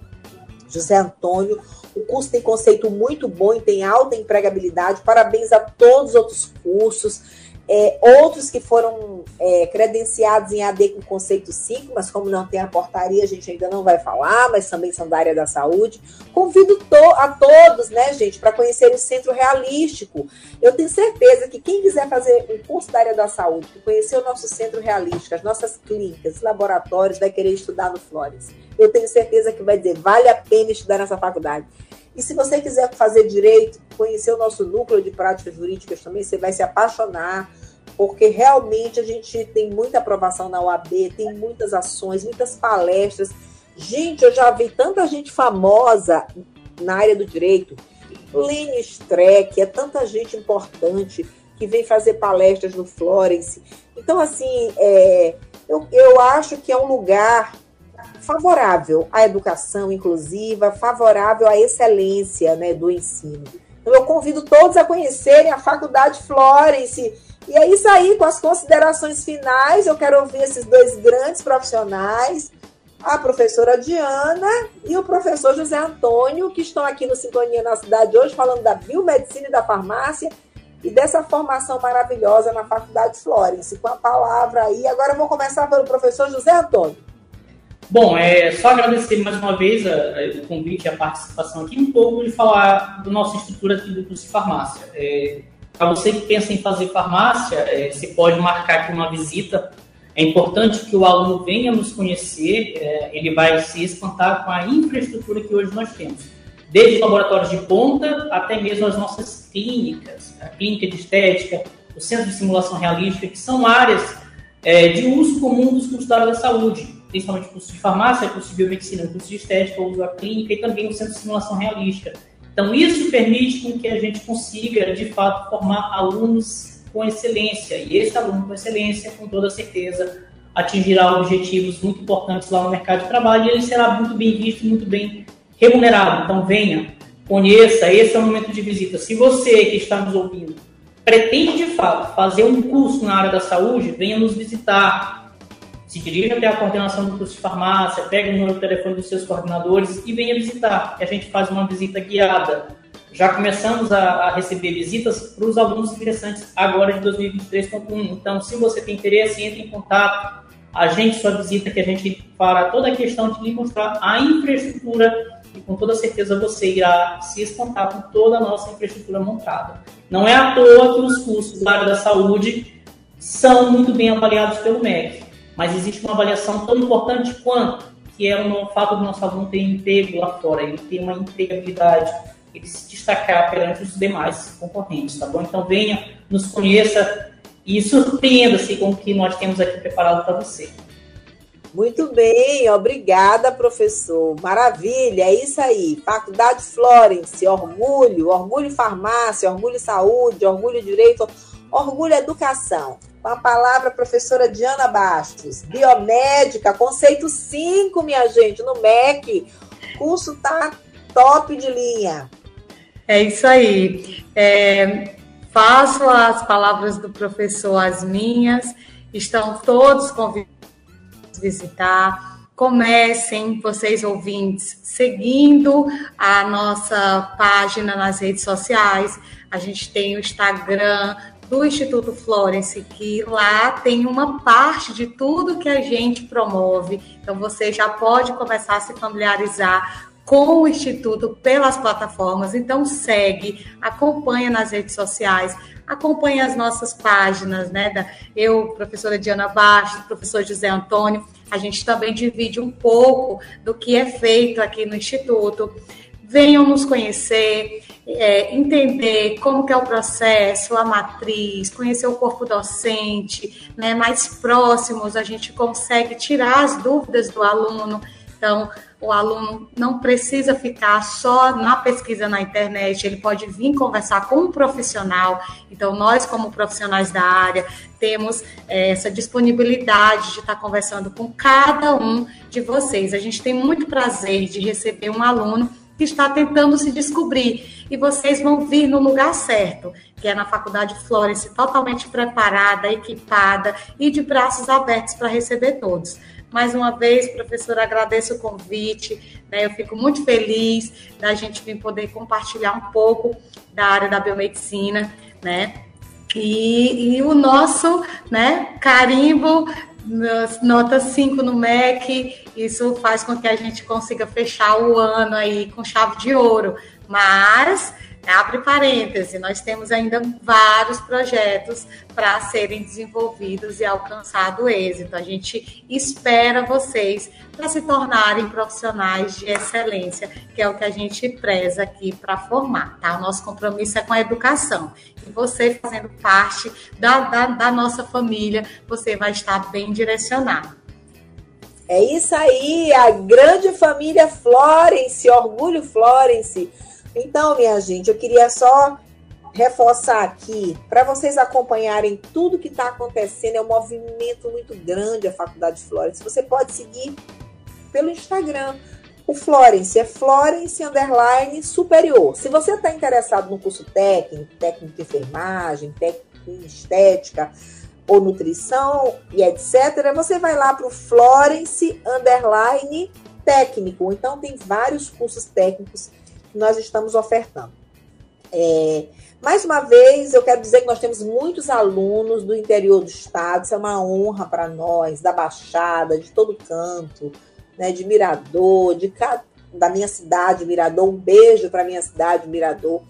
José 0.68 0.96
Antônio. 0.96 1.60
O 1.96 2.00
curso 2.02 2.30
tem 2.30 2.42
conceito 2.42 2.90
muito 2.90 3.26
bom 3.26 3.54
e 3.54 3.60
tem 3.62 3.82
alta 3.82 4.14
empregabilidade. 4.14 5.00
Parabéns 5.02 5.50
a 5.50 5.58
todos 5.58 6.10
os 6.10 6.14
outros 6.14 6.52
cursos. 6.62 7.22
É, 7.68 7.98
outros 8.20 8.48
que 8.48 8.60
foram 8.60 9.24
é, 9.40 9.66
credenciados 9.66 10.52
em 10.52 10.62
AD 10.62 10.90
com 10.90 11.02
conceito 11.02 11.52
5, 11.52 11.92
mas 11.94 12.10
como 12.10 12.30
não 12.30 12.46
tem 12.46 12.60
a 12.60 12.68
portaria, 12.68 13.24
a 13.24 13.26
gente 13.26 13.50
ainda 13.50 13.68
não 13.68 13.82
vai 13.82 13.98
falar, 13.98 14.50
mas 14.50 14.70
também 14.70 14.92
são 14.92 15.08
da 15.08 15.18
área 15.18 15.34
da 15.34 15.46
saúde. 15.46 16.00
Convido 16.32 16.78
to 16.78 17.04
a 17.16 17.28
todos, 17.28 17.90
né, 17.90 18.12
gente, 18.14 18.38
para 18.38 18.52
conhecer 18.52 18.94
o 18.94 18.98
Centro 18.98 19.32
Realístico. 19.32 20.28
Eu 20.62 20.72
tenho 20.72 20.88
certeza 20.88 21.48
que 21.48 21.60
quem 21.60 21.82
quiser 21.82 22.08
fazer 22.08 22.46
um 22.48 22.58
curso 22.66 22.92
da 22.92 23.00
área 23.00 23.14
da 23.14 23.26
saúde, 23.26 23.66
conhecer 23.84 24.16
o 24.16 24.24
nosso 24.24 24.46
Centro 24.46 24.80
Realístico, 24.80 25.34
as 25.34 25.42
nossas 25.42 25.76
clínicas, 25.84 26.40
laboratórios, 26.42 27.18
vai 27.18 27.30
querer 27.30 27.50
estudar 27.50 27.90
no 27.90 27.98
Flores. 27.98 28.48
Eu 28.78 28.92
tenho 28.92 29.08
certeza 29.08 29.52
que 29.52 29.62
vai 29.62 29.76
dizer, 29.76 29.98
vale 29.98 30.28
a 30.28 30.36
pena 30.36 30.70
estudar 30.70 30.98
nessa 30.98 31.18
faculdade. 31.18 31.66
E 32.16 32.22
se 32.22 32.32
você 32.32 32.60
quiser 32.60 32.92
fazer 32.94 33.26
direito, 33.26 33.78
conhecer 33.96 34.32
o 34.32 34.38
nosso 34.38 34.64
núcleo 34.64 35.02
de 35.02 35.10
práticas 35.10 35.54
jurídicas 35.54 36.00
também, 36.00 36.22
você 36.22 36.38
vai 36.38 36.52
se 36.52 36.62
apaixonar, 36.62 37.50
porque 37.96 38.28
realmente 38.28 38.98
a 38.98 39.02
gente 39.02 39.44
tem 39.46 39.70
muita 39.70 39.98
aprovação 39.98 40.48
na 40.48 40.60
UAB, 40.60 41.12
tem 41.14 41.34
muitas 41.34 41.74
ações, 41.74 42.24
muitas 42.24 42.56
palestras. 42.56 43.30
Gente, 43.76 44.24
eu 44.24 44.32
já 44.32 44.50
vi 44.50 44.70
tanta 44.70 45.06
gente 45.06 45.30
famosa 45.30 46.26
na 46.80 46.96
área 46.96 47.14
do 47.14 47.26
direito. 47.26 47.76
Lênin 48.32 48.80
Streck, 48.80 49.60
é 49.60 49.66
tanta 49.66 50.06
gente 50.06 50.36
importante 50.36 51.26
que 51.58 51.66
vem 51.66 51.84
fazer 51.84 52.14
palestras 52.14 52.74
no 52.74 52.84
Florence. 52.84 53.62
Então, 53.96 54.20
assim, 54.20 54.72
é, 54.78 55.36
eu, 55.68 55.86
eu 55.92 56.20
acho 56.20 56.58
que 56.58 56.72
é 56.72 56.76
um 56.76 56.86
lugar 56.86 57.54
favorável 58.20 59.08
à 59.12 59.24
educação 59.24 59.92
inclusiva, 59.92 60.72
favorável 60.72 61.48
à 61.48 61.56
excelência 61.56 62.56
né, 62.56 62.74
do 62.74 62.90
ensino. 62.90 63.44
Então, 63.80 63.94
eu 63.94 64.04
convido 64.04 64.42
todos 64.42 64.76
a 64.76 64.84
conhecerem 64.84 65.52
a 65.52 65.58
Faculdade 65.58 66.22
Florence. 66.24 67.14
E 67.46 67.56
é 67.56 67.68
isso 67.68 67.88
aí, 67.88 68.16
com 68.16 68.24
as 68.24 68.40
considerações 68.40 69.24
finais, 69.24 69.86
eu 69.86 69.96
quero 69.96 70.20
ouvir 70.20 70.42
esses 70.42 70.64
dois 70.64 70.96
grandes 70.96 71.40
profissionais, 71.42 72.50
a 73.00 73.16
professora 73.18 73.78
Diana 73.78 74.50
e 74.84 74.96
o 74.96 75.04
professor 75.04 75.54
José 75.54 75.78
Antônio, 75.78 76.50
que 76.50 76.62
estão 76.62 76.84
aqui 76.84 77.06
no 77.06 77.14
Sintonia 77.14 77.62
na 77.62 77.76
Cidade 77.76 78.18
hoje, 78.18 78.34
falando 78.34 78.62
da 78.62 78.74
biomedicina 78.74 79.46
e 79.46 79.52
da 79.52 79.62
farmácia 79.62 80.28
e 80.82 80.90
dessa 80.90 81.22
formação 81.22 81.78
maravilhosa 81.80 82.52
na 82.52 82.64
Faculdade 82.64 83.18
Florence. 83.20 83.78
Com 83.78 83.88
a 83.88 83.96
palavra 83.96 84.64
aí, 84.64 84.86
agora 84.88 85.12
eu 85.12 85.16
vou 85.16 85.28
começar 85.28 85.68
pelo 85.68 85.84
professor 85.84 86.28
José 86.30 86.50
Antônio. 86.50 86.96
Bom, 87.88 88.18
é 88.18 88.50
só 88.50 88.70
agradecer 88.70 89.22
mais 89.22 89.36
uma 89.36 89.56
vez 89.56 89.86
a, 89.86 89.92
a, 89.92 90.42
o 90.42 90.46
convite 90.48 90.86
e 90.86 90.88
a 90.88 90.96
participação 90.96 91.64
aqui, 91.64 91.78
um 91.78 91.92
pouco 91.92 92.24
de 92.24 92.30
falar 92.32 93.02
da 93.04 93.10
nossa 93.10 93.36
estrutura 93.36 93.76
aqui 93.76 93.90
do 93.90 94.02
curso 94.04 94.24
de 94.24 94.28
farmácia. 94.28 94.84
É, 94.92 95.42
Para 95.78 95.90
você 95.90 96.10
que 96.10 96.22
pensa 96.22 96.52
em 96.52 96.58
fazer 96.58 96.88
farmácia, 96.88 97.56
é, 97.56 97.92
você 97.92 98.08
pode 98.08 98.40
marcar 98.40 98.80
aqui 98.80 98.92
uma 98.92 99.08
visita. 99.08 99.70
É 100.16 100.22
importante 100.24 100.84
que 100.86 100.96
o 100.96 101.04
aluno 101.04 101.44
venha 101.44 101.70
nos 101.70 101.92
conhecer, 101.92 102.74
é, 102.76 103.10
ele 103.12 103.32
vai 103.32 103.60
se 103.60 103.84
espantar 103.84 104.44
com 104.44 104.50
a 104.50 104.66
infraestrutura 104.66 105.40
que 105.42 105.54
hoje 105.54 105.72
nós 105.72 105.92
temos. 105.92 106.24
Desde 106.70 106.98
laboratórios 106.98 107.50
de 107.50 107.58
ponta 107.58 108.28
até 108.32 108.60
mesmo 108.60 108.84
as 108.86 108.98
nossas 108.98 109.48
clínicas, 109.52 110.34
a 110.40 110.48
clínica 110.48 110.88
de 110.88 110.96
estética, 110.96 111.62
o 111.96 112.00
centro 112.00 112.26
de 112.26 112.32
simulação 112.32 112.78
realística, 112.78 113.28
que 113.28 113.38
são 113.38 113.64
áreas 113.64 114.16
é, 114.64 114.88
de 114.88 115.06
uso 115.06 115.38
comum 115.38 115.72
dos 115.72 115.86
cursos 115.86 116.06
da 116.08 116.16
área 116.16 116.32
da 116.32 116.34
saúde 116.34 116.95
principalmente 117.16 117.48
curso 117.48 117.72
de 117.72 117.78
farmácia, 117.78 118.28
curso 118.28 118.50
de 118.50 118.56
biomedicina, 118.56 119.06
curso 119.06 119.28
de 119.28 119.36
estética, 119.36 119.80
uso 119.80 119.98
da 119.98 120.08
clínica 120.08 120.52
e 120.52 120.56
também 120.58 120.86
o 120.86 120.92
centro 120.92 121.14
de 121.14 121.20
simulação 121.20 121.56
realística. 121.56 122.12
Então, 122.52 122.74
isso 122.74 123.10
permite 123.10 123.60
com 123.60 123.78
que 123.78 123.88
a 123.88 123.98
gente 123.98 124.20
consiga, 124.20 124.94
de 124.94 125.06
fato, 125.06 125.50
formar 125.50 125.92
alunos 125.94 126.82
com 126.92 127.04
excelência. 127.04 127.76
E 127.76 127.96
esse 127.96 128.16
aluno 128.16 128.46
com 128.46 128.54
excelência, 128.54 129.10
com 129.12 129.26
toda 129.28 129.48
certeza, 129.50 130.24
atingirá 130.54 131.18
objetivos 131.18 131.80
muito 131.80 132.02
importantes 132.02 132.50
lá 132.50 132.64
no 132.64 132.70
mercado 132.70 133.02
de 133.02 133.08
trabalho 133.08 133.46
e 133.46 133.50
ele 133.50 133.62
será 133.62 133.92
muito 133.92 134.14
bem 134.14 134.36
visto, 134.36 134.64
muito 134.66 134.86
bem 134.86 135.26
remunerado. 135.58 136.24
Então, 136.24 136.46
venha, 136.46 136.94
conheça, 137.26 137.92
esse 137.92 138.14
é 138.14 138.18
o 138.18 138.22
momento 138.22 138.52
de 138.52 138.60
visita. 138.60 138.98
Se 138.98 139.14
você 139.14 139.66
que 139.66 139.76
está 139.76 140.00
nos 140.00 140.14
ouvindo 140.14 140.54
pretende, 141.04 141.58
de 141.58 141.66
fato, 141.76 142.14
fazer 142.16 142.44
um 142.44 142.60
curso 142.60 143.04
na 143.04 143.14
área 143.14 143.32
da 143.32 143.40
saúde, 143.40 143.92
venha 143.92 144.18
nos 144.18 144.34
visitar 144.34 145.25
se 145.96 146.02
dirija 146.02 146.36
até 146.36 146.46
a 146.46 146.56
coordenação 146.56 147.06
do 147.06 147.16
curso 147.16 147.34
de 147.34 147.40
farmácia, 147.40 148.04
pega 148.04 148.28
o 148.28 148.32
número 148.32 148.54
de 148.54 148.60
telefone 148.60 148.96
dos 148.96 149.08
seus 149.08 149.24
coordenadores 149.24 150.02
e 150.04 150.12
venha 150.12 150.34
visitar. 150.34 150.96
E 151.00 151.04
a 151.04 151.06
gente 151.06 151.30
faz 151.30 151.48
uma 151.48 151.66
visita 151.66 151.98
guiada. 152.00 152.68
Já 153.12 153.30
começamos 153.30 153.90
a, 153.92 153.98
a 153.98 154.34
receber 154.34 154.74
visitas 154.74 155.34
para 155.34 155.46
os 155.46 155.56
alunos 155.56 155.92
interessantes 155.92 156.52
agora 156.54 156.92
de 156.92 157.00
2023 157.00 157.70
com 157.70 157.78
um. 157.94 158.02
Então, 158.02 158.42
se 158.42 158.56
você 158.56 158.82
tem 158.82 158.94
interesse, 158.94 159.42
entre 159.42 159.62
em 159.62 159.68
contato, 159.68 160.44
agende 160.74 161.16
sua 161.16 161.30
visita 161.30 161.70
que 161.70 161.80
a 161.80 161.84
gente 161.84 162.22
fará 162.36 162.64
toda 162.64 162.88
a 162.88 162.96
questão 162.96 163.32
de 163.32 163.42
lhe 163.42 163.54
mostrar 163.54 163.98
a 164.02 164.20
infraestrutura 164.20 165.40
e 165.54 165.60
com 165.60 165.76
toda 165.76 165.94
certeza 165.94 166.38
você 166.38 166.74
irá 166.74 167.22
se 167.22 167.40
espantar 167.40 167.88
com 167.88 168.12
toda 168.12 168.36
a 168.36 168.40
nossa 168.40 168.70
infraestrutura 168.72 169.18
montada. 169.18 169.80
Não 170.10 170.28
é 170.28 170.34
à 170.34 170.54
toa 170.54 170.94
que 170.94 171.00
os 171.00 171.18
cursos 171.24 171.62
da 171.62 171.72
área 171.72 171.86
da 171.86 171.96
saúde 171.96 172.82
são 173.18 173.70
muito 173.72 173.94
bem 173.94 174.10
avaliados 174.10 174.58
pelo 174.58 174.82
MEC 174.82 175.25
mas 175.56 175.74
existe 175.74 176.04
uma 176.04 176.12
avaliação 176.12 176.66
tão 176.66 176.76
importante 176.76 177.34
quanto, 177.42 177.86
que 178.16 178.28
é 178.28 178.40
o 178.40 178.66
fato 178.68 178.96
do 178.96 179.04
nosso 179.04 179.24
aluno 179.24 179.46
ter 179.46 179.60
emprego 179.60 180.18
lá 180.18 180.38
fora, 180.38 180.62
ele 180.62 180.78
ter 180.78 181.00
uma 181.00 181.14
empregabilidade, 181.14 182.12
ele 182.54 182.66
se 182.66 182.90
destacar 182.90 183.50
perante 183.50 183.82
os 183.82 183.94
demais 183.94 184.56
concorrentes, 184.60 185.18
tá 185.18 185.26
bom? 185.26 185.42
Então 185.42 185.64
venha, 185.64 186.08
nos 186.28 186.46
conheça 186.46 187.30
e 187.64 187.82
surpreenda-se 187.82 188.76
com 188.76 188.90
o 188.90 188.96
que 188.96 189.12
nós 189.12 189.36
temos 189.36 189.60
aqui 189.60 189.80
preparado 189.80 190.24
para 190.24 190.36
você. 190.36 190.70
Muito 191.76 192.10
bem, 192.14 192.70
obrigada, 192.70 193.52
professor. 193.52 194.34
Maravilha, 194.40 195.24
é 195.24 195.34
isso 195.34 195.60
aí. 195.60 196.00
Faculdade 196.06 196.62
Florence, 196.62 197.46
orgulho, 197.46 198.28
orgulho 198.28 198.70
farmácia, 198.70 199.50
orgulho 199.50 199.78
saúde, 199.78 200.46
orgulho 200.46 200.82
direito, 200.82 201.28
orgulho 201.70 202.14
educação. 202.14 202.98
Com 203.22 203.28
a 203.28 203.36
palavra, 203.36 203.90
professora 203.90 204.48
Diana 204.48 204.88
Bastos, 204.88 205.62
biomédica, 205.62 206.72
conceito 206.72 207.28
5, 207.28 208.02
minha 208.02 208.28
gente, 208.28 208.62
no 208.62 208.80
MEC. 208.80 209.46
O 209.94 209.98
curso 209.98 210.36
tá 210.36 210.72
top 211.12 211.56
de 211.56 211.70
linha. 211.70 212.30
É 213.08 213.22
isso 213.22 213.46
aí. 213.46 214.24
É, 214.34 215.16
faço 215.50 216.08
as 216.08 216.46
palavras 216.46 216.98
do 216.98 217.10
professor 217.10 217.76
as 217.78 218.04
minhas. 218.04 218.74
Estão 219.12 219.58
todos 219.58 220.10
convidados 220.10 220.54
a 221.36 221.40
visitar. 221.40 222.36
Comecem, 222.54 223.60
vocês 223.60 224.02
ouvintes, 224.02 224.80
seguindo 224.82 225.86
a 226.16 226.44
nossa 226.44 227.34
página 227.36 227.96
nas 227.96 228.20
redes 228.20 228.42
sociais. 228.42 229.18
A 229.50 229.58
gente 229.58 229.92
tem 229.92 230.16
o 230.16 230.20
Instagram, 230.20 231.16
do 231.48 231.64
Instituto 231.64 232.12
Florence, 232.12 232.80
que 232.82 233.22
lá 233.22 233.72
tem 233.72 234.06
uma 234.06 234.40
parte 234.40 234.92
de 234.92 235.06
tudo 235.06 235.58
que 235.58 235.68
a 235.68 235.80
gente 235.80 236.24
promove. 236.24 237.00
Então 237.22 237.36
você 237.36 237.72
já 237.72 237.88
pode 237.88 238.32
começar 238.34 238.76
a 238.76 238.80
se 238.80 238.94
familiarizar 238.94 240.10
com 240.24 240.62
o 240.62 240.68
Instituto 240.68 241.38
pelas 241.40 241.76
plataformas. 241.76 242.54
Então 242.54 242.84
segue, 242.84 243.64
acompanha 243.80 244.50
nas 244.50 244.72
redes 244.72 244.94
sociais, 244.94 245.56
acompanha 245.86 246.44
as 246.44 246.56
nossas 246.56 246.92
páginas, 246.92 247.70
né? 247.70 247.90
Da, 247.90 248.06
eu, 248.34 248.70
professora 248.70 249.18
Diana 249.18 249.46
Bastos, 249.46 250.04
professor 250.04 250.42
José 250.42 250.68
Antônio, 250.68 251.24
a 251.48 251.58
gente 251.58 251.84
também 251.84 252.12
divide 252.12 252.58
um 252.60 252.72
pouco 252.72 253.40
do 253.64 253.72
que 253.72 253.94
é 253.94 254.06
feito 254.06 254.60
aqui 254.60 254.84
no 254.84 254.96
Instituto. 254.96 255.72
Venham 256.28 256.66
nos 256.66 256.84
conhecer 256.84 257.82
é, 258.06 258.54
entender 258.54 259.38
como 259.40 259.66
que 259.66 259.72
é 259.72 259.76
o 259.76 259.82
processo, 259.82 260.76
a 260.76 260.84
matriz, 260.84 261.70
conhecer 261.70 262.06
o 262.06 262.14
corpo 262.14 262.44
docente, 262.44 263.72
né, 263.76 263.94
mais 263.94 264.28
próximos, 264.28 265.16
a 265.16 265.24
gente 265.24 265.52
consegue 265.52 266.14
tirar 266.14 266.64
as 266.64 266.76
dúvidas 266.82 267.30
do 267.30 267.42
aluno. 267.42 268.00
Então, 268.36 268.70
o 269.00 269.10
aluno 269.10 269.68
não 269.76 269.98
precisa 269.98 270.54
ficar 270.54 271.02
só 271.02 271.56
na 271.56 271.76
pesquisa 271.76 272.28
na 272.28 272.40
internet, 272.40 273.06
ele 273.06 273.16
pode 273.16 273.46
vir 273.46 273.74
conversar 273.74 274.28
com 274.28 274.36
um 274.36 274.52
profissional. 274.52 275.40
Então, 275.70 275.96
nós, 275.96 276.26
como 276.26 276.52
profissionais 276.52 277.10
da 277.10 277.22
área, 277.22 277.66
temos 277.98 278.44
é, 278.68 278.90
essa 278.90 279.10
disponibilidade 279.10 280.34
de 280.34 280.40
estar 280.40 280.56
conversando 280.56 281.10
com 281.10 281.32
cada 281.32 281.96
um 281.96 282.26
de 282.50 282.60
vocês. 282.60 283.14
A 283.14 283.18
gente 283.18 283.42
tem 283.42 283.54
muito 283.54 283.86
prazer 283.86 284.48
de 284.48 284.60
receber 284.60 285.10
um 285.10 285.22
aluno 285.22 285.68
que 285.96 286.04
está 286.04 286.28
tentando 286.30 286.76
se 286.76 286.90
descobrir. 286.90 287.86
E 287.90 287.96
vocês 287.96 288.42
vão 288.42 288.66
vir 288.66 288.86
no 288.86 288.98
lugar 288.98 289.32
certo, 289.34 289.92
que 290.16 290.28
é 290.28 290.34
na 290.34 290.44
Faculdade 290.44 290.98
Florence, 291.06 291.54
totalmente 291.54 292.08
preparada, 292.08 292.92
equipada 292.92 293.74
e 293.98 294.10
de 294.10 294.22
braços 294.22 294.68
abertos 294.68 295.14
para 295.14 295.28
receber 295.28 295.72
todos. 295.72 296.18
Mais 296.50 296.74
uma 296.74 296.90
vez, 296.90 297.28
professora, 297.28 297.82
agradeço 297.82 298.34
o 298.34 298.38
convite. 298.38 299.42
Né? 299.50 299.66
Eu 299.66 299.70
fico 299.70 299.96
muito 299.96 300.24
feliz 300.24 300.92
da 301.18 301.34
gente 301.34 301.62
vir 301.62 301.76
poder 301.78 302.08
compartilhar 302.08 302.72
um 302.72 302.92
pouco 302.92 303.36
da 303.72 303.86
área 303.86 304.08
da 304.08 304.20
biomedicina, 304.20 305.12
né? 305.42 305.82
E, 306.34 307.16
e 307.16 307.22
o 307.22 307.34
nosso 307.34 308.04
né, 308.30 308.76
carimbo 308.80 309.66
nota 310.62 311.00
5 311.00 311.42
no 311.42 311.54
MEC, 311.54 312.36
isso 312.56 312.94
faz 312.96 313.24
com 313.24 313.36
que 313.36 313.48
a 313.48 313.56
gente 313.56 313.82
consiga 313.82 314.26
fechar 314.26 314.80
o 314.80 314.98
ano 314.98 315.34
aí 315.34 315.70
com 315.74 315.84
chave 315.84 316.16
de 316.18 316.34
ouro. 316.34 316.76
Mas, 317.08 317.92
abre 318.26 318.58
parêntese, 318.58 319.38
nós 319.38 319.60
temos 319.60 319.92
ainda 319.92 320.20
vários 320.42 321.00
projetos 321.00 321.86
para 322.14 322.40
serem 322.40 322.82
desenvolvidos 322.82 323.80
e 323.80 323.84
alcançado 323.84 324.68
êxito. 324.68 325.14
A 325.14 325.22
gente 325.22 325.84
espera 325.88 326.62
vocês 326.64 327.30
para 327.56 327.68
se 327.68 327.80
tornarem 327.82 328.48
profissionais 328.48 329.36
de 329.36 329.50
excelência, 329.50 330.28
que 330.54 330.60
é 330.60 330.68
o 330.68 330.76
que 330.76 330.84
a 330.84 330.90
gente 330.90 331.28
preza 331.28 331.82
aqui 331.82 332.14
para 332.14 332.36
formar, 332.36 332.98
tá? 333.00 333.16
O 333.16 333.20
nosso 333.20 333.44
compromisso 333.44 333.98
é 333.98 334.02
com 334.02 334.12
a 334.12 334.20
educação. 334.20 334.92
E 335.26 335.30
você 335.30 335.74
fazendo 335.74 336.08
parte 336.20 336.70
da, 336.98 337.20
da, 337.20 337.46
da 337.46 337.72
nossa 337.72 338.04
família, 338.04 338.66
você 338.86 339.16
vai 339.16 339.30
estar 339.30 339.70
bem 339.70 339.92
direcionado. 339.92 340.76
É 341.88 342.02
isso 342.02 342.34
aí, 342.34 342.92
a 342.92 343.12
grande 343.12 343.72
família 343.72 344.26
Florence, 344.26 345.30
orgulho 345.30 345.84
Florence. 345.84 346.68
Então, 347.16 347.56
minha 347.56 347.80
gente, 347.80 348.10
eu 348.10 348.14
queria 348.14 348.50
só 348.50 348.98
reforçar 349.54 350.22
aqui 350.22 350.76
para 350.86 351.02
vocês 351.02 351.38
acompanharem 351.38 352.20
tudo 352.30 352.58
que 352.58 352.68
está 352.68 352.88
acontecendo. 352.88 353.56
É 353.56 353.62
um 353.62 353.66
movimento 353.66 354.50
muito 354.50 354.76
grande 354.76 355.26
a 355.26 355.32
Faculdade 355.32 355.78
de 355.78 355.88
Florence. 355.88 356.22
Você 356.22 356.42
pode 356.42 356.72
seguir 356.72 357.16
pelo 357.90 358.10
Instagram. 358.10 358.76
O 359.26 359.34
Florence 359.34 359.98
é 359.98 360.04
Florence 360.04 360.84
Underline 360.84 361.62
Superior. 361.62 362.36
Se 362.36 362.50
você 362.50 362.74
está 362.74 362.90
interessado 362.90 363.50
no 363.50 363.58
curso 363.58 363.82
técnico, 363.82 364.54
técnico 364.56 364.94
de 364.94 365.02
enfermagem, 365.02 365.92
técnico 365.92 366.26
em 366.46 366.66
estética 366.66 367.50
ou 368.06 368.20
nutrição 368.20 369.14
e 369.32 369.42
etc., 369.42 370.14
você 370.14 370.38
vai 370.38 370.54
lá 370.54 370.74
para 370.74 370.86
o 370.86 370.90
Florence 370.90 371.98
Underline 372.06 373.10
Técnico. 373.42 374.12
Então, 374.12 374.38
tem 374.38 374.54
vários 374.56 375.08
cursos 375.08 375.46
técnicos 375.46 376.10
nós 376.56 376.78
estamos 376.78 377.14
ofertando. 377.14 377.72
É, 378.52 379.06
mais 379.42 379.64
uma 379.64 379.80
vez, 379.80 380.34
eu 380.34 380.42
quero 380.42 380.60
dizer 380.60 380.80
que 380.80 380.86
nós 380.86 380.98
temos 380.98 381.22
muitos 381.22 381.68
alunos 381.68 382.42
do 382.42 382.54
interior 382.54 383.00
do 383.00 383.10
estado, 383.10 383.64
isso 383.64 383.74
é 383.74 383.78
uma 383.78 384.02
honra 384.02 384.46
para 384.46 384.68
nós, 384.68 385.20
da 385.20 385.32
Baixada, 385.32 386.18
de 386.18 386.30
todo 386.30 386.56
canto, 386.56 387.30
né, 387.78 387.92
de 387.92 388.04
Mirador, 388.04 388.94
de 388.94 389.12
da 389.72 389.90
minha 389.90 390.08
cidade, 390.08 390.64
Mirador. 390.64 391.08
Um 391.08 391.16
beijo 391.16 391.70
para 391.70 391.84
minha 391.84 392.00
cidade, 392.00 392.48
Mirador. 392.48 393.02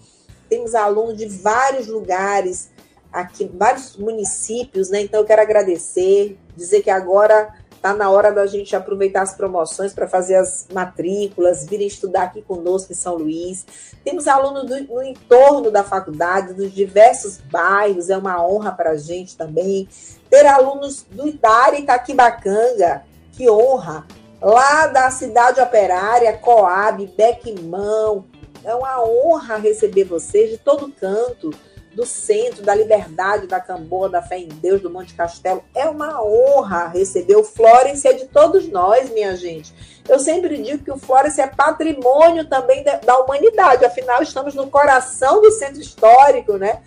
Temos 0.49 0.75
alunos 0.75 1.17
de 1.17 1.27
vários 1.27 1.87
lugares 1.87 2.69
aqui, 3.11 3.49
vários 3.53 3.95
municípios, 3.95 4.89
né? 4.89 5.01
Então 5.01 5.21
eu 5.21 5.25
quero 5.25 5.41
agradecer, 5.41 6.37
dizer 6.55 6.81
que 6.81 6.89
agora 6.89 7.53
Tá 7.81 7.93
na 7.93 8.09
hora 8.09 8.31
da 8.31 8.45
gente 8.45 8.75
aproveitar 8.75 9.21
as 9.21 9.35
promoções 9.35 9.93
para 9.93 10.07
fazer 10.07 10.35
as 10.35 10.67
matrículas, 10.73 11.65
virem 11.65 11.87
estudar 11.87 12.23
aqui 12.23 12.41
conosco 12.41 12.91
em 12.91 12.95
São 12.95 13.15
Luís. 13.15 13.65
Temos 14.03 14.27
alunos 14.27 14.65
do, 14.65 14.93
no 14.93 15.03
entorno 15.03 15.69
da 15.69 15.83
faculdade, 15.83 16.53
dos 16.53 16.73
diversos 16.73 17.37
bairros, 17.37 18.09
é 18.09 18.17
uma 18.17 18.45
honra 18.45 18.71
para 18.71 18.91
a 18.91 18.97
gente 18.97 19.37
também. 19.37 19.87
Ter 20.29 20.45
alunos 20.45 21.05
do 21.09 21.27
Idari 21.27 21.81
Itaquibacanga, 21.81 23.03
que 23.33 23.49
honra. 23.49 24.05
Lá 24.41 24.87
da 24.87 25.09
cidade 25.09 25.59
operária, 25.61 26.37
Coab, 26.37 27.05
Bequimão. 27.15 28.25
É 28.63 28.73
uma 28.75 29.03
honra 29.03 29.57
receber 29.57 30.03
vocês 30.03 30.49
de 30.49 30.57
todo 30.57 30.91
canto 30.91 31.51
do 31.97 32.05
centro, 32.05 32.61
da 32.61 32.75
liberdade, 32.75 33.47
da 33.47 33.59
Camboa, 33.59 34.07
da 34.07 34.21
fé 34.21 34.37
em 34.37 34.47
Deus, 34.47 34.79
do 34.79 34.87
Monte 34.87 35.15
Castelo. 35.15 35.63
É 35.73 35.85
uma 35.85 36.23
honra 36.23 36.89
receber 36.89 37.35
o 37.35 37.43
Florence, 37.43 38.07
é 38.07 38.13
de 38.13 38.25
todos 38.25 38.67
nós, 38.69 39.09
minha 39.09 39.35
gente. 39.35 39.73
Eu 40.07 40.19
sempre 40.19 40.61
digo 40.61 40.83
que 40.83 40.91
o 40.91 40.99
Florence 40.99 41.41
é 41.41 41.47
patrimônio 41.47 42.47
também 42.47 42.83
da 42.83 43.17
humanidade, 43.17 43.83
afinal, 43.83 44.21
estamos 44.21 44.53
no 44.53 44.69
coração 44.69 45.41
do 45.41 45.49
centro 45.49 45.81
histórico, 45.81 46.53
né? 46.53 46.83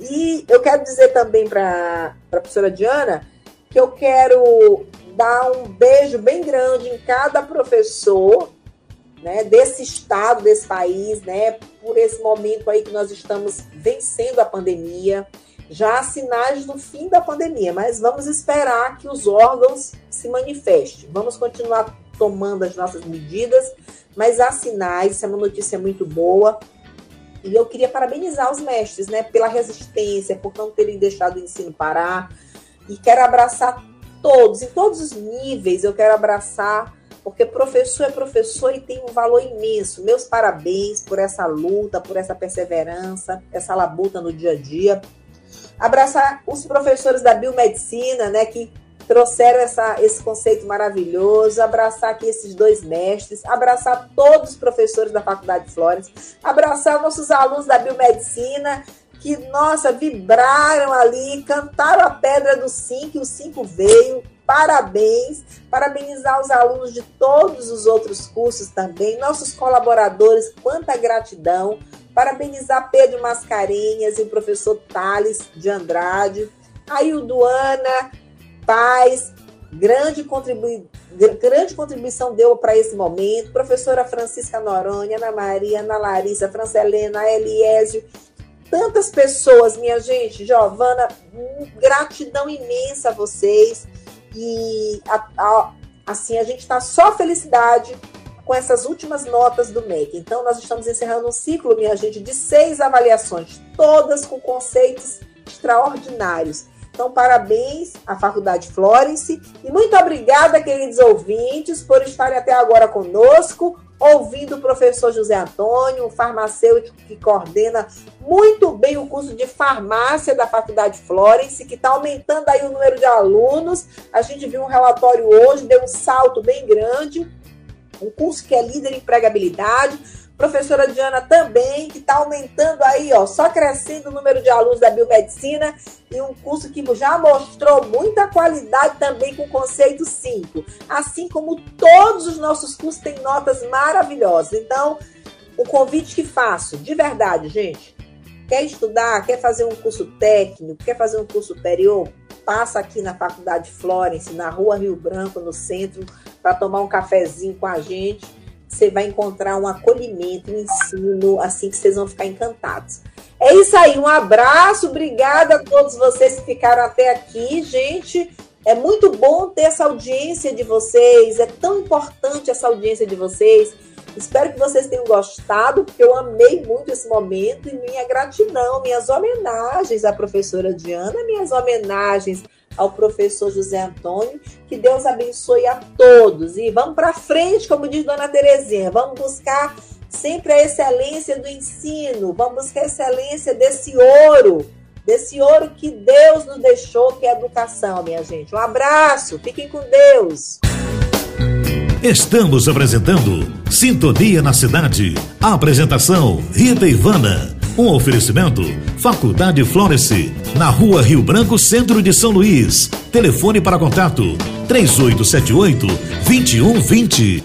E 0.00 0.46
eu 0.48 0.62
quero 0.62 0.82
dizer 0.82 1.08
também 1.08 1.46
para 1.46 2.14
a 2.14 2.30
professora 2.30 2.70
Diana 2.70 3.26
que 3.68 3.78
eu 3.78 3.90
quero 3.90 4.86
dar 5.14 5.52
um 5.52 5.64
beijo 5.64 6.16
bem 6.16 6.40
grande 6.40 6.88
em 6.88 6.96
cada 6.96 7.42
professor 7.42 8.48
né, 9.22 9.44
desse 9.44 9.82
estado, 9.82 10.42
desse 10.42 10.66
país, 10.66 11.22
né, 11.22 11.52
por 11.80 11.96
esse 11.96 12.22
momento 12.22 12.68
aí 12.70 12.82
que 12.82 12.92
nós 12.92 13.10
estamos 13.10 13.60
vencendo 13.72 14.40
a 14.40 14.44
pandemia. 14.44 15.26
Já 15.70 15.98
há 15.98 16.02
sinais 16.02 16.64
do 16.64 16.78
fim 16.78 17.08
da 17.08 17.20
pandemia, 17.20 17.72
mas 17.72 18.00
vamos 18.00 18.26
esperar 18.26 18.96
que 18.96 19.08
os 19.08 19.26
órgãos 19.26 19.92
se 20.10 20.28
manifestem. 20.28 21.08
Vamos 21.12 21.36
continuar 21.36 21.94
tomando 22.18 22.64
as 22.64 22.74
nossas 22.74 23.04
medidas, 23.04 23.72
mas 24.16 24.40
há 24.40 24.50
sinais, 24.50 25.12
isso 25.12 25.24
é 25.26 25.28
uma 25.28 25.36
notícia 25.36 25.78
muito 25.78 26.06
boa. 26.06 26.58
E 27.44 27.54
eu 27.54 27.66
queria 27.66 27.88
parabenizar 27.88 28.50
os 28.50 28.60
mestres, 28.60 29.08
né, 29.08 29.22
pela 29.22 29.46
resistência, 29.46 30.36
por 30.36 30.52
não 30.56 30.70
terem 30.70 30.98
deixado 30.98 31.36
o 31.36 31.40
ensino 31.40 31.72
parar. 31.72 32.34
E 32.88 32.96
quero 32.96 33.22
abraçar 33.22 33.84
todos, 34.22 34.62
em 34.62 34.68
todos 34.68 35.00
os 35.00 35.12
níveis, 35.12 35.84
eu 35.84 35.92
quero 35.92 36.14
abraçar 36.14 36.97
porque 37.28 37.44
professor 37.44 38.06
é 38.06 38.10
professor 38.10 38.74
e 38.74 38.80
tem 38.80 39.02
um 39.04 39.12
valor 39.12 39.42
imenso. 39.42 40.02
Meus 40.02 40.24
parabéns 40.24 41.02
por 41.02 41.18
essa 41.18 41.44
luta, 41.44 42.00
por 42.00 42.16
essa 42.16 42.34
perseverança, 42.34 43.42
essa 43.52 43.74
labuta 43.74 44.18
no 44.20 44.32
dia 44.32 44.52
a 44.52 44.56
dia. 44.56 45.02
Abraçar 45.78 46.42
os 46.46 46.64
professores 46.64 47.20
da 47.20 47.34
biomedicina, 47.34 48.30
né, 48.30 48.46
que 48.46 48.72
trouxeram 49.06 49.60
essa, 49.60 50.02
esse 50.02 50.22
conceito 50.22 50.66
maravilhoso, 50.66 51.60
abraçar 51.60 52.10
aqui 52.10 52.26
esses 52.26 52.54
dois 52.54 52.82
mestres, 52.82 53.44
abraçar 53.44 54.08
todos 54.16 54.50
os 54.50 54.56
professores 54.56 55.12
da 55.12 55.20
Faculdade 55.20 55.66
de 55.66 55.72
Flores, 55.72 56.36
abraçar 56.42 57.02
nossos 57.02 57.30
alunos 57.30 57.66
da 57.66 57.78
biomedicina, 57.78 58.84
que, 59.20 59.36
nossa, 59.48 59.92
vibraram 59.92 60.92
ali, 60.92 61.42
cantaram 61.42 62.02
a 62.02 62.10
pedra 62.10 62.56
do 62.56 62.68
5, 62.68 63.16
e 63.16 63.20
o 63.20 63.24
5 63.24 63.64
veio, 63.64 64.22
parabéns, 64.46 65.42
parabenizar 65.70 66.40
os 66.40 66.50
alunos 66.50 66.92
de 66.92 67.02
todos 67.02 67.70
os 67.70 67.86
outros 67.86 68.26
cursos 68.26 68.68
também, 68.68 69.18
nossos 69.18 69.52
colaboradores, 69.52 70.52
quanta 70.62 70.96
gratidão, 70.96 71.78
parabenizar 72.14 72.90
Pedro 72.90 73.20
Mascarenhas 73.20 74.18
e 74.18 74.22
o 74.22 74.28
professor 74.28 74.76
Thales 74.88 75.42
de 75.54 75.68
Andrade, 75.68 76.48
a 76.88 77.02
Ilduana 77.02 78.10
Paz, 78.66 79.32
grande, 79.72 80.24
contribui, 80.24 80.86
grande 81.40 81.74
contribuição 81.74 82.34
deu 82.34 82.56
para 82.56 82.76
esse 82.76 82.94
momento, 82.96 83.52
professora 83.52 84.04
Francisca 84.04 84.60
Noronha, 84.60 85.16
Ana 85.16 85.32
Maria, 85.32 85.80
Ana 85.80 85.98
Larissa, 85.98 86.48
Francelena, 86.48 87.26
Eliésio, 87.30 88.04
tantas 88.70 89.10
pessoas, 89.10 89.76
minha 89.76 90.00
gente, 90.00 90.44
Giovana, 90.46 91.08
gratidão 91.76 92.48
imensa 92.48 93.10
a 93.10 93.12
vocês, 93.12 93.86
e 94.34 95.02
a, 95.08 95.28
a, 95.36 95.72
assim, 96.06 96.38
a 96.38 96.44
gente 96.44 96.60
está 96.60 96.80
só 96.80 97.16
felicidade 97.16 97.96
com 98.44 98.54
essas 98.54 98.86
últimas 98.86 99.24
notas 99.24 99.70
do 99.70 99.86
MEC. 99.86 100.16
Então, 100.16 100.42
nós 100.42 100.58
estamos 100.58 100.86
encerrando 100.86 101.28
um 101.28 101.32
ciclo, 101.32 101.76
minha 101.76 101.94
gente, 101.96 102.20
de 102.20 102.32
seis 102.32 102.80
avaliações, 102.80 103.60
todas 103.76 104.24
com 104.24 104.40
conceitos 104.40 105.20
extraordinários. 105.46 106.66
Então, 106.90 107.10
parabéns 107.12 107.92
à 108.06 108.18
Faculdade 108.18 108.68
Florence 108.68 109.40
e 109.62 109.70
muito 109.70 109.94
obrigada, 109.96 110.62
queridos 110.62 110.98
ouvintes, 110.98 111.82
por 111.82 112.02
estarem 112.02 112.38
até 112.38 112.52
agora 112.52 112.88
conosco 112.88 113.78
ouvindo 113.98 114.56
o 114.56 114.60
professor 114.60 115.12
José 115.12 115.34
Antônio, 115.34 116.06
um 116.06 116.10
farmacêutico 116.10 116.96
que 117.06 117.16
coordena 117.16 117.86
muito 118.20 118.72
bem 118.72 118.96
o 118.96 119.06
curso 119.06 119.34
de 119.34 119.46
farmácia 119.46 120.34
da 120.34 120.46
Faculdade 120.46 120.98
Florence, 121.00 121.64
que 121.64 121.74
está 121.74 121.90
aumentando 121.90 122.48
aí 122.48 122.64
o 122.64 122.70
número 122.70 122.96
de 122.96 123.04
alunos. 123.04 123.86
A 124.12 124.22
gente 124.22 124.46
viu 124.46 124.62
um 124.62 124.66
relatório 124.66 125.26
hoje, 125.26 125.66
deu 125.66 125.82
um 125.82 125.88
salto 125.88 126.42
bem 126.42 126.66
grande. 126.66 127.28
Um 128.00 128.10
curso 128.10 128.44
que 128.44 128.54
é 128.54 128.62
líder 128.62 128.92
em 128.92 128.98
empregabilidade, 128.98 129.98
Professora 130.38 130.86
Diana 130.86 131.20
também, 131.20 131.88
que 131.88 131.98
está 131.98 132.18
aumentando 132.18 132.80
aí, 132.84 133.12
ó, 133.12 133.26
só 133.26 133.50
crescendo 133.50 134.08
o 134.08 134.12
número 134.12 134.40
de 134.40 134.48
alunos 134.48 134.78
da 134.78 134.88
biomedicina 134.88 135.74
e 136.08 136.20
um 136.20 136.32
curso 136.32 136.70
que 136.70 136.84
já 136.94 137.18
mostrou 137.18 137.84
muita 137.86 138.28
qualidade 138.28 138.98
também 139.00 139.34
com 139.34 139.42
o 139.42 139.48
conceito 139.48 140.04
5. 140.04 140.64
Assim 140.88 141.28
como 141.28 141.60
todos 141.72 142.28
os 142.28 142.38
nossos 142.38 142.76
cursos 142.76 143.02
têm 143.02 143.18
notas 143.18 143.68
maravilhosas. 143.68 144.52
Então, 144.52 144.96
o 145.56 145.64
convite 145.64 146.14
que 146.14 146.24
faço, 146.24 146.76
de 146.76 146.94
verdade, 146.94 147.48
gente, 147.48 147.96
quer 148.48 148.62
estudar, 148.62 149.26
quer 149.26 149.40
fazer 149.40 149.64
um 149.64 149.74
curso 149.74 150.06
técnico, 150.20 150.84
quer 150.84 150.96
fazer 150.96 151.20
um 151.20 151.26
curso 151.26 151.52
superior, 151.52 152.08
passa 152.44 152.78
aqui 152.78 153.02
na 153.02 153.12
Faculdade 153.12 153.72
Florence, 153.72 154.32
na 154.32 154.50
Rua 154.50 154.76
Rio 154.76 154.94
Branco, 154.94 155.40
no 155.40 155.52
centro, 155.52 156.06
para 156.40 156.54
tomar 156.54 156.80
um 156.80 156.86
cafezinho 156.86 157.56
com 157.56 157.66
a 157.66 157.80
gente 157.80 158.38
você 158.68 158.90
vai 158.90 159.06
encontrar 159.06 159.56
um 159.56 159.66
acolhimento, 159.66 160.52
um 160.52 160.58
ensino, 160.58 161.40
assim 161.40 161.70
que 161.70 161.76
vocês 161.76 161.96
vão 161.96 162.06
ficar 162.06 162.26
encantados. 162.26 163.00
É 163.40 163.54
isso 163.54 163.76
aí, 163.76 163.98
um 163.98 164.06
abraço, 164.06 164.88
obrigada 164.88 165.56
a 165.56 165.64
todos 165.64 165.96
vocês 165.96 166.36
que 166.36 166.46
ficaram 166.46 166.82
até 166.82 167.10
aqui, 167.10 167.62
gente. 167.62 168.30
É 168.66 168.74
muito 168.74 169.10
bom 169.12 169.48
ter 169.48 169.62
essa 169.62 169.84
audiência 169.84 170.54
de 170.54 170.62
vocês, 170.62 171.40
é 171.40 171.46
tão 171.46 171.80
importante 171.80 172.50
essa 172.50 172.66
audiência 172.66 173.06
de 173.06 173.14
vocês. 173.14 173.74
Espero 174.16 174.52
que 174.52 174.58
vocês 174.58 174.88
tenham 174.88 175.04
gostado, 175.04 175.84
porque 175.84 176.02
eu 176.02 176.16
amei 176.16 176.64
muito 176.66 176.90
esse 176.90 177.08
momento 177.08 177.68
e 177.68 177.74
minha 177.74 178.06
gratidão, 178.06 178.82
minhas 178.82 179.08
homenagens 179.08 180.04
à 180.04 180.12
professora 180.12 180.74
Diana, 180.74 181.24
minhas 181.24 181.52
homenagens 181.52 182.42
ao 182.78 182.92
professor 182.92 183.50
José 183.50 183.82
Antônio. 183.82 184.40
Que 184.66 184.78
Deus 184.78 185.04
abençoe 185.04 185.66
a 185.66 185.80
todos. 185.96 186.56
E 186.56 186.70
vamos 186.70 186.94
para 186.94 187.12
frente, 187.12 187.68
como 187.68 187.88
diz 187.88 188.04
Dona 188.04 188.28
Terezinha, 188.28 188.90
vamos 188.90 189.20
buscar 189.20 189.76
sempre 190.08 190.52
a 190.52 190.62
excelência 190.62 191.38
do 191.38 191.46
ensino, 191.46 192.32
vamos 192.32 192.64
buscar 192.64 192.82
a 192.82 192.86
excelência 192.86 193.54
desse 193.54 193.94
ouro, 193.96 194.64
desse 195.04 195.40
ouro 195.40 195.70
que 195.76 195.90
Deus 195.90 196.46
nos 196.46 196.58
deixou, 196.58 197.12
que 197.14 197.26
é 197.26 197.34
a 197.34 197.38
educação, 197.38 198.02
minha 198.02 198.22
gente. 198.22 198.54
Um 198.54 198.58
abraço, 198.58 199.38
fiquem 199.38 199.68
com 199.68 199.80
Deus. 199.80 200.60
Estamos 202.02 202.68
apresentando 202.68 203.44
Sintonia 203.68 204.40
na 204.40 204.52
Cidade. 204.52 205.14
A 205.40 205.54
apresentação 205.54 206.40
Rita 206.54 206.86
Ivana. 206.86 207.56
Um 207.76 207.88
oferecimento 207.88 208.62
Faculdade 208.98 209.64
Florence, 209.64 210.32
na 210.56 210.68
Rua 210.68 211.02
Rio 211.02 211.20
Branco, 211.22 211.58
Centro 211.58 212.00
de 212.00 212.12
São 212.12 212.30
Luís. 212.30 212.88
Telefone 213.10 213.60
para 213.60 213.80
contato 213.80 214.36
3878 214.68 215.86
2120 216.24 217.42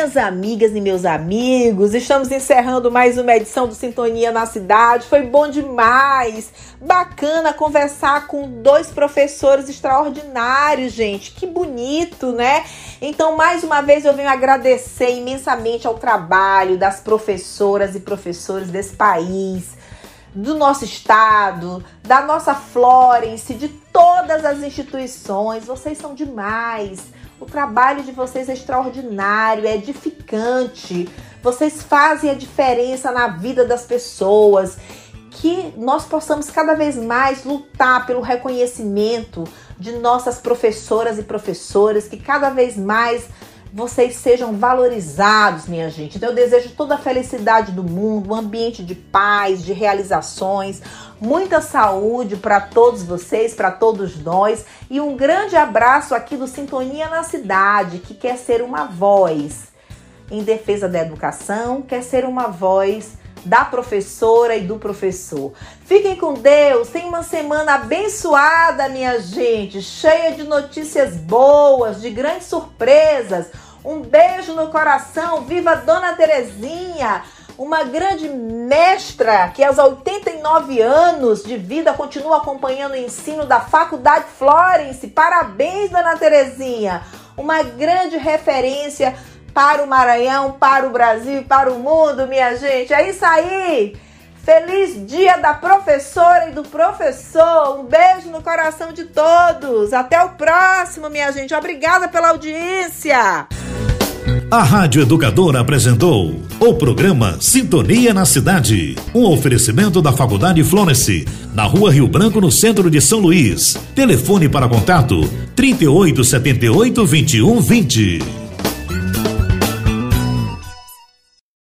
minhas 0.00 0.16
amigas 0.16 0.74
e 0.74 0.80
meus 0.80 1.04
amigos, 1.04 1.92
estamos 1.92 2.30
encerrando 2.30 2.90
mais 2.90 3.18
uma 3.18 3.36
edição 3.36 3.68
do 3.68 3.74
Sintonia 3.74 4.32
na 4.32 4.46
Cidade. 4.46 5.06
Foi 5.06 5.20
bom 5.20 5.46
demais, 5.46 6.50
bacana 6.80 7.52
conversar 7.52 8.26
com 8.26 8.62
dois 8.62 8.86
professores 8.86 9.68
extraordinários, 9.68 10.94
gente. 10.94 11.32
Que 11.32 11.46
bonito, 11.46 12.32
né? 12.32 12.64
Então, 12.98 13.36
mais 13.36 13.62
uma 13.62 13.82
vez, 13.82 14.06
eu 14.06 14.14
venho 14.14 14.30
agradecer 14.30 15.18
imensamente 15.18 15.86
ao 15.86 15.98
trabalho 15.98 16.78
das 16.78 17.00
professoras 17.00 17.94
e 17.94 18.00
professores 18.00 18.70
desse 18.70 18.96
país 18.96 19.78
do 20.34 20.54
nosso 20.54 20.84
estado, 20.84 21.84
da 22.02 22.22
nossa 22.22 22.54
Florence, 22.54 23.52
de 23.52 23.68
todas 23.68 24.46
as 24.46 24.62
instituições. 24.62 25.66
Vocês 25.66 25.98
são 25.98 26.14
demais. 26.14 27.19
O 27.40 27.46
trabalho 27.46 28.02
de 28.02 28.12
vocês 28.12 28.50
é 28.50 28.52
extraordinário, 28.52 29.66
é 29.66 29.74
edificante. 29.74 31.08
Vocês 31.42 31.82
fazem 31.82 32.30
a 32.30 32.34
diferença 32.34 33.10
na 33.10 33.28
vida 33.28 33.64
das 33.64 33.84
pessoas. 33.84 34.76
Que 35.30 35.72
nós 35.76 36.04
possamos 36.04 36.50
cada 36.50 36.74
vez 36.74 36.96
mais 36.96 37.44
lutar 37.44 38.04
pelo 38.04 38.20
reconhecimento 38.20 39.44
de 39.78 39.92
nossas 39.92 40.38
professoras 40.38 41.18
e 41.18 41.22
professores, 41.22 42.06
que 42.06 42.18
cada 42.18 42.50
vez 42.50 42.76
mais 42.76 43.24
vocês 43.72 44.16
sejam 44.16 44.54
valorizados, 44.54 45.66
minha 45.66 45.88
gente. 45.88 46.16
Então 46.16 46.30
eu 46.30 46.34
desejo 46.34 46.70
toda 46.70 46.96
a 46.96 46.98
felicidade 46.98 47.72
do 47.72 47.84
mundo, 47.84 48.30
um 48.30 48.34
ambiente 48.34 48.82
de 48.82 48.94
paz, 48.94 49.62
de 49.62 49.72
realizações, 49.72 50.82
muita 51.20 51.60
saúde 51.60 52.36
para 52.36 52.60
todos 52.60 53.02
vocês, 53.02 53.54
para 53.54 53.70
todos 53.70 54.20
nós 54.22 54.64
e 54.90 55.00
um 55.00 55.16
grande 55.16 55.54
abraço 55.54 56.14
aqui 56.14 56.36
do 56.36 56.48
Sintonia 56.48 57.08
na 57.08 57.22
Cidade, 57.22 57.98
que 57.98 58.14
quer 58.14 58.36
ser 58.36 58.62
uma 58.62 58.84
voz 58.84 59.68
em 60.30 60.42
defesa 60.42 60.88
da 60.88 61.00
educação, 61.00 61.82
quer 61.82 62.02
ser 62.02 62.24
uma 62.24 62.48
voz 62.48 63.19
da 63.44 63.64
professora 63.64 64.56
e 64.56 64.62
do 64.62 64.78
professor. 64.78 65.52
Fiquem 65.84 66.16
com 66.16 66.34
Deus, 66.34 66.88
tem 66.88 67.06
uma 67.06 67.22
semana 67.22 67.74
abençoada, 67.74 68.88
minha 68.88 69.20
gente, 69.20 69.82
cheia 69.82 70.32
de 70.32 70.44
notícias 70.44 71.16
boas, 71.16 72.00
de 72.00 72.10
grandes 72.10 72.46
surpresas. 72.46 73.46
Um 73.84 74.00
beijo 74.00 74.52
no 74.52 74.68
coração, 74.68 75.42
viva 75.42 75.76
Dona 75.76 76.14
Terezinha! 76.14 77.22
uma 77.60 77.84
grande 77.84 78.26
mestra 78.26 79.48
que 79.48 79.62
aos 79.62 79.76
89 79.76 80.80
anos 80.80 81.42
de 81.42 81.58
vida 81.58 81.92
continua 81.92 82.38
acompanhando 82.38 82.92
o 82.92 82.96
ensino 82.96 83.44
da 83.44 83.60
Faculdade 83.60 84.24
Florence. 84.38 85.06
Parabéns, 85.08 85.90
dona 85.90 86.16
Terezinha! 86.16 87.02
Uma 87.36 87.62
grande 87.62 88.16
referência 88.16 89.14
para 89.52 89.82
o 89.82 89.86
Maranhão, 89.86 90.52
para 90.52 90.86
o 90.86 90.90
Brasil 90.90 91.44
para 91.44 91.72
o 91.72 91.78
mundo, 91.78 92.26
minha 92.26 92.56
gente. 92.56 92.92
É 92.92 93.08
isso 93.08 93.24
aí! 93.24 93.96
Feliz 94.42 95.06
dia 95.06 95.36
da 95.36 95.52
professora 95.52 96.48
e 96.48 96.52
do 96.52 96.62
professor. 96.62 97.78
Um 97.78 97.84
beijo 97.84 98.30
no 98.30 98.42
coração 98.42 98.92
de 98.92 99.04
todos. 99.04 99.92
Até 99.92 100.22
o 100.22 100.30
próximo, 100.30 101.10
minha 101.10 101.30
gente. 101.30 101.54
Obrigada 101.54 102.08
pela 102.08 102.30
audiência. 102.30 103.46
A 104.50 104.62
Rádio 104.62 105.02
Educadora 105.02 105.60
apresentou 105.60 106.34
o 106.58 106.74
programa 106.74 107.36
Sintonia 107.40 108.12
na 108.12 108.24
Cidade. 108.24 108.96
Um 109.14 109.24
oferecimento 109.24 110.02
da 110.02 110.12
Faculdade 110.12 110.64
Florence, 110.64 111.24
na 111.54 111.64
Rua 111.64 111.92
Rio 111.92 112.08
Branco, 112.08 112.40
no 112.40 112.50
centro 112.50 112.90
de 112.90 113.00
São 113.00 113.20
Luís. 113.20 113.76
Telefone 113.94 114.48
para 114.48 114.68
contato 114.68 115.20
3878 115.54 116.94
2120. 116.94 118.49